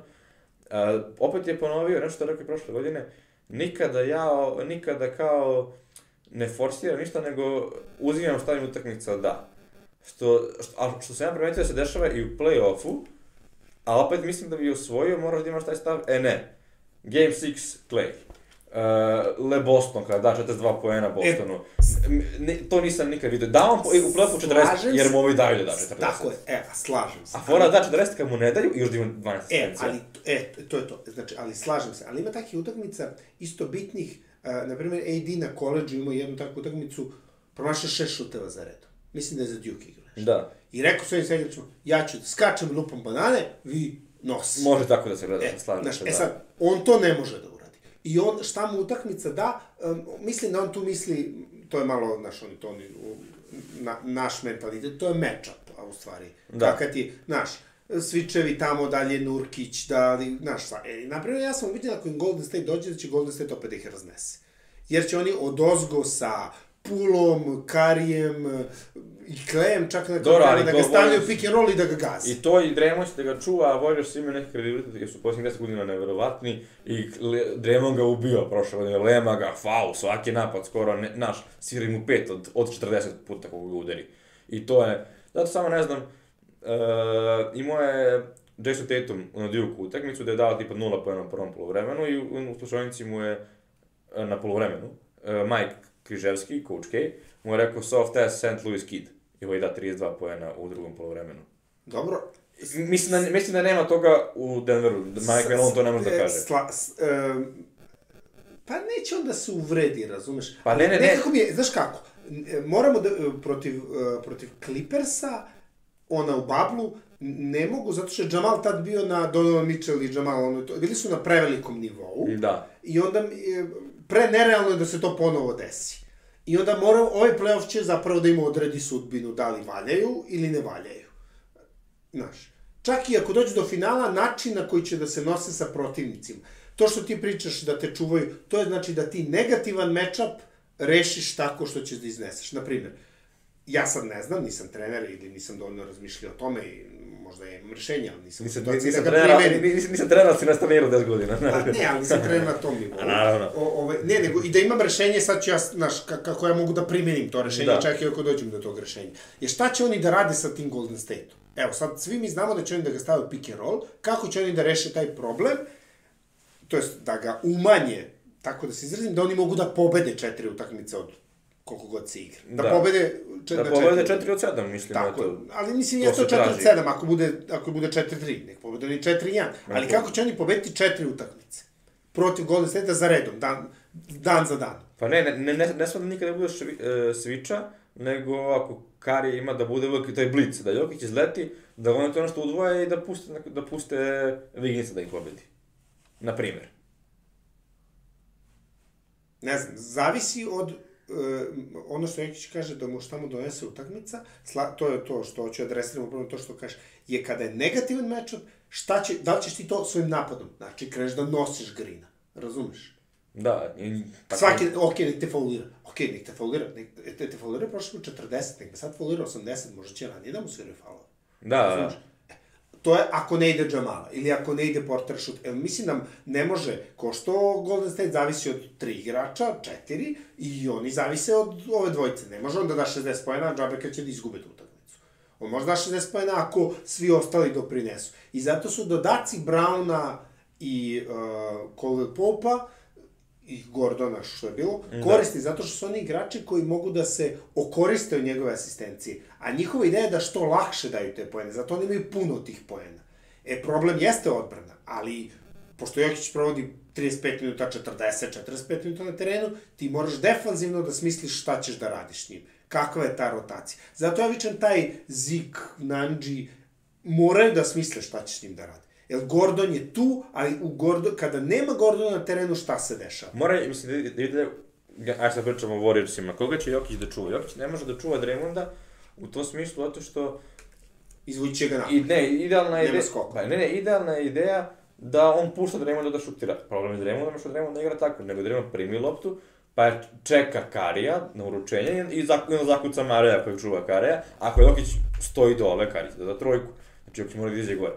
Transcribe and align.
A, 0.70 1.02
opet 1.18 1.46
je 1.46 1.58
ponovio 1.60 2.00
nešto 2.00 2.10
što 2.10 2.24
je 2.24 2.30
rekao 2.30 2.46
prošle 2.46 2.72
godine, 2.74 3.06
nikada 3.48 4.00
ja, 4.00 4.30
nikada 4.68 5.16
kao 5.16 5.72
ne 6.30 6.48
forsiram 6.48 6.98
ništa, 6.98 7.20
nego 7.20 7.72
uzimam 7.98 8.40
stavim 8.40 8.64
utakmica 8.64 9.16
da. 9.16 9.48
Što, 10.06 10.48
što, 10.60 10.72
a 10.78 11.00
što 11.00 11.14
sam 11.14 11.26
ja 11.26 11.34
primetio 11.34 11.62
da 11.62 11.68
se 11.68 11.74
dešava 11.74 12.08
i 12.12 12.24
u 12.24 12.36
play-offu, 12.38 13.04
a 13.84 14.06
opet 14.06 14.24
mislim 14.24 14.50
da 14.50 14.56
bi 14.56 14.70
osvojio, 14.70 15.18
moraš 15.18 15.42
da 15.42 15.48
imaš 15.48 15.64
taj 15.64 15.76
stav, 15.76 16.00
e 16.08 16.18
ne, 16.18 16.56
Game 17.02 17.30
6, 17.30 17.76
Clay. 17.90 18.10
Uh, 18.66 19.50
Le 19.50 19.60
Boston 19.60 20.04
kada 20.04 20.18
da 20.18 20.44
42 20.54 20.80
poena 20.82 21.08
Bostonu. 21.08 21.60
M- 22.06 22.24
ne, 22.38 22.56
to 22.70 22.80
nisam 22.80 23.08
nikad 23.08 23.30
vidio. 23.30 23.48
Da 23.48 23.70
on 23.70 23.82
po, 23.82 23.88
u 23.88 23.92
play-offu 23.92 24.48
40, 24.48 24.48
Slažem 24.48 24.94
jer 24.94 25.10
mu 25.10 25.18
ovi 25.18 25.34
daju 25.34 25.58
da 25.58 25.64
da 25.64 25.72
40. 25.72 26.00
Tako 26.00 26.28
je, 26.28 26.36
e, 26.46 26.62
slažem 26.74 27.26
se. 27.26 27.36
A 27.36 27.40
fora 27.40 27.68
da 27.68 27.88
40 27.92 28.16
kad 28.16 28.30
mu 28.30 28.36
ne 28.36 28.52
daju 28.52 28.72
i 28.74 28.80
još 28.80 28.90
da 28.90 28.96
ima 28.96 29.06
12 29.06 29.40
E, 29.50 29.74
ali, 29.80 29.98
e, 30.24 30.52
to 30.68 30.76
je 30.76 30.88
to. 30.88 31.04
Znači, 31.06 31.34
ali 31.38 31.54
slažem 31.54 31.94
se. 31.94 32.04
Ali 32.08 32.20
ima 32.20 32.32
takvih 32.32 32.60
utakmica 32.60 33.10
isto 33.38 33.66
bitnih. 33.66 34.18
Uh, 34.46 34.68
na 34.68 34.76
primjer, 34.76 35.02
AD 35.02 35.38
na 35.38 35.56
koleđu 35.56 35.96
imao 35.96 36.12
jednu 36.12 36.36
takvu 36.36 36.60
utakmicu, 36.60 37.12
promašao 37.54 37.90
šest 37.90 38.16
šuteva 38.16 38.50
za 38.50 38.64
redom. 38.64 38.90
Mislim 39.12 39.36
da 39.36 39.42
je 39.42 39.48
za 39.48 39.56
Duke 39.56 39.88
igrao 39.88 40.06
nešto. 40.16 40.32
Da. 40.32 40.52
I 40.72 40.82
rekao 40.82 41.04
svojim 41.06 41.26
segračima, 41.26 41.66
ja 41.84 42.06
ću 42.06 42.18
da 42.18 42.24
skačem, 42.24 42.68
lupam 42.76 43.02
banane, 43.02 43.52
vi 43.64 44.00
nosi. 44.22 44.62
Može 44.62 44.88
tako 44.88 45.08
da 45.08 45.16
se 45.16 45.26
gleda, 45.26 45.44
E, 45.44 45.58
slažem 45.58 45.92
se, 45.92 46.04
e 46.04 46.10
da. 46.10 46.16
sad, 46.16 46.44
on 46.60 46.84
to 46.84 47.00
ne 47.00 47.14
može 47.18 47.40
da 47.40 47.48
uradi. 47.48 47.78
I 48.04 48.18
on, 48.18 48.42
šta 48.42 48.72
mu 48.72 48.80
utakmica 48.80 49.30
da, 49.30 49.60
um, 49.84 50.02
mislim 50.20 50.52
da 50.52 50.62
on 50.62 50.72
tu 50.72 50.84
misli, 50.84 51.34
to 51.68 51.78
je 51.78 51.84
malo, 51.84 52.18
znaš, 52.20 52.42
on, 52.42 52.48
to, 52.60 52.68
on, 52.68 52.82
na, 53.80 53.96
naš 54.04 54.42
mentalitet, 54.42 54.98
to 54.98 55.08
je 55.08 55.14
matchup, 55.14 55.78
a 55.78 55.84
u 55.84 55.92
stvari. 55.92 56.26
Da. 56.52 56.72
Kakav 56.72 56.92
ti, 56.92 57.12
znaš, 57.26 57.50
Svičevi 58.00 58.58
tamo 58.58 58.88
dalje, 58.88 59.20
Nurkić, 59.20 59.86
da 59.86 60.18
znaš, 60.40 60.64
sa, 60.64 60.76
e, 60.84 61.06
naprimjer, 61.06 61.42
ja 61.42 61.52
sam 61.52 61.72
vidio 61.72 61.92
ako 61.92 62.08
im 62.08 62.18
Golden 62.18 62.44
State 62.44 62.64
dođe, 62.64 62.90
da 62.90 62.96
će 62.96 63.08
Golden 63.08 63.32
State 63.32 63.54
opet 63.54 63.70
da 63.70 63.76
ih 63.76 63.86
raznese. 63.86 64.38
Jer 64.88 65.08
će 65.08 65.18
oni 65.18 65.32
od 65.40 65.60
ozgo 65.60 66.04
sa 66.04 66.32
Pulom, 66.82 67.62
Karijem 67.66 68.46
e, 68.46 68.64
i 69.26 69.46
Klejem, 69.50 69.90
čak 69.90 70.08
na 70.08 70.18
Dobro, 70.18 70.44
ali 70.46 70.64
da 70.64 70.72
ga 70.72 70.82
stavljaju 70.82 71.20
Warriors- 71.20 71.26
pick 71.26 71.44
and 71.44 71.54
roll 71.54 71.70
i 71.70 71.74
da 71.74 71.84
ga 71.84 71.94
gazi. 71.94 72.32
I 72.32 72.34
to 72.34 72.60
i 72.60 72.74
Draymond 72.74 73.16
da 73.16 73.22
ga 73.22 73.40
čuva, 73.40 73.76
a 73.76 73.82
Warriors 73.82 74.18
imaju 74.18 74.32
neki 74.32 74.52
kredibilitet 74.52 74.94
jer 74.94 75.10
su 75.10 75.22
posljednjih 75.22 75.52
10 75.52 75.58
godina 75.58 75.84
neverovatni 75.84 76.66
i 76.84 77.08
Draymond 77.56 77.96
ga 77.96 78.04
ubio 78.04 78.48
prošle 78.50 78.78
godine, 78.78 78.98
Lema 78.98 79.36
ga, 79.36 79.54
faul, 79.62 79.94
svaki 79.94 80.32
napad 80.32 80.66
skoro, 80.66 80.96
ne, 80.96 81.12
naš, 81.16 81.46
sviri 81.60 81.88
mu 81.88 82.06
pet 82.06 82.30
od, 82.30 82.48
od 82.54 82.68
40 82.82 83.02
puta 83.26 83.48
kako 83.48 83.68
ga 83.68 83.76
udari. 83.76 84.06
I 84.48 84.66
to 84.66 84.84
je, 84.84 85.06
zato 85.34 85.46
samo 85.46 85.68
ne 85.68 85.82
znam, 85.82 86.06
imao 87.54 87.80
je 87.80 88.26
Jason 88.58 88.86
Tatum 88.86 89.24
na 89.34 89.48
Duke 89.48 89.82
utakmicu 89.82 90.24
da 90.24 90.30
je 90.30 90.36
dao 90.36 90.54
tipa 90.54 90.74
0 90.74 91.04
poena 91.04 91.22
u 91.22 91.30
prvom 91.30 91.52
polovremenu 91.52 92.06
i 92.06 92.18
u, 92.18 92.58
slučajnici 92.58 93.04
mu 93.04 93.20
je 93.20 93.46
e, 94.16 94.26
na 94.26 94.40
polovremenu, 94.40 94.86
uh, 94.86 95.30
Mike 95.30 95.74
Križevski, 96.02 96.64
coach 96.66 96.88
K, 96.90 97.12
mu 97.44 97.52
je 97.52 97.56
rekao 97.56 97.82
soft 97.82 98.16
ass 98.16 98.38
St. 98.38 98.64
Louis 98.64 98.84
kid. 98.84 99.08
I 99.40 99.44
ovaj 99.44 99.60
da 99.60 99.74
32 99.78 100.18
poena 100.18 100.52
u 100.58 100.68
drugom 100.68 100.96
polovremenu. 100.96 101.40
Dobro, 101.86 102.32
Mislim 102.74 103.10
da, 103.10 103.30
mislim 103.30 103.52
da 103.52 103.62
nema 103.62 103.86
toga 103.86 104.32
u 104.34 104.60
Denveru, 104.60 105.04
da 105.04 105.20
Mike 105.20 105.56
Malone 105.56 105.74
to 105.74 105.82
ne 105.82 105.92
može 105.92 106.04
da 106.04 106.16
E, 106.16 106.18
kaže. 106.18 106.34
Sla, 106.34 106.72
s, 106.72 106.98
e, 106.98 107.34
pa 108.64 108.74
neće 108.74 109.16
on 109.20 109.26
da 109.26 109.32
se 109.32 109.52
uvredi, 109.52 110.06
razumeš? 110.06 110.58
Pa 110.64 110.74
ne, 110.74 110.88
ne, 110.88 110.94
ne. 110.94 111.06
Nekako 111.06 111.30
mi 111.30 111.38
je, 111.38 111.54
znaš 111.54 111.70
kako, 111.70 111.98
e, 112.30 112.60
moramo 112.66 113.00
da, 113.00 113.08
e, 113.08 113.12
protiv, 113.42 113.82
protiv 114.24 114.48
Clippersa, 114.64 115.46
ona 116.08 116.36
u 116.36 116.46
bablu, 116.46 116.96
ne 117.20 117.66
mogu, 117.66 117.92
zato 117.92 118.08
što 118.08 118.22
je 118.22 118.28
Jamal 118.32 118.62
tad 118.62 118.84
bio 118.84 119.06
na 119.06 119.26
Donovan 119.26 119.66
Mitchell 119.66 120.02
i 120.02 120.14
Jamal, 120.14 120.44
ono, 120.44 120.62
to, 120.62 120.76
bili 120.76 120.94
su 120.94 121.10
na 121.10 121.22
prevelikom 121.22 121.80
nivou. 121.80 122.26
Da. 122.38 122.70
I 122.82 123.00
onda 123.00 123.18
e, 123.18 123.64
pre 124.08 124.30
nerealno 124.30 124.70
je 124.70 124.76
da 124.76 124.86
se 124.86 125.00
to 125.00 125.16
ponovo 125.16 125.52
desi. 125.52 126.06
I 126.46 126.56
onda 126.56 126.78
mora, 126.78 127.00
ovaj 127.00 127.38
playoff 127.38 127.68
će 127.68 127.82
zapravo 127.82 128.20
da 128.20 128.28
im 128.28 128.38
odredi 128.38 128.80
sudbinu, 128.80 129.32
da 129.32 129.48
li 129.48 129.64
valjaju 129.64 130.24
ili 130.28 130.48
ne 130.48 130.60
valjaju. 130.60 131.06
Znaš, 132.12 132.52
čak 132.82 133.10
i 133.10 133.16
ako 133.16 133.32
dođu 133.32 133.54
do 133.54 133.64
finala, 133.64 134.12
način 134.12 134.54
na 134.54 134.68
koji 134.68 134.84
će 134.84 134.96
da 134.96 135.06
se 135.06 135.24
nose 135.24 135.52
sa 135.52 135.64
protivnicima. 135.64 136.40
To 136.76 136.88
što 136.88 137.02
ti 137.02 137.20
pričaš 137.20 137.62
da 137.62 137.78
te 137.78 137.94
čuvaju, 137.94 138.34
to 138.48 138.58
je 138.58 138.64
znači 138.64 138.92
da 138.92 139.10
ti 139.10 139.22
negativan 139.22 139.92
matchup 139.92 140.40
rešiš 140.78 141.36
tako 141.36 141.66
što 141.66 141.80
ćeš 141.80 141.98
da 141.98 142.06
izneseš. 142.06 142.52
Naprimjer, 142.52 142.92
ja 143.66 143.86
sad 143.86 144.04
ne 144.04 144.22
znam, 144.22 144.44
nisam 144.44 144.68
trener 144.68 145.10
ili 145.10 145.28
nisam 145.28 145.58
dovoljno 145.58 145.84
razmišljao 145.84 146.32
o 146.32 146.38
tome 146.38 146.60
i 146.62 146.84
možda 147.22 147.44
ja 147.44 147.58
imam 147.58 147.72
rešenje, 147.72 148.10
ali 148.10 148.22
nisam 148.22 148.44
u 148.44 148.46
Nisam, 148.46 148.62
situaciji 148.62 148.86
nisam, 148.86 149.04
da 149.04 149.10
ga 149.10 149.16
trenera, 149.16 149.38
primenim. 149.38 149.74
nisam, 149.74 149.90
nisam 149.92 150.08
trenera, 150.08 150.36
si 150.36 150.46
na 150.46 150.54
staniru 150.54 150.86
10 150.88 151.06
godina. 151.06 151.36
Pa 151.40 151.62
ne, 151.62 151.86
ali 151.86 152.00
nisam 152.00 152.20
trener 152.22 152.44
na 152.44 152.52
tom 152.52 152.74
nivou. 152.74 152.98
A, 153.00 153.04
naravno. 153.04 153.50
O, 153.56 153.64
ove, 153.76 153.98
ne, 154.04 154.18
nego 154.18 154.42
i 154.42 154.50
da 154.50 154.58
imam 154.58 154.80
rešenje, 154.80 155.20
sad 155.20 155.42
ću 155.42 155.50
ja, 155.50 155.58
znaš, 155.58 156.06
ka- 156.06 156.22
kako 156.22 156.48
ja 156.48 156.54
mogu 156.54 156.72
da 156.72 156.86
primenim 156.86 157.28
to 157.30 157.42
rešenje, 157.42 157.66
Da. 157.66 157.96
i 158.02 158.06
ako 158.06 158.22
dođem 158.22 158.50
do 158.50 158.58
tog 158.58 158.78
rešenja. 158.78 159.10
Jer 159.40 159.50
šta 159.50 159.68
će 159.68 159.84
oni 159.84 159.98
da 159.98 160.10
rade 160.10 160.34
sa 160.34 160.48
tim 160.50 160.70
Golden 160.70 160.98
State-om? 160.98 161.38
Evo, 161.56 161.72
sad 161.72 162.02
svi 162.02 162.18
mi 162.18 162.28
znamo 162.28 162.54
da 162.54 162.62
će 162.62 162.74
oni 162.74 162.84
da 162.84 162.90
ga 162.90 162.98
stave 162.98 163.24
u 163.24 163.30
pick 163.30 163.48
and 163.48 163.58
roll, 163.58 163.82
kako 164.00 164.28
će 164.28 164.42
oni 164.42 164.52
da 164.52 164.62
reše 164.62 164.92
taj 164.92 165.06
problem, 165.06 165.56
to 166.68 166.76
jest 166.76 167.00
da 167.00 167.16
ga 167.16 167.40
umanje, 167.42 168.04
tako 168.42 168.66
da 168.66 168.72
se 168.72 168.86
izrazim, 168.86 169.14
da 169.14 169.22
oni 169.22 169.34
mogu 169.34 169.54
da 169.54 169.64
pobede 169.66 170.14
četiri 170.14 170.48
utakmice 170.48 170.96
od 170.96 171.10
koliko 171.66 171.86
god 171.86 172.10
se 172.10 172.20
igra. 172.20 172.38
Da, 172.50 172.62
Da. 172.62 172.70
pobede 172.70 173.20
čet, 173.46 173.56
Da 173.56 173.64
na 173.64 173.70
pobede 173.70 174.06
četiri. 174.06 174.32
4 174.32 174.32
od 174.32 174.40
7, 174.40 174.72
mislim. 174.72 174.94
Tako, 174.94 175.20
eto. 175.20 175.40
ali 175.52 175.74
mislim, 175.74 176.00
to 176.00 176.08
je 176.08 176.14
to 176.14 176.22
se 176.22 176.28
traži. 176.28 176.60
4-7, 176.60 176.82
ako 176.86 177.06
bude, 177.06 177.32
ako 177.50 177.70
bude 177.70 177.88
4-3, 177.88 178.46
nek 178.46 178.58
pobede 178.58 178.86
oni 178.86 179.00
4-1. 179.00 179.44
Ali 179.72 179.88
kako 179.88 180.10
će 180.10 180.22
oni 180.22 180.36
pobediti 180.36 180.76
četiri 180.76 181.06
utakmice? 181.06 181.64
Protiv 182.12 182.44
Golden 182.44 182.68
State-a 182.68 182.94
za 182.94 183.08
redom, 183.08 183.40
dan, 183.40 183.68
dan 184.08 184.46
za 184.46 184.56
dan. 184.56 184.80
Pa 184.98 185.08
ne, 185.08 185.22
ne, 185.22 185.36
ne, 185.36 185.52
ne, 185.54 185.74
ne 185.74 185.86
smije 185.86 186.02
da 186.04 186.08
nikada 186.10 186.32
bude 186.32 186.48
švi, 186.48 186.78
e, 186.80 187.14
sviča, 187.14 187.70
nego 187.94 188.34
ako 188.34 188.82
Kari 188.98 189.38
ima 189.38 189.52
da 189.52 189.64
bude 189.64 189.88
uvijek 189.88 190.14
taj 190.14 190.26
blic, 190.26 190.60
da 190.60 190.70
Jokić 190.70 191.02
izleti, 191.02 191.52
da 191.76 191.94
oni 191.94 192.14
to 192.14 192.22
nešto 192.22 192.40
udvoje 192.40 192.86
i 192.86 192.88
da 192.88 193.00
puste, 193.00 193.40
da 193.46 193.66
puste 193.66 193.96
Viginsa 194.54 194.94
da 194.94 195.00
ih 195.00 195.08
pobedi. 195.10 195.42
Na 196.20 196.36
primjer. 196.36 196.68
Ne 199.42 199.58
znam, 199.58 199.74
zavisi 199.76 200.46
od 200.50 200.85
ono 201.88 202.06
što 202.06 202.22
Jokić 202.22 202.46
kaže 202.46 202.74
da 202.74 202.86
mu 202.86 203.00
šta 203.00 203.18
mu 203.18 203.28
donese 203.28 203.66
utakmica, 203.66 204.24
sla, 204.44 204.76
to 204.76 204.88
je 204.88 205.04
to 205.04 205.24
što 205.24 205.42
hoću 205.42 205.62
adresiramo 205.62 206.10
prvo 206.10 206.24
to 206.24 206.38
što 206.38 206.56
kaže, 206.56 206.76
je 207.06 207.24
kada 207.24 207.44
je 207.44 207.54
negativan 207.54 208.08
matchup, 208.08 208.40
šta 208.68 209.02
će, 209.02 209.14
da 209.22 209.36
li 209.36 209.42
ćeš 209.42 209.54
ti 209.54 209.68
to 209.68 209.84
svojim 209.84 210.10
napadom? 210.10 210.48
Znači, 210.56 210.90
kreneš 210.90 211.12
da 211.12 211.24
nosiš 211.24 211.74
grina, 211.74 212.06
razumeš? 212.34 212.96
Da, 213.34 213.74
i, 213.78 214.02
Tako. 214.28 214.38
Svaki, 214.38 214.64
ok, 214.76 214.98
nek 214.98 215.20
te 215.20 215.26
faulira. 215.26 215.64
Ok, 215.84 216.00
nek 216.00 216.26
te 216.26 216.32
faulira. 216.32 216.68
Nek 216.74 216.88
te, 217.18 217.30
te 217.30 217.36
faulira 217.36 217.66
prošle 217.66 218.00
put 218.00 218.08
40, 218.08 218.60
nek 218.60 218.70
me 218.70 218.76
sad 218.76 218.96
faulira 218.96 219.24
80, 219.24 219.76
možda 219.76 219.94
će 219.94 220.08
ranije 220.08 220.32
da 220.32 220.40
mu 220.40 220.48
sviraju 220.48 220.74
faulove. 220.74 221.04
Da, 221.40 221.56
da? 221.56 221.90
E, 221.92 222.15
To 222.86 222.94
je 222.94 223.02
ako 223.12 223.36
ne 223.36 223.50
ide 223.50 223.68
Jamala 223.72 224.10
ili 224.12 224.32
ako 224.32 224.54
ne 224.54 224.64
ide 224.66 224.86
Porter 224.86 225.18
šut. 225.18 225.36
Evo, 225.44 225.56
mislim 225.56 225.86
da 225.86 226.00
ne 226.26 226.44
može, 226.44 226.82
ko 226.96 227.12
što 227.12 227.32
Golden 227.66 227.90
State 227.90 228.10
zavisi 228.10 228.50
od 228.50 228.56
tri 228.78 228.92
igrača, 228.92 229.54
četiri, 229.62 230.16
i 230.38 230.68
oni 230.68 230.90
zavise 230.90 231.34
od 231.34 231.62
ove 231.72 231.90
dvojice. 231.90 232.28
Ne 232.30 232.40
može 232.40 232.58
on 232.58 232.68
da 232.68 232.74
da 232.74 232.84
60 232.84 233.24
pojena, 233.24 233.54
džabe 233.56 233.80
kad 233.80 233.94
će 233.94 234.02
da 234.02 234.10
izgube 234.10 234.42
tu 234.42 234.48
utakmicu. 234.48 234.98
On 235.40 235.50
može 235.50 235.66
da 235.66 235.72
60 235.72 236.12
pojena 236.12 236.32
ako 236.36 236.74
svi 236.84 237.10
ostali 237.10 237.52
doprinesu. 237.52 238.12
I 238.32 238.40
zato 238.40 238.70
su 238.70 238.84
dodaci 238.84 239.38
Browna 239.46 240.16
i 240.60 241.02
uh, 241.08 241.14
Caldwell 241.76 242.14
Popa 242.14 242.68
i 243.46 243.62
Gordona, 243.72 244.22
što 244.22 244.46
je 244.46 244.52
bilo, 244.52 244.84
koristi 245.04 245.40
zato 245.40 245.62
što 245.62 245.76
su 245.76 245.86
oni 245.86 245.98
igrači 245.98 246.42
koji 246.44 246.62
mogu 246.62 246.90
da 246.90 247.04
se 247.04 247.36
okoriste 247.54 248.16
od 248.16 248.24
njegove 248.24 248.52
asistencije. 248.52 249.20
A 249.38 249.52
njihova 249.52 249.86
ideja 249.86 250.04
je 250.04 250.10
da 250.10 250.20
što 250.20 250.44
lakše 250.44 250.88
daju 250.88 251.14
te 251.14 251.26
poene, 251.30 251.52
zato 251.52 251.74
oni 251.74 251.84
imaju 251.84 252.10
puno 252.10 252.38
tih 252.38 252.60
poena. 252.68 253.02
E, 253.44 253.62
problem 253.62 253.98
jeste 254.00 254.30
odbrana, 254.30 254.74
ali 254.84 255.30
pošto 255.76 256.00
Jokić 256.00 256.32
provodi 256.32 256.72
35 256.96 257.42
minuta, 257.42 257.70
40, 257.70 258.26
45 258.68 258.84
minuta 258.84 259.04
na 259.04 259.16
terenu, 259.16 259.50
ti 259.76 259.88
moraš 259.88 260.20
defanzivno 260.20 260.82
da 260.82 260.92
smisliš 260.92 261.40
šta 261.42 261.60
ćeš 261.60 261.78
da 261.78 261.88
radiš 261.88 262.26
s 262.26 262.28
njim. 262.28 262.42
Kakva 262.68 263.04
je 263.04 263.16
ta 263.16 263.30
rotacija. 263.30 263.80
Zato 263.94 264.22
ja 264.22 264.28
vičem 264.28 264.56
taj 264.60 264.90
Zik, 265.08 265.58
Nanji, 265.78 266.48
moraju 267.04 267.52
da 267.52 267.64
smisle 267.64 268.02
šta 268.02 268.24
će 268.24 268.38
s 268.38 268.42
njim 268.42 268.54
da 268.54 268.66
rade. 268.66 268.85
Jer 269.08 269.26
Gordon 269.26 269.74
je 269.74 269.92
tu, 269.92 270.24
ali 270.32 270.54
u 270.62 270.68
Gordon, 270.68 271.16
kada 271.16 271.40
nema 271.40 271.72
Gordona 271.72 272.10
na 272.10 272.24
terenu, 272.24 272.54
šta 272.54 272.78
se 272.78 272.96
dešava? 272.96 273.32
Mora, 273.34 273.60
mislim, 273.68 274.02
da 274.02 274.10
da 274.10 274.22
ide, 274.22 274.46
ajde 275.18 275.34
sad 275.34 275.44
pričamo 275.44 275.74
o 275.74 275.78
Warriorsima, 275.78 276.32
koga 276.32 276.58
će 276.58 276.70
Jokić 276.70 276.96
da 276.96 277.10
čuva? 277.10 277.30
Jokić 277.30 277.56
ne 277.56 277.68
može 277.68 277.84
da 277.84 277.98
čuva 277.98 278.20
Draymonda 278.20 278.66
u 279.16 279.26
tom 279.26 279.44
smislu, 279.44 279.84
zato 279.84 280.00
što 280.00 280.40
Izvući 281.26 281.68
ga 281.68 281.78
napad. 281.78 281.92
I 281.92 282.00
ne, 282.00 282.28
idealna 282.28 282.76
Nema 282.76 282.88
ideja, 282.88 283.02
pa, 283.34 283.42
ne, 283.42 283.56
ne, 283.56 283.68
idealna 283.68 284.12
je 284.12 284.26
ideja 284.26 284.72
da 284.98 285.34
on 285.34 285.50
pušta 285.54 285.78
Draymonda 285.78 286.10
da 286.10 286.18
šutira. 286.18 286.54
Problem 286.68 286.92
je 286.92 286.98
Draymonda 286.98 287.38
što 287.40 287.48
Draymond 287.48 287.74
ne 287.74 287.80
igra 287.80 287.98
tako, 287.98 288.22
nego 288.22 288.42
Draymond 288.42 288.70
primi 288.72 288.98
loptu, 288.98 289.38
pa 289.74 289.90
čeka 290.24 290.62
Karija 290.72 291.28
na 291.34 291.44
uručenje 291.44 292.04
i, 292.10 292.26
zaku, 292.26 292.52
i 292.52 292.56
onda 292.56 292.72
zakuca 292.72 293.02
Mareja 293.02 293.44
koji 293.44 293.58
čuva 293.58 293.86
Karija. 293.86 294.22
Ako 294.38 294.60
Jokić 294.62 294.86
stoji 295.20 295.54
dole, 295.54 295.90
Karija 295.90 296.12
da 296.18 296.24
da 296.24 296.38
trojku. 296.38 296.72
Znači 297.04 297.20
Jokić 297.20 297.36
mora 297.36 297.50
da 297.50 297.56
izađe 297.56 297.76
gore. 297.76 297.92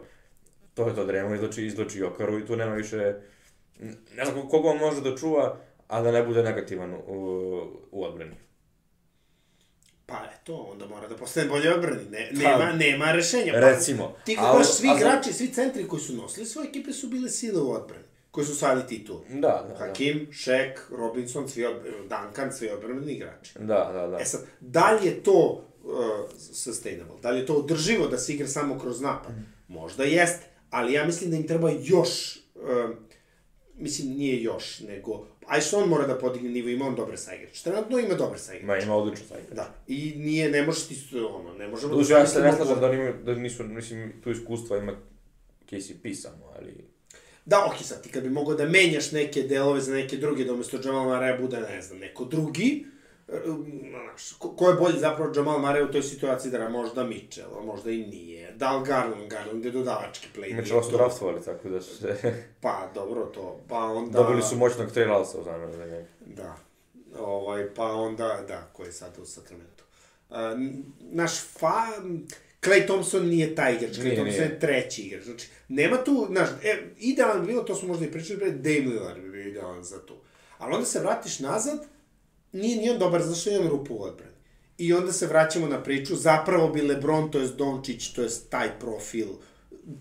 To 0.80 0.88
je 0.88 0.96
to, 0.96 1.06
Draymond 1.06 1.36
izloči, 1.36 1.66
izloči 1.66 2.00
Jokaru 2.00 2.40
i 2.40 2.46
tu 2.46 2.56
nema 2.56 2.76
više... 2.76 3.16
Ne 4.16 4.26
znam 4.26 4.50
koga 4.50 4.70
on 4.70 4.78
može 4.78 5.02
da 5.02 5.18
čuva, 5.18 5.58
a 5.88 6.02
da 6.02 6.12
ne 6.12 6.24
bude 6.24 6.44
negativan 6.44 6.94
u, 6.94 7.02
u 7.92 8.04
odbrani. 8.04 8.36
Pa 10.06 10.16
eto, 10.36 10.56
onda 10.56 10.86
mora 10.88 11.08
da 11.08 11.16
postane 11.16 11.48
bolje 11.50 11.74
odbrani. 11.74 12.06
Ne, 12.10 12.30
Pa, 12.34 12.50
nema, 12.50 12.72
nema 12.72 13.12
rešenja. 13.12 13.54
Pa, 13.54 13.60
recimo. 13.60 14.16
Ti 14.26 14.36
A 14.40 14.52
gledaš 14.52 14.70
o- 14.70 14.74
svi 14.74 14.88
igrači, 14.98 15.34
svi 15.34 15.48
centri 15.48 15.88
koji 15.88 16.02
su 16.02 16.14
nosili 16.14 16.46
svoje 16.46 16.68
ekipe 16.70 16.92
su 16.94 17.08
bile 17.08 17.30
sile 17.30 17.62
u 17.62 17.72
odbrani. 17.72 18.04
Koji 18.32 18.46
su 18.46 18.52
osvajali 18.52 18.88
titul. 18.88 19.20
Da, 19.30 19.38
da, 19.38 19.66
da. 19.70 19.76
Hakim, 19.78 20.28
Shaq, 20.32 20.74
Robinson, 20.92 21.50
svi 21.50 21.66
odbrani, 21.66 21.98
Duncan, 21.98 22.54
svi 22.54 22.70
odbrani 22.70 23.14
igrači. 23.14 23.52
Da, 23.60 23.90
da, 23.94 24.08
da. 24.08 24.18
E 24.20 24.26
sad, 24.26 24.42
da 24.60 24.92
li 24.92 25.08
je 25.08 25.24
to 25.24 25.66
uh, 25.84 25.94
sustainable? 26.54 27.16
Da 27.22 27.30
li 27.30 27.40
je 27.40 27.46
to 27.46 27.54
održivo 27.54 28.08
da 28.08 28.18
se 28.18 28.34
igra 28.34 28.48
samo 28.48 28.80
kroz 28.80 29.02
napad? 29.02 29.32
Možda 29.68 30.04
jeste, 30.04 30.46
ali 30.70 30.94
ja 30.94 31.06
mislim 31.06 31.32
da 31.32 31.38
im 31.38 31.48
treba 31.48 31.72
još, 31.84 32.40
uh, 32.56 32.96
mislim 33.78 34.08
nije 34.08 34.44
još, 34.44 34.80
nego, 34.80 35.28
aj 35.48 35.62
što 35.62 35.78
on 35.78 35.90
mora 35.90 36.08
da 36.08 36.18
podigne 36.18 36.50
nivo, 36.50 36.70
ima 36.70 36.86
on 36.86 36.96
dobre 36.96 37.18
saigrač. 37.18 37.62
Trenutno 37.62 38.00
ima 38.00 38.14
dobre 38.14 38.40
saigrač. 38.40 38.68
Ma 38.68 38.78
ima 38.78 38.96
odlično 38.96 39.26
sajka. 39.28 39.56
Da, 39.56 39.74
i 39.88 40.14
nije, 40.18 40.50
ne 40.50 40.66
možeš 40.66 40.88
ti, 40.88 40.96
ono, 41.16 41.54
ne 41.54 41.68
možemo... 41.68 41.96
Duže, 41.96 42.14
ja 42.14 42.28
se 42.28 42.42
ne 42.42 42.54
slažem 42.56 42.80
da, 42.80 42.88
oni, 42.88 42.96
imaju- 42.96 43.24
da 43.24 43.36
nisu, 43.36 43.64
mislim, 43.64 44.14
tu 44.24 44.32
iskustva 44.32 44.78
ima 44.78 44.94
KCP 45.66 46.06
samo, 46.22 46.54
ali... 46.56 46.74
Da, 47.46 47.66
okej, 47.66 47.84
sad 47.84 48.04
ti 48.04 48.10
kad 48.10 48.24
bi 48.24 48.30
mogao 48.30 48.56
da 48.56 48.66
menjaš 48.66 49.12
neke 49.12 49.42
delove 49.42 49.82
za 49.82 49.94
neke 49.94 50.18
druge, 50.18 50.44
da 50.44 50.54
umesto 50.54 50.80
Jamal 50.86 51.06
Marea 51.06 51.38
bude, 51.38 51.60
ne 51.60 51.82
znam, 51.82 52.00
neko 52.00 52.26
drugi, 52.26 52.86
znaš, 53.90 54.34
ko, 54.40 54.56
ko 54.56 54.70
je 54.70 54.76
bolji 54.76 55.00
zapravo 55.00 55.32
Jamal 55.36 55.60
Marea 55.60 55.86
u 55.86 55.92
toj 55.92 56.04
situaciji 56.04 56.52
da 56.52 56.70
možda 56.70 57.04
Mitchell, 57.04 57.58
a 57.60 57.62
možda 57.62 57.92
i 57.92 57.98
nije. 57.98 58.52
Da 58.52 58.78
li 58.78 58.86
Garland, 58.88 59.30
Garland 59.30 59.66
je 59.66 59.72
dodavački 59.72 60.28
play. 60.36 60.74
Ovo 60.74 60.84
su 60.84 60.92
to- 60.92 60.98
draftovali, 60.98 61.42
tako 61.46 61.70
da 61.70 61.82
se... 61.82 62.16
Pa, 62.62 62.92
dobro 62.94 63.26
to, 63.26 63.60
pa 63.68 63.78
onda... 63.78 64.20
Dobili 64.20 64.42
su 64.42 64.56
moćnog 64.56 64.92
Trey 64.92 65.10
Lalsa 65.10 65.40
u 65.40 65.44
zamenu 65.44 65.74
za 65.74 65.86
njega. 65.86 66.06
Da, 66.26 66.58
ovaj, 67.20 67.74
pa 67.74 67.86
onda, 67.86 68.44
da, 68.48 68.70
ko 68.74 68.84
je 68.84 68.92
sad 68.92 69.18
u 69.22 69.26
Sacramento. 69.26 69.84
Uh, 70.30 70.36
naš 71.00 71.32
fa... 71.42 71.84
Clay 72.62 72.86
Thompson 72.86 73.28
nije 73.28 73.56
taj 73.56 73.76
igrač, 73.76 73.92
Clay 73.92 74.04
Nije, 74.04 74.16
Thompson 74.16 74.42
nije. 74.42 74.54
je 74.54 74.60
treći 74.60 75.02
igrač. 75.02 75.24
Znači, 75.24 75.48
nema 75.68 76.04
tu, 76.04 76.28
znaš, 76.32 76.50
e, 76.64 76.78
idealan 76.98 77.42
bi 77.42 77.48
bilo, 77.48 77.64
to 77.64 77.76
smo 77.76 77.88
možda 77.88 78.06
i 78.06 78.12
pričali, 78.12 78.38
bre, 78.40 78.52
Dame 78.52 78.94
Lillard 78.94 79.22
bi 79.22 79.30
bio 79.30 79.48
idealan 79.48 79.84
za 79.84 80.00
to. 80.00 80.22
Ali 80.58 80.74
onda 80.74 80.86
se 80.86 81.00
vratiš 81.00 81.40
nazad, 81.40 81.80
nije 82.52 82.78
ni 82.78 82.90
on 82.90 83.00
dobar, 83.00 83.22
zato 83.22 83.36
što 83.36 83.50
je 83.50 83.60
on 83.60 83.68
rupu 83.68 83.96
u 83.96 84.04
odbrani. 84.04 84.34
I 84.78 84.94
onda 84.94 85.12
se 85.12 85.28
vraćamo 85.28 85.68
na 85.68 85.84
priču, 85.84 86.16
zapravo 86.16 86.68
bi 86.68 86.82
LeBron, 86.82 87.32
to 87.32 87.40
je 87.40 87.48
Dončić, 87.48 88.14
to 88.14 88.22
je 88.22 88.30
taj 88.50 88.80
profil, 88.80 89.28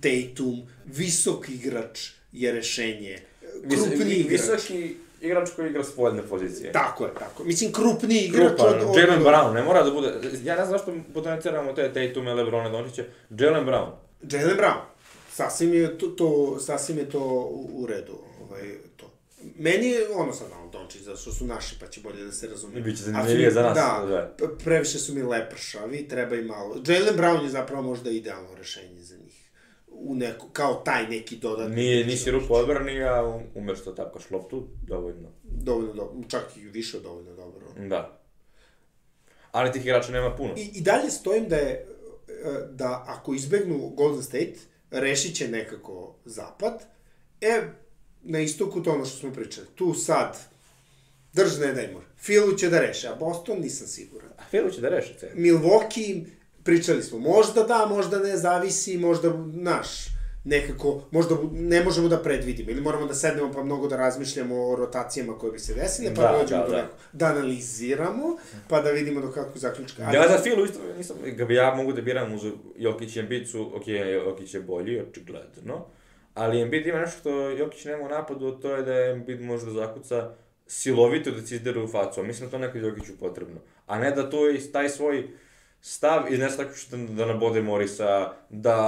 Tatum, 0.01 0.62
visok 0.86 1.49
igrač 1.49 2.11
je 2.32 2.53
rešenje, 2.53 3.18
krupni 3.70 4.05
Vis- 4.05 4.20
igrač. 4.20 4.40
Visoki 4.40 4.96
igrač 5.20 5.51
koji 5.57 5.70
igra 5.70 5.84
s 5.84 5.90
pojedne 5.90 6.22
pozicije. 6.22 6.72
Tako 6.72 7.05
je, 7.05 7.14
tako. 7.18 7.44
Mislim, 7.44 7.72
krupni 7.72 8.18
igrač 8.18 8.49
Krupan, 8.49 8.74
od... 8.74 8.90
od... 8.90 8.96
Jalen 8.96 9.22
Brown, 9.22 9.55
ne 9.55 9.62
mora 9.62 9.82
da 9.82 9.90
bude... 9.90 10.09
Ja 10.44 10.57
ne 10.57 10.64
znam 10.64 10.78
zašto 10.78 10.94
potenciramo 11.14 11.72
te 11.72 11.92
Tatume, 11.92 12.34
Lebrone, 12.34 12.70
Dončiće. 12.70 13.05
Jalen 13.30 13.66
Brown. 13.66 13.90
Jalen 14.30 14.57
Brown. 14.57 14.80
Sasvim 15.32 15.74
je 15.74 15.99
to, 15.99 16.07
to, 16.07 16.59
sasvim 16.61 16.99
je 16.99 17.11
to 17.11 17.20
u, 17.51 17.70
u 17.74 17.86
redu. 17.86 18.18
Ovaj, 18.42 18.62
to. 18.96 19.11
Meni 19.59 19.86
je 19.86 20.09
ono 20.14 20.32
sad 20.32 20.51
malo 20.51 20.70
Dončić, 20.70 21.03
zato 21.03 21.16
što 21.16 21.32
su 21.32 21.47
naši, 21.47 21.76
pa 21.80 21.86
će 21.86 22.01
bolje 22.01 22.24
da 22.24 22.32
se 22.32 22.49
razumije. 22.49 22.82
Biće 22.82 23.03
zanimljivije 23.03 23.51
za 23.51 23.62
nas, 23.62 23.74
Da, 23.74 24.36
previše 24.64 24.99
su 24.99 25.14
mi 25.14 25.22
lepršavi, 25.22 26.09
treba 26.09 26.36
i 26.36 26.43
malo. 26.43 26.82
Jalen 26.86 27.16
Brown 27.16 27.43
je 27.43 27.49
zapravo 27.49 27.82
možda 27.82 28.11
idealno 28.11 28.55
rešenje 28.55 29.03
za 29.03 29.16
njih. 29.16 29.51
U 29.86 30.14
neko, 30.14 30.49
kao 30.53 30.74
taj 30.74 31.09
neki 31.09 31.36
dodatni. 31.36 31.76
Nije, 31.76 32.07
nisi 32.07 32.30
rupu 32.30 32.55
odbrani, 32.55 33.03
a 33.03 33.41
umeš 33.55 33.84
da 33.84 33.95
tapkaš 33.95 34.30
loptu, 34.30 34.68
dovoljno. 34.86 35.28
Dovoljno 35.43 35.95
dobro, 35.95 36.28
čak 36.28 36.57
i 36.57 36.61
više 36.61 37.01
dovoljno 37.01 37.34
dobro. 37.34 37.66
Da. 37.89 38.20
Ali 39.53 39.72
tih 39.72 39.82
igrača 39.82 40.12
nema 40.12 40.36
puno. 40.36 40.55
I, 40.57 40.70
I 40.74 40.80
dalje 40.80 41.11
stojim 41.11 41.49
da 41.49 41.57
je, 41.57 41.86
e, 42.28 42.66
da 42.70 43.05
ako 43.07 43.34
izbegnu 43.34 43.89
Golden 43.89 44.22
State, 44.22 44.55
rešit 44.91 45.36
će 45.36 45.49
nekako 45.49 46.16
zapad. 46.24 46.82
E, 47.41 47.62
na 48.23 48.41
istoku 48.41 48.83
to 48.83 48.93
ono 48.93 49.05
što 49.05 49.19
smo 49.19 49.33
pričali. 49.33 49.66
Tu 49.75 49.95
sad, 49.95 50.37
drž 51.33 51.59
ne 51.59 51.73
daj 51.73 51.89
mor. 51.93 52.03
Filu 52.16 52.53
će 52.53 52.69
da 52.69 52.81
reše, 52.81 53.09
a 53.09 53.14
Boston 53.14 53.61
nisam 53.61 53.87
siguran. 53.87 54.29
A 54.39 54.43
Filu 54.45 54.71
će 54.71 54.81
da 54.81 54.89
reši 54.89 55.14
cenu. 55.21 55.33
Milwaukee, 55.37 56.25
pričali 56.64 57.03
smo, 57.03 57.19
možda 57.19 57.62
da, 57.62 57.87
možda 57.87 58.19
ne, 58.19 58.37
zavisi, 58.37 58.99
možda, 58.99 59.33
naš, 59.47 59.89
nekako, 60.45 61.03
možda 61.11 61.35
ne 61.53 61.85
možemo 61.85 62.09
da 62.09 62.19
predvidimo, 62.19 62.71
ili 62.71 62.81
moramo 62.81 63.07
da 63.07 63.14
sednemo 63.14 63.53
pa 63.53 63.62
mnogo 63.62 63.89
da 63.89 63.97
razmišljamo 63.97 64.69
o 64.69 64.77
rotacijama 64.77 65.39
koje 65.39 65.53
bi 65.53 65.59
se 65.59 65.75
desile, 65.75 66.14
pa 66.14 66.23
Da, 66.23 66.29
da, 66.29 66.39
dođemo 66.39 66.61
da, 66.61 66.66
do 66.66 66.73
da. 66.73 66.83
nekog, 66.83 66.97
da 67.12 67.27
analiziramo, 67.27 68.37
pa 68.69 68.81
da 68.81 68.91
vidimo 68.91 69.21
do 69.21 69.29
kakvog 69.29 69.59
zaključka. 69.59 70.03
Ali- 70.07 70.16
Ja 70.16 70.29
za 70.29 70.43
Filu 70.43 70.64
isto 70.64 70.79
nisam, 70.99 71.16
ja 71.51 71.75
mogu 71.75 71.93
da 71.93 72.03
biram 72.03 72.35
uz 72.35 72.41
Jokić 72.77 73.16
i 73.16 73.21
Embiid 73.21 73.49
su, 73.49 73.77
ok, 73.77 73.87
Jokić 73.87 74.55
je 74.55 74.61
bolji, 74.61 75.01
očigledno, 75.01 75.87
ali 76.39 76.61
Embiid 76.61 76.86
ima 76.86 76.99
nešto 76.99 77.18
što 77.18 77.30
Jokić 77.51 77.84
nema 77.84 78.03
u 78.03 78.09
napadu, 78.09 78.51
to 78.53 78.74
je 78.74 78.82
da 78.82 78.95
Embiid 78.95 79.41
može 79.41 79.66
da 79.66 79.72
zakuca 79.72 80.30
silovito 80.66 81.30
da 81.30 81.43
cizdere 81.43 81.80
u 81.80 81.89
facu, 81.89 82.20
a 82.20 82.24
mislim 82.24 82.47
da 82.47 82.51
to 82.51 82.59
nekad 82.59 82.82
Jokiću 82.82 83.12
potrebno. 83.20 83.57
A 83.86 83.99
ne 83.99 84.11
da 84.11 84.30
to 84.30 84.47
je 84.47 84.72
taj 84.72 84.89
svoj 84.89 85.28
stav 85.80 86.32
iznese 86.32 86.57
tako 86.57 86.74
što 86.74 86.97
da, 86.97 87.26
nabode 87.26 87.62
Morisa, 87.62 88.32
da 88.51 88.78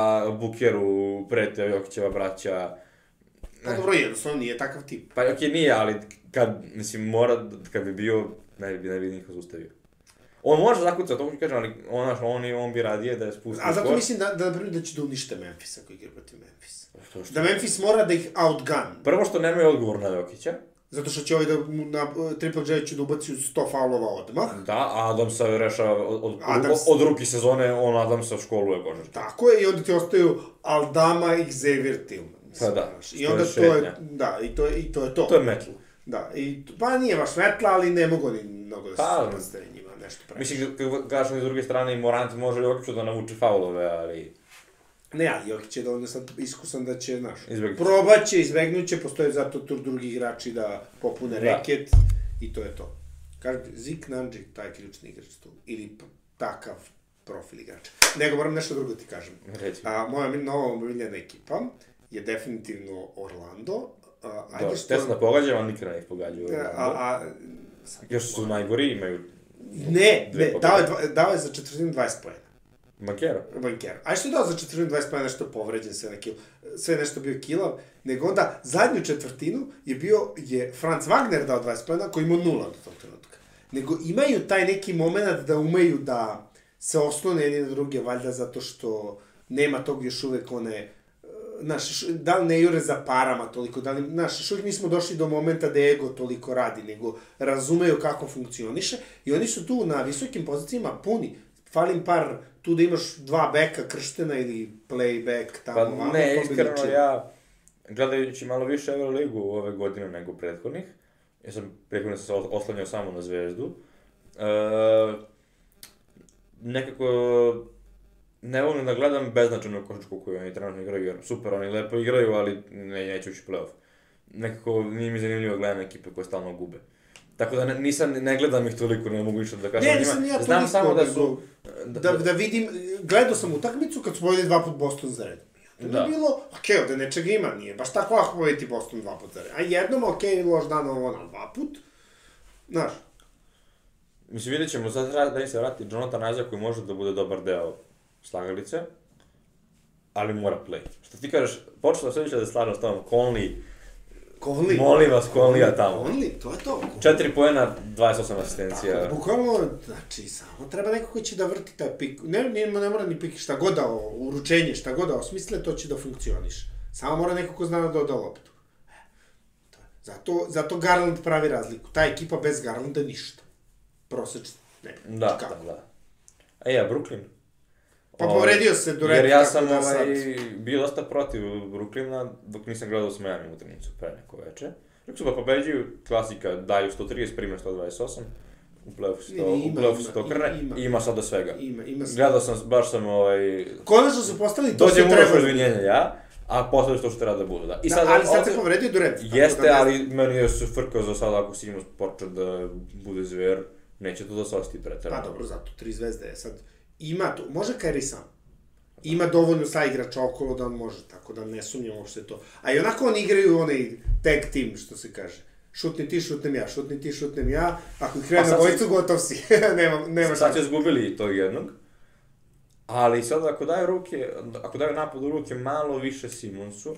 Bukeru 0.40 0.88
prete 1.28 1.62
Jokićeva 1.62 2.10
braća, 2.10 2.76
Pa 3.64 3.72
dobro, 3.72 3.92
jednostavno 3.92 4.38
nije 4.38 4.58
takav 4.58 4.82
tip. 4.84 5.12
Pa 5.14 5.22
okej, 5.26 5.48
nije, 5.48 5.72
ali 5.72 5.94
kad, 6.32 6.62
mislim, 6.74 7.08
mora, 7.08 7.48
kad 7.72 7.84
bi 7.84 7.92
bio, 7.92 8.28
ne 8.58 8.78
bi, 8.78 8.88
ne 8.88 9.00
bi 9.00 9.06
niko 9.08 9.32
zaustavio. 9.32 9.70
On 10.42 10.60
može 10.60 10.80
zakucati, 10.80 11.18
to 11.18 11.32
kažem, 11.40 11.56
ali 11.56 11.74
on, 11.90 12.16
on, 12.22 12.44
i- 12.44 12.52
on 12.52 12.72
bi 12.72 12.82
radije 12.82 13.16
da 13.16 13.24
je 13.24 13.32
spusti 13.32 13.62
A 13.64 13.72
zato 13.72 13.86
skor. 13.86 13.96
mislim 13.96 14.18
da, 14.18 14.34
da, 14.34 14.50
da 14.50 14.82
će 14.82 14.96
da 14.96 15.04
unište 15.04 15.36
Memphis 15.36 15.78
ako 15.78 15.92
igra 15.92 16.10
protiv 16.10 16.38
Memphis. 16.38 16.79
Što, 17.02 17.24
što? 17.24 17.34
Da 17.34 17.42
Memphis 17.42 17.78
mora 17.78 18.04
da 18.04 18.14
ih 18.14 18.30
outgun. 18.36 19.02
Prvo 19.04 19.24
što 19.24 19.38
nemaju 19.38 19.68
odgovor 19.68 19.98
na 19.98 20.08
Jokića, 20.08 20.54
Zato 20.90 21.10
što 21.10 21.20
će 21.20 21.34
ovaj 21.34 21.46
da 21.46 21.54
mu 21.58 21.84
na 21.84 22.06
Triple 22.40 22.62
J 22.68 22.86
će 22.86 22.96
da 22.96 23.02
ubaci 23.02 23.32
100 23.32 23.70
faulova 23.70 24.08
odmah. 24.08 24.50
da, 24.56 24.72
a 24.72 25.10
Adamsa 25.10 25.46
rešava 25.46 26.06
od, 26.06 26.20
od, 26.24 26.38
Adams- 26.40 26.84
od, 26.88 27.02
ruki 27.02 27.26
sezone, 27.26 27.72
on 27.72 27.96
Adamsa 27.96 28.38
školuje 28.38 28.82
košarku. 28.82 29.12
Tako 29.12 29.48
je, 29.48 29.62
i 29.62 29.66
onda 29.66 29.82
ti 29.82 29.92
ostaju 29.92 30.40
Aldama 30.62 31.34
i 31.34 31.44
Xavier 31.44 32.06
Tillman. 32.06 32.34
Pa 32.60 32.70
da, 32.70 32.92
I 33.14 33.22
je 33.22 33.28
onda 33.28 33.44
to 33.44 33.62
je, 33.62 33.92
da, 34.00 34.38
i 34.42 34.48
to, 34.48 34.66
je- 34.66 34.78
i 34.78 34.92
to 34.92 35.04
je 35.04 35.14
to. 35.14 35.22
To 35.22 35.34
je 35.34 35.42
metal. 35.42 35.72
Da, 36.06 36.30
i, 36.34 36.62
pa 36.78 36.98
nije 36.98 37.16
baš 37.16 37.36
metla, 37.36 37.70
ali 37.70 37.90
ne 37.90 38.06
mogu 38.06 38.30
ni 38.30 38.42
mnogo 38.42 38.90
da 38.90 38.96
se 38.96 39.02
Pa, 39.02 39.30
njima, 39.74 39.90
nešto 40.02 40.22
pravi. 40.26 40.38
Mislim, 40.38 40.76
kad 40.76 41.08
kažem 41.10 41.40
s 41.40 41.44
druge 41.44 41.62
strane, 41.62 41.92
i 41.92 41.98
Morant 41.98 42.34
može 42.34 42.62
Jokiću 42.62 42.92
da 42.92 43.02
navuče 43.02 43.34
faulove, 43.34 43.84
ali... 43.86 44.34
Ne, 45.12 45.26
ali 45.28 45.50
Jokić 45.50 45.76
je 45.76 45.82
dovoljno 45.82 46.06
sad 46.06 46.30
iskusan 46.38 46.84
da 46.84 46.98
će, 46.98 47.16
znaš, 47.18 47.38
Izbegnuti. 47.48 47.82
probaće, 47.82 48.40
izbegnuće, 48.40 48.96
postoje 48.96 49.32
zato 49.32 49.58
tu 49.58 49.76
drugi 49.76 50.08
igrači 50.08 50.52
da 50.52 50.84
popune 51.00 51.34
Da. 51.34 51.40
reket 51.40 51.90
i 52.40 52.52
to 52.52 52.60
je 52.60 52.76
to. 52.76 52.96
Kažem 53.38 53.62
Zik 53.74 54.08
Nandži, 54.08 54.38
taj 54.46 54.72
ključni 54.72 55.08
igrač 55.08 55.26
tu, 55.34 55.48
ili 55.66 55.96
takav 56.36 56.74
profil 57.24 57.60
igrača. 57.60 57.90
Nego 58.16 58.36
moram 58.36 58.54
nešto 58.54 58.74
drugo 58.74 58.94
ti 58.94 59.04
kažem. 59.06 59.34
Reci. 59.54 59.80
A, 59.84 60.06
moja 60.06 60.28
nova 60.28 60.66
omiljena 60.66 61.16
ekipa 61.16 61.60
je 62.10 62.20
definitivno 62.20 63.08
Orlando. 63.16 63.90
A, 64.22 64.46
ajde 64.46 64.60
Dobro, 64.60 64.76
što... 64.76 64.88
te 64.88 64.98
sam 64.98 65.08
da 65.08 65.18
pogađam, 65.18 65.58
ali 65.58 65.72
nikada 65.72 65.92
ne 65.92 66.02
pogađaju. 66.02 66.48
a, 66.52 66.70
a, 66.76 67.20
sad- 67.84 68.04
Još 68.10 68.34
su 68.34 68.46
najgori, 68.46 68.88
imaju 68.88 69.20
ne, 69.72 70.30
ne, 70.34 70.52
dao 70.62 70.78
je, 70.78 71.08
dao 71.08 71.32
je 71.32 71.38
za 71.38 71.52
četvrtinu 71.52 71.92
20 71.92 72.08
pojena. 72.22 72.40
Bankero. 73.00 73.42
Banker. 73.62 73.92
A 74.04 74.16
što 74.16 74.28
je 74.28 74.32
dao 74.32 74.46
za 74.46 74.56
četvrtinu 74.56 74.90
20 74.90 75.10
pojena 75.10 75.24
nešto 75.24 75.44
povređen, 75.44 75.94
sve, 75.94 76.10
neki, 76.10 76.32
sve 76.76 76.96
nešto 76.96 77.20
bio 77.20 77.40
kilav, 77.42 77.72
nego 78.04 78.28
onda 78.28 78.60
zadnju 78.64 79.04
četvrtinu 79.04 79.66
je 79.84 79.94
bio, 79.94 80.34
je 80.36 80.72
Franz 80.72 81.04
Wagner 81.06 81.46
dao 81.46 81.62
20 81.64 81.86
pojena 81.86 82.08
koji 82.10 82.24
ima 82.24 82.36
nula 82.36 82.64
do 82.64 82.74
tog 82.84 82.92
trenutka. 83.00 83.36
Nego 83.72 83.98
imaju 84.04 84.48
taj 84.48 84.64
neki 84.64 84.92
moment 84.92 85.46
da 85.46 85.58
umeju 85.58 85.98
da 85.98 86.50
se 86.78 86.98
oslone 86.98 87.42
jedni 87.42 87.60
na 87.60 87.68
druge, 87.68 88.00
valjda 88.00 88.32
zato 88.32 88.60
što 88.60 89.18
nema 89.48 89.84
tog 89.84 90.04
još 90.04 90.24
uvek 90.24 90.52
one 90.52 90.76
e, 90.76 90.88
znaš, 91.62 91.90
š- 91.90 92.12
da 92.12 92.38
li 92.38 92.46
ne 92.46 92.60
jure 92.60 92.80
za 92.80 93.02
parama 93.06 93.46
toliko, 93.46 93.80
da 93.80 93.92
li, 93.92 94.08
znaš, 94.10 94.40
još 94.40 94.50
uvijek 94.50 94.66
nismo 94.66 94.88
došli 94.88 95.16
do 95.16 95.28
momenta 95.28 95.68
da 95.68 95.80
ego 95.80 96.08
toliko 96.08 96.54
radi, 96.54 96.82
nego 96.82 97.18
razumeju 97.38 97.98
kako 98.02 98.26
funkcioniše 98.28 98.96
i 99.24 99.32
oni 99.32 99.46
su 99.46 99.66
tu 99.66 99.86
na 99.86 100.02
visokim 100.02 100.44
pozicijama 100.46 100.98
puni. 101.04 101.36
Falim 101.72 102.04
par, 102.04 102.36
tu 102.62 102.74
da 102.74 102.82
imaš 102.82 103.16
dva 103.16 103.50
beka 103.52 103.88
krštena 103.88 104.38
ili 104.38 104.70
playback 104.88 105.46
tamo, 105.64 105.76
Pa 105.76 105.82
ovamo, 105.82 106.12
ne, 106.12 106.36
iskreno 106.42 106.70
ličilo. 106.70 106.86
ja, 106.88 107.32
gledajući 107.88 108.44
malo 108.46 108.64
više 108.64 108.92
Euroligu 108.92 109.40
ove 109.40 109.72
godine 109.72 110.08
nego 110.08 110.32
prethodnih, 110.32 110.84
ja 111.44 111.52
sam 111.52 111.72
prethodno 111.88 112.16
se 112.16 112.32
os- 112.32 112.48
oslanjao 112.50 112.86
samo 112.86 113.12
na 113.12 113.22
zvezdu, 113.22 113.70
e, 114.36 114.42
nekako 116.62 117.06
ne 118.42 118.62
volim 118.62 118.86
da 118.86 118.94
gledam 118.94 119.32
beznačajnu 119.34 119.84
košačku 119.86 120.20
koju 120.20 120.38
oni 120.38 120.54
trenutno 120.54 120.82
igraju, 120.82 121.04
jer 121.04 121.16
super, 121.22 121.54
oni 121.54 121.68
lepo 121.68 121.96
igraju, 121.96 122.32
ali 122.32 122.62
ne, 122.70 123.06
neće 123.06 123.30
ući 123.30 123.42
playoff. 123.48 123.68
Nekako 124.34 124.82
nije 124.82 125.10
mi 125.10 125.18
zanimljivo 125.18 125.52
da 125.52 125.58
gledam 125.58 125.80
ekipe 125.80 126.10
koje 126.10 126.24
stalno 126.24 126.52
gube. 126.52 126.78
Tako 127.40 127.56
da 127.56 127.64
nisam, 127.64 128.10
ne 128.10 128.36
gledam 128.36 128.66
ih 128.66 128.76
toliko, 128.76 129.08
ne 129.08 129.22
mogu 129.22 129.38
više 129.38 129.56
da 129.56 129.70
kažem 129.70 129.92
Ne, 129.92 129.98
nisam 129.98 130.22
ni 130.22 130.28
ja 130.28 130.42
Znam 130.42 130.58
toliko, 130.58 130.70
samo 130.70 130.94
da 130.94 131.06
su... 131.06 131.40
Da, 131.86 132.12
da 132.12 132.32
vidim, 132.32 132.68
gledao 133.02 133.34
sam 133.34 133.54
utakmicu 133.54 134.02
kad 134.02 134.14
su 134.16 134.20
pobedili 134.20 134.48
dva 134.48 134.62
put 134.62 134.76
Boston 134.76 135.10
za. 135.10 135.24
I 135.24 135.84
onda 135.84 135.98
Da. 135.98 136.04
je 136.04 136.08
bilo, 136.08 136.40
okej, 136.58 136.78
ovde 136.82 136.96
nečega 136.96 137.30
ima, 137.30 137.54
nije 137.54 137.74
baš 137.74 137.92
tako 137.92 138.14
lako 138.14 138.36
pobediti 138.38 138.66
Boston 138.66 139.00
dva 139.00 139.18
put 139.18 139.34
za 139.34 139.42
redom. 139.42 139.56
A 139.58 139.60
jednom, 139.60 140.04
okej, 140.04 140.42
loš 140.42 140.68
dan 140.68 140.88
ovo, 140.88 141.08
ono, 141.08 141.28
dva 141.28 141.52
put. 141.54 141.78
Znaš, 142.68 142.92
Mislim, 144.28 144.52
vidjet 144.52 144.70
ćemo, 144.70 144.90
sad 144.90 145.32
da 145.34 145.40
im 145.40 145.48
se 145.48 145.58
vrati 145.58 145.86
Jonathan 145.90 146.32
Isaac 146.32 146.48
koji 146.48 146.62
može 146.62 146.82
da 146.82 146.94
bude 146.94 147.12
dobar 147.12 147.42
deo 147.42 147.76
slagalice, 148.22 148.82
ali 150.14 150.34
mora 150.34 150.58
play. 150.68 150.80
Što 151.02 151.18
ti 151.18 151.30
kažeš, 151.30 151.60
sam 152.00 152.12
sve 152.12 152.24
da 152.24 152.46
se 152.46 152.52
slažem 152.52 152.74
s 152.74 152.80
tobom, 152.80 153.04
Conley, 153.10 153.54
Conley. 154.40 154.78
Molim 154.78 155.10
vas, 155.10 155.26
Conleya 155.34 155.76
tamo. 155.76 156.04
Conley, 156.04 156.38
to 156.42 156.52
je 156.52 156.58
to. 156.58 156.82
4 157.00 157.34
poena, 157.34 157.76
28 157.96 158.40
asistencija. 158.40 159.02
Tako, 159.02 159.14
bukvalno, 159.14 159.68
znači, 159.86 160.28
samo 160.28 160.68
treba 160.70 160.90
neko 160.90 161.12
ko 161.12 161.20
će 161.20 161.36
da 161.36 161.46
vrti 161.46 161.76
taj 161.76 161.98
pik. 161.98 162.20
Ne, 162.22 162.42
ne, 162.44 162.66
ne 162.66 162.90
mora 162.90 163.06
ni 163.06 163.18
pik, 163.20 163.38
šta 163.38 163.56
god 163.56 163.74
da, 163.74 163.86
uručenje, 164.12 164.74
šta 164.74 164.92
god 164.92 165.08
da 165.08 165.14
osmisle, 165.14 165.62
to 165.62 165.72
će 165.72 165.88
da 165.88 165.96
funkcioniše. 165.96 166.66
Samo 166.92 167.16
mora 167.16 167.34
neko 167.34 167.54
ko 167.54 167.66
zna 167.66 167.80
da 167.80 167.88
doda 167.88 168.14
loptu. 168.14 168.50
E. 168.88 168.92
Zato, 170.04 170.46
zato 170.48 170.76
Garland 170.76 171.18
pravi 171.22 171.48
razliku. 171.48 171.90
Ta 171.92 172.04
ekipa 172.04 172.36
bez 172.36 172.60
Garlanda 172.62 173.02
ništa. 173.02 173.42
Prosečno. 174.08 174.60
Ne, 174.82 174.94
Da, 175.08 175.38
kako. 175.38 175.54
da, 175.54 175.72
da. 175.72 175.84
A 176.60 176.70
ja, 176.70 176.88
Brooklyn. 176.90 177.20
Pa 178.20 178.26
Ovaj, 178.26 178.36
povredio 178.36 178.74
se 178.74 178.92
Durant, 178.92 179.16
Jer 179.16 179.26
ja 179.26 179.44
sam 179.44 179.66
da 179.66 179.72
ovaj, 179.72 179.82
sad- 179.84 180.08
bio 180.56 180.80
dosta 180.80 181.02
protiv 181.02 181.40
Brooklyna 181.42 182.28
dok 182.46 182.66
nisam 182.66 182.88
gledao 182.88 183.10
s 183.10 183.18
Miami 183.18 183.52
utakmicu 183.52 183.90
pre 184.00 184.08
neko 184.10 184.36
veče. 184.38 184.70
Rekli 185.06 185.16
su 185.16 185.24
pa 185.24 185.32
pobeđuju, 185.32 185.86
klasika, 186.08 186.56
daju 186.56 186.90
130, 186.90 187.36
prime 187.36 187.58
128. 187.58 188.20
U 188.86 188.90
play-offu 188.92 189.22
se 189.22 189.36
to, 189.36 189.42
Ima, 189.44 189.52
u 189.54 189.74
play-offu 189.74 190.02
se 190.02 190.12
to 190.12 190.28
krne 190.28 190.58
ima. 190.62 190.76
ima 190.76 191.00
sad 191.00 191.16
do 191.16 191.22
svega. 191.22 191.52
Ima, 191.52 191.84
ima 191.84 192.06
se. 192.06 192.16
Gledao 192.16 192.40
sam, 192.40 192.62
baš 192.66 192.90
sam 192.90 193.06
ovaj... 193.06 193.66
Konačno 193.84 194.22
su 194.22 194.38
postali 194.38 194.68
to 194.70 194.84
Dođe 194.84 194.94
što 194.94 195.04
mu 195.04 195.10
treba. 195.10 195.28
još 195.28 195.38
izvinjenja 195.38 195.80
ja, 195.80 196.16
a 196.48 196.68
posle 196.70 196.98
što 196.98 197.10
što 197.10 197.18
treba 197.18 197.36
da 197.36 197.46
budu, 197.46 197.66
da. 197.66 197.80
I 197.82 197.88
Da, 197.88 197.94
sad, 197.94 198.06
ali 198.08 198.26
sad 198.26 198.44
se 198.44 198.54
povredio 198.56 198.92
Durant. 198.92 199.14
tako 199.16 199.36
Jeste, 199.36 199.62
da 199.62 199.76
ali 199.76 199.98
meni 199.98 200.34
je 200.36 200.48
se 200.48 200.66
frkao 200.66 201.02
za 201.02 201.14
sada 201.14 201.40
ako 201.40 201.54
Simons 201.54 201.84
počne 201.98 202.26
da 202.28 202.68
bude 202.94 203.24
zver, 203.24 203.58
neće 203.98 204.28
to 204.28 204.34
da 204.34 204.44
se 204.44 204.56
Pa 204.56 204.78
pretrano. 204.84 205.22
dobro, 205.24 205.44
zato, 205.44 205.70
tri 205.76 205.92
zvezde 205.92 206.26
je 206.26 206.36
sad. 206.36 206.52
Ima 207.00 207.34
to, 207.36 207.42
može 207.50 207.78
Kairi 207.78 208.02
sam. 208.02 208.24
Ima 209.02 209.26
dovoljno 209.26 209.66
sa 209.66 209.84
igrača 209.84 210.22
okolo 210.22 210.54
da 210.54 210.66
on 210.66 210.74
može, 210.76 211.08
tako 211.08 211.32
da 211.32 211.44
ne 211.44 211.62
sumnjam 211.62 211.96
uopšte 211.96 212.26
to. 212.26 212.42
A 212.62 212.72
i 212.72 212.78
onako 212.78 213.06
oni 213.06 213.20
igraju 213.20 213.58
onaj 213.58 213.90
tag 214.22 214.52
team, 214.52 214.76
što 214.76 214.96
se 214.96 215.12
kaže. 215.12 215.42
Šutni 215.72 216.08
ti, 216.08 216.20
šutnem 216.20 216.54
ja, 216.54 216.68
šutni 216.68 217.00
ti, 217.00 217.12
šutnem 217.12 217.50
ja. 217.50 217.80
Ako 217.98 218.18
ih 218.18 218.24
krene 218.28 218.48
sad 218.48 218.58
bojicu, 218.58 218.78
se- 218.78 218.86
gotov 218.86 219.18
si. 219.18 219.42
nema, 219.76 220.06
nema 220.08 220.36
Sad 220.36 220.54
će 220.54 220.60
izgubili 220.60 221.16
tog 221.16 221.36
jednog, 221.36 221.72
ali 222.86 223.22
sad 223.22 223.46
ako 223.46 223.64
daju 223.64 223.86
ruke, 223.86 224.28
ako 224.62 224.78
daju 224.78 224.94
napad 224.94 225.24
u 225.24 225.30
ruke 225.30 225.54
malo 225.54 225.98
više 225.98 226.28
Simonsu, 226.28 226.96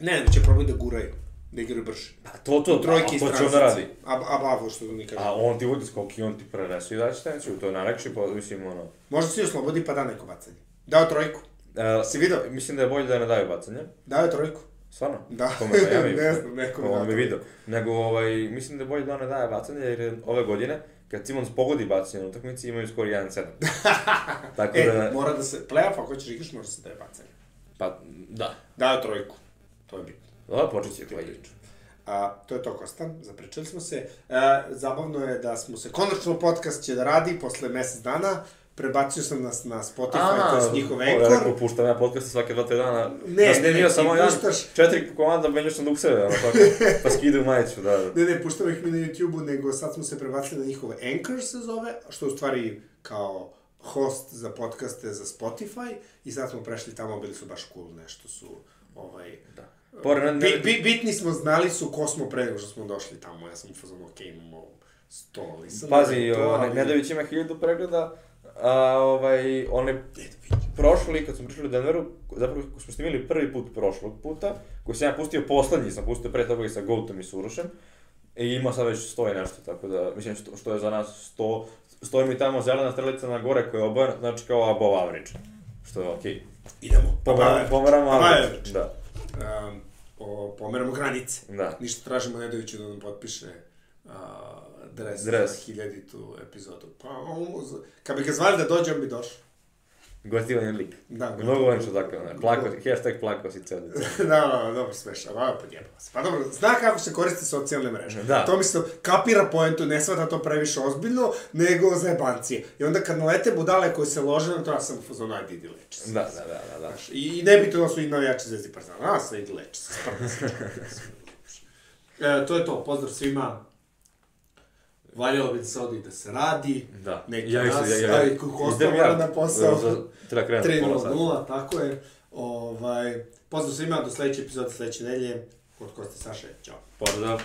Ne, 0.00 0.12
nego 0.12 0.32
će 0.32 0.40
probati 0.40 0.72
da 0.72 0.76
guraju, 0.76 1.12
da 1.52 1.60
igraju 1.60 1.84
brže. 1.84 2.12
pa 2.22 2.30
to, 2.30 2.60
to, 2.60 2.78
Trojke 2.78 3.16
iz 3.16 3.22
to 3.22 3.28
će 3.28 3.44
on 3.44 3.50
da 3.50 3.60
radi. 3.60 3.86
A, 4.06 4.14
a 4.28 4.38
bavo, 4.38 4.70
što 4.70 4.84
mi 4.84 5.06
kaže. 5.06 5.22
A 5.22 5.32
on 5.34 5.58
ti 5.58 5.66
vodi 5.66 5.86
skok 5.86 6.18
i 6.18 6.22
on 6.22 6.38
ti 6.38 6.44
prenesu 6.52 6.94
i 6.94 6.98
daće 6.98 7.22
tenciju, 7.22 7.58
to 7.58 7.66
je 7.66 7.72
najlekši, 7.72 8.14
pa 8.14 8.26
mislim 8.26 8.66
ono... 8.66 8.86
Možda 9.08 9.30
se 9.30 9.42
oslobodi 9.42 9.84
pa 9.84 9.92
da 9.94 10.04
neko 10.04 10.26
bacanje. 10.26 10.56
Dao 10.86 11.04
trojku. 11.04 11.40
E, 11.76 12.04
Si 12.04 12.18
video? 12.18 12.38
Mislim 12.50 12.76
da 12.76 12.82
je 12.82 12.88
bolje 12.88 13.06
da 13.06 13.18
ne 13.18 13.26
daju 13.26 13.48
bacanje. 13.48 13.78
Dao 14.06 14.24
je 14.24 14.30
trojku. 14.30 14.60
Stvarno? 14.90 15.18
Da. 15.28 15.50
Kome 15.58 15.70
Miami? 15.90 16.12
Ne 16.22 16.32
znam, 16.34 16.54
nekome 16.54 16.88
Ko 16.88 16.94
da 16.94 17.00
on 17.00 17.08
to. 17.08 17.14
video. 17.14 17.38
Nego, 17.66 17.92
ovaj, 17.92 18.30
mislim 18.34 18.78
da 18.78 18.84
je 18.84 18.88
bolje 18.88 19.04
da 19.04 19.16
ne 19.16 19.26
daje 19.26 19.48
bacanje, 19.48 19.80
jer 19.80 20.00
je 20.00 20.18
ove 20.26 20.42
godine, 20.44 20.80
kad 21.08 21.26
Simons 21.26 21.48
pogodi 21.56 21.84
bacanje 21.84 22.22
na 22.22 22.28
utakmici, 22.28 22.68
imaju 22.68 22.88
skor 22.88 23.06
1-7. 23.06 23.42
Tako 24.56 24.78
E, 24.78 24.86
da, 24.86 25.10
mora 25.12 25.32
da 25.32 25.42
se, 25.42 25.66
playoff 25.68 25.92
ako 25.92 26.04
hoćeš 26.04 26.28
igraš, 26.28 26.52
može 26.52 26.68
se 26.68 26.82
da 26.82 26.88
je 26.88 26.96
bacanje. 26.96 27.28
pa, 27.78 27.98
da. 28.28 28.54
Dao 28.76 29.00
trojku. 29.02 29.34
To 29.86 29.98
je 29.98 30.04
bitno. 30.04 30.29
Da, 30.50 30.68
počet 30.72 30.96
će 30.96 31.06
priču. 31.06 31.50
A, 32.06 32.34
to 32.46 32.54
je 32.54 32.62
to, 32.62 32.76
Kostan, 32.76 33.18
zapričali 33.22 33.66
smo 33.66 33.80
se. 33.80 33.96
E, 33.96 34.34
zabavno 34.70 35.24
je 35.24 35.38
da 35.38 35.56
smo 35.56 35.76
se, 35.76 35.92
konačno 35.92 36.38
podcast 36.38 36.82
će 36.82 36.94
da 36.94 37.04
radi 37.04 37.38
posle 37.40 37.68
mesec 37.68 38.00
dana, 38.02 38.44
prebacio 38.74 39.22
sam 39.22 39.42
nas 39.42 39.64
na 39.64 39.82
Spotify, 39.82 40.50
to 40.50 40.66
je 40.66 40.72
njihov 40.72 40.92
ovo, 40.92 41.02
Ja 41.02 41.16
Anchor. 41.16 41.32
rekao, 41.32 41.56
puštam 41.56 41.86
ja 41.86 41.94
podcaste 41.94 42.30
svake 42.30 42.54
dva, 42.54 42.66
tri 42.66 42.76
dana. 42.76 43.10
Ne, 43.26 43.46
da 43.62 43.72
ne, 43.72 43.90
sam 43.90 44.04
ti 44.04 44.08
ovaj 44.08 44.18
dan, 44.18 44.28
puštaš- 44.30 44.74
četiri 44.74 45.10
komanda, 45.16 45.48
menio 45.48 45.70
sam 45.70 45.84
dukseve, 45.84 46.24
ono 46.26 46.34
tako, 46.34 46.58
pa 47.02 47.10
skidaju 47.18 47.44
majicu, 47.44 47.80
da, 47.80 47.96
da. 47.96 48.12
Ne, 48.14 48.24
ne, 48.24 48.42
puštamo 48.42 48.70
ih 48.70 48.84
mi 48.84 48.90
na 48.90 48.98
YouTube-u, 48.98 49.40
nego 49.40 49.72
sad 49.72 49.94
smo 49.94 50.04
se 50.04 50.18
prebacili 50.18 50.60
na 50.60 50.66
njihove 50.66 50.96
Anchor 51.12 51.42
se 51.42 51.58
zove, 51.58 51.94
što 52.08 52.26
u 52.26 52.30
stvari 52.30 52.82
kao 53.02 53.52
host 53.80 54.34
za 54.34 54.50
podcaste 54.50 55.12
za 55.12 55.24
Spotify 55.24 55.94
i 56.24 56.32
sad 56.32 56.50
smo 56.50 56.62
prešli 56.62 56.94
tamo, 56.94 57.20
bili 57.20 57.34
su 57.34 57.46
baš 57.46 57.68
cool, 57.74 57.86
nešto 57.96 58.28
su, 58.28 58.56
ovaj... 58.94 59.38
Da. 59.56 59.79
Pored, 60.02 60.34
Bi, 60.34 60.60
bi, 60.64 60.80
bitni 60.82 61.12
smo, 61.12 61.30
znali 61.32 61.70
su 61.70 61.92
ko 61.92 62.06
smo 62.06 62.28
pre 62.28 62.44
nego 62.44 62.58
što 62.58 62.68
smo 62.68 62.84
došli 62.84 63.20
tamo, 63.20 63.48
ja 63.48 63.56
sam 63.56 63.70
u 63.70 63.74
fazonu, 63.74 64.06
okej, 64.06 64.28
imamo 64.28 64.64
sto 65.08 65.58
listenera 65.62 65.96
Pazi, 65.96 66.32
to, 66.34 66.40
ali- 66.40 66.74
Nedović 66.74 67.10
ima 67.10 67.22
hiljadu 67.24 67.60
pregleda, 67.60 68.14
a 68.62 68.72
ovaj, 68.94 69.66
on 69.66 69.88
je 69.88 70.04
prošli, 70.76 71.26
kad 71.26 71.36
smo 71.36 71.46
pričali 71.46 71.68
u 71.68 71.70
Denveru, 71.70 72.04
zapravo 72.36 72.62
smo 72.78 72.92
snimili 72.92 73.28
prvi 73.28 73.52
put 73.52 73.74
prošlog 73.74 74.12
puta, 74.22 74.54
koji 74.84 74.96
sam 74.96 75.08
ja 75.08 75.14
pustio 75.14 75.44
poslednji, 75.48 75.90
sam 75.90 76.04
pustio 76.04 76.30
pre 76.30 76.46
toga 76.46 76.64
i 76.64 76.68
sa 76.68 76.80
Goutom 76.80 77.20
i 77.20 77.24
s 77.24 77.32
Urošem, 77.32 77.66
i 78.36 78.46
ima 78.46 78.72
sad 78.72 78.86
već 78.86 78.98
sto 79.02 79.28
i 79.28 79.34
nešto, 79.34 79.56
tako 79.66 79.88
da, 79.88 80.12
mislim, 80.16 80.34
što, 80.36 80.56
što 80.56 80.72
je 80.72 80.78
za 80.78 80.90
nas 80.90 81.26
sto, 81.26 81.66
stoji 82.02 82.28
mi 82.28 82.38
tamo 82.38 82.62
zelena 82.62 82.92
strelica 82.92 83.28
na 83.28 83.38
gore 83.38 83.70
koja 83.70 83.80
je 83.80 83.86
obojena, 83.86 84.14
znači 84.20 84.44
kao 84.46 84.70
above 84.70 84.96
average, 84.96 85.30
što 85.90 86.02
je 86.02 86.08
okej. 86.08 86.42
Idemo, 86.82 87.20
Pomeramo, 87.24 87.66
pomeramo 87.70 88.10
average. 88.10 88.70
da, 88.72 88.94
Um, 89.34 89.80
o, 90.18 90.56
pomeramo 90.58 90.92
granice. 90.92 91.40
da. 91.48 91.76
Ništa 91.80 92.04
tražimo 92.04 92.38
Nedoviću 92.38 92.78
da 92.78 92.88
nam 92.88 93.00
potpiše 93.00 93.46
uh, 94.04 94.10
dres, 94.92 95.22
Dres. 95.24 95.50
za 95.50 95.56
hiljaditu 95.56 96.36
epizodu. 96.42 96.86
Pa, 97.02 97.08
on, 97.08 97.46
kad 98.02 98.16
bi 98.16 98.24
ga 98.24 98.32
zvali 98.32 98.58
da 98.58 98.64
dođe, 98.64 98.94
on 98.94 99.00
bi 99.00 99.06
došao. 99.06 99.49
Gotivan 100.24 100.64
je 100.64 100.72
lik. 100.72 100.94
Da, 101.08 101.36
Mnogo 101.42 101.60
volim 101.64 101.82
što 101.82 101.90
tako, 101.92 102.10
ne, 102.16 102.40
plako, 102.40 102.66
hashtag 102.84 103.20
plako 103.20 103.50
si 103.50 103.62
ceo 103.62 103.80
decembar. 103.88 104.26
da, 104.26 104.64
da, 104.66 104.72
dobro 104.74 104.92
smešao, 104.94 105.38
a 105.38 105.58
podjebava 105.60 106.00
se. 106.00 106.10
Pa 106.12 106.22
dobro, 106.22 106.44
zna 106.52 106.74
kako 106.80 106.98
se 106.98 107.12
koriste 107.12 107.44
socijalne 107.44 107.90
mreže. 107.92 108.22
Da. 108.22 108.44
To 108.44 108.56
mislim, 108.56 108.82
kapira 109.02 109.48
poentu, 109.52 109.86
ne 109.86 110.00
svata 110.00 110.28
to 110.28 110.38
previše 110.42 110.80
ozbiljno, 110.80 111.32
nego 111.52 111.96
za 111.96 112.08
jebancije. 112.08 112.64
I 112.78 112.84
onda 112.84 113.00
kad 113.00 113.18
nalete 113.18 113.52
budale 113.52 113.94
koje 113.94 114.06
se 114.06 114.20
lože 114.20 114.50
na 114.50 114.64
to, 114.64 114.70
ja 114.72 114.80
sam 114.80 114.98
u 114.98 115.02
fazonu, 115.02 115.34
ajde, 115.34 115.54
idi 115.54 115.68
leči 115.68 116.00
se. 116.00 116.12
Da, 116.12 116.20
da, 116.34 116.40
da, 116.40 116.60
da, 116.72 116.78
da. 116.80 116.88
Znaš, 116.88 117.08
I, 117.08 117.38
I 117.38 117.42
ne 117.42 117.56
bi 117.58 117.70
to 117.70 117.78
da 117.80 117.88
su 117.88 118.00
i 118.00 118.08
navijači 118.08 118.48
Zvezdi 118.48 118.72
Partizana, 118.72 119.14
a 119.14 119.20
sad 119.20 119.38
idi 119.38 119.52
leči 119.52 119.80
se, 119.80 119.92
se. 120.28 120.46
e, 122.20 122.46
to 122.46 122.56
je 122.56 122.64
to, 122.64 122.84
pozdrav 122.84 123.10
svima. 123.12 123.69
Valjalo 125.16 125.52
bi 125.52 125.58
da 125.58 125.64
se 125.64 125.80
odi 125.80 126.02
da 126.02 126.10
se 126.10 126.32
radi. 126.32 126.86
Da. 127.04 127.24
Neki 127.28 127.52
ja, 127.52 127.64
nas, 127.64 127.90
ja, 127.90 127.96
ja, 127.96 128.32
ostao 128.60 128.88
ja, 128.88 128.94
mora 128.94 129.16
na 129.16 129.26
posao. 129.26 130.06
Treba 130.28 130.46
krenuti 130.46 130.80
pola 130.82 130.98
sata. 130.98 131.14
3.00, 131.14 131.46
tako 131.46 131.78
je. 131.78 132.02
Ovaj, 132.32 133.24
pozdrav 133.48 133.74
svima, 133.74 134.02
do 134.04 134.10
sledeće 134.10 134.42
epizode, 134.42 134.70
sledeće 134.70 135.04
nedelje. 135.04 135.46
Kod 135.78 135.88
Kosti 135.96 136.22
Saše, 136.22 136.48
ćao. 136.62 136.76
Pozdrav. 136.98 137.42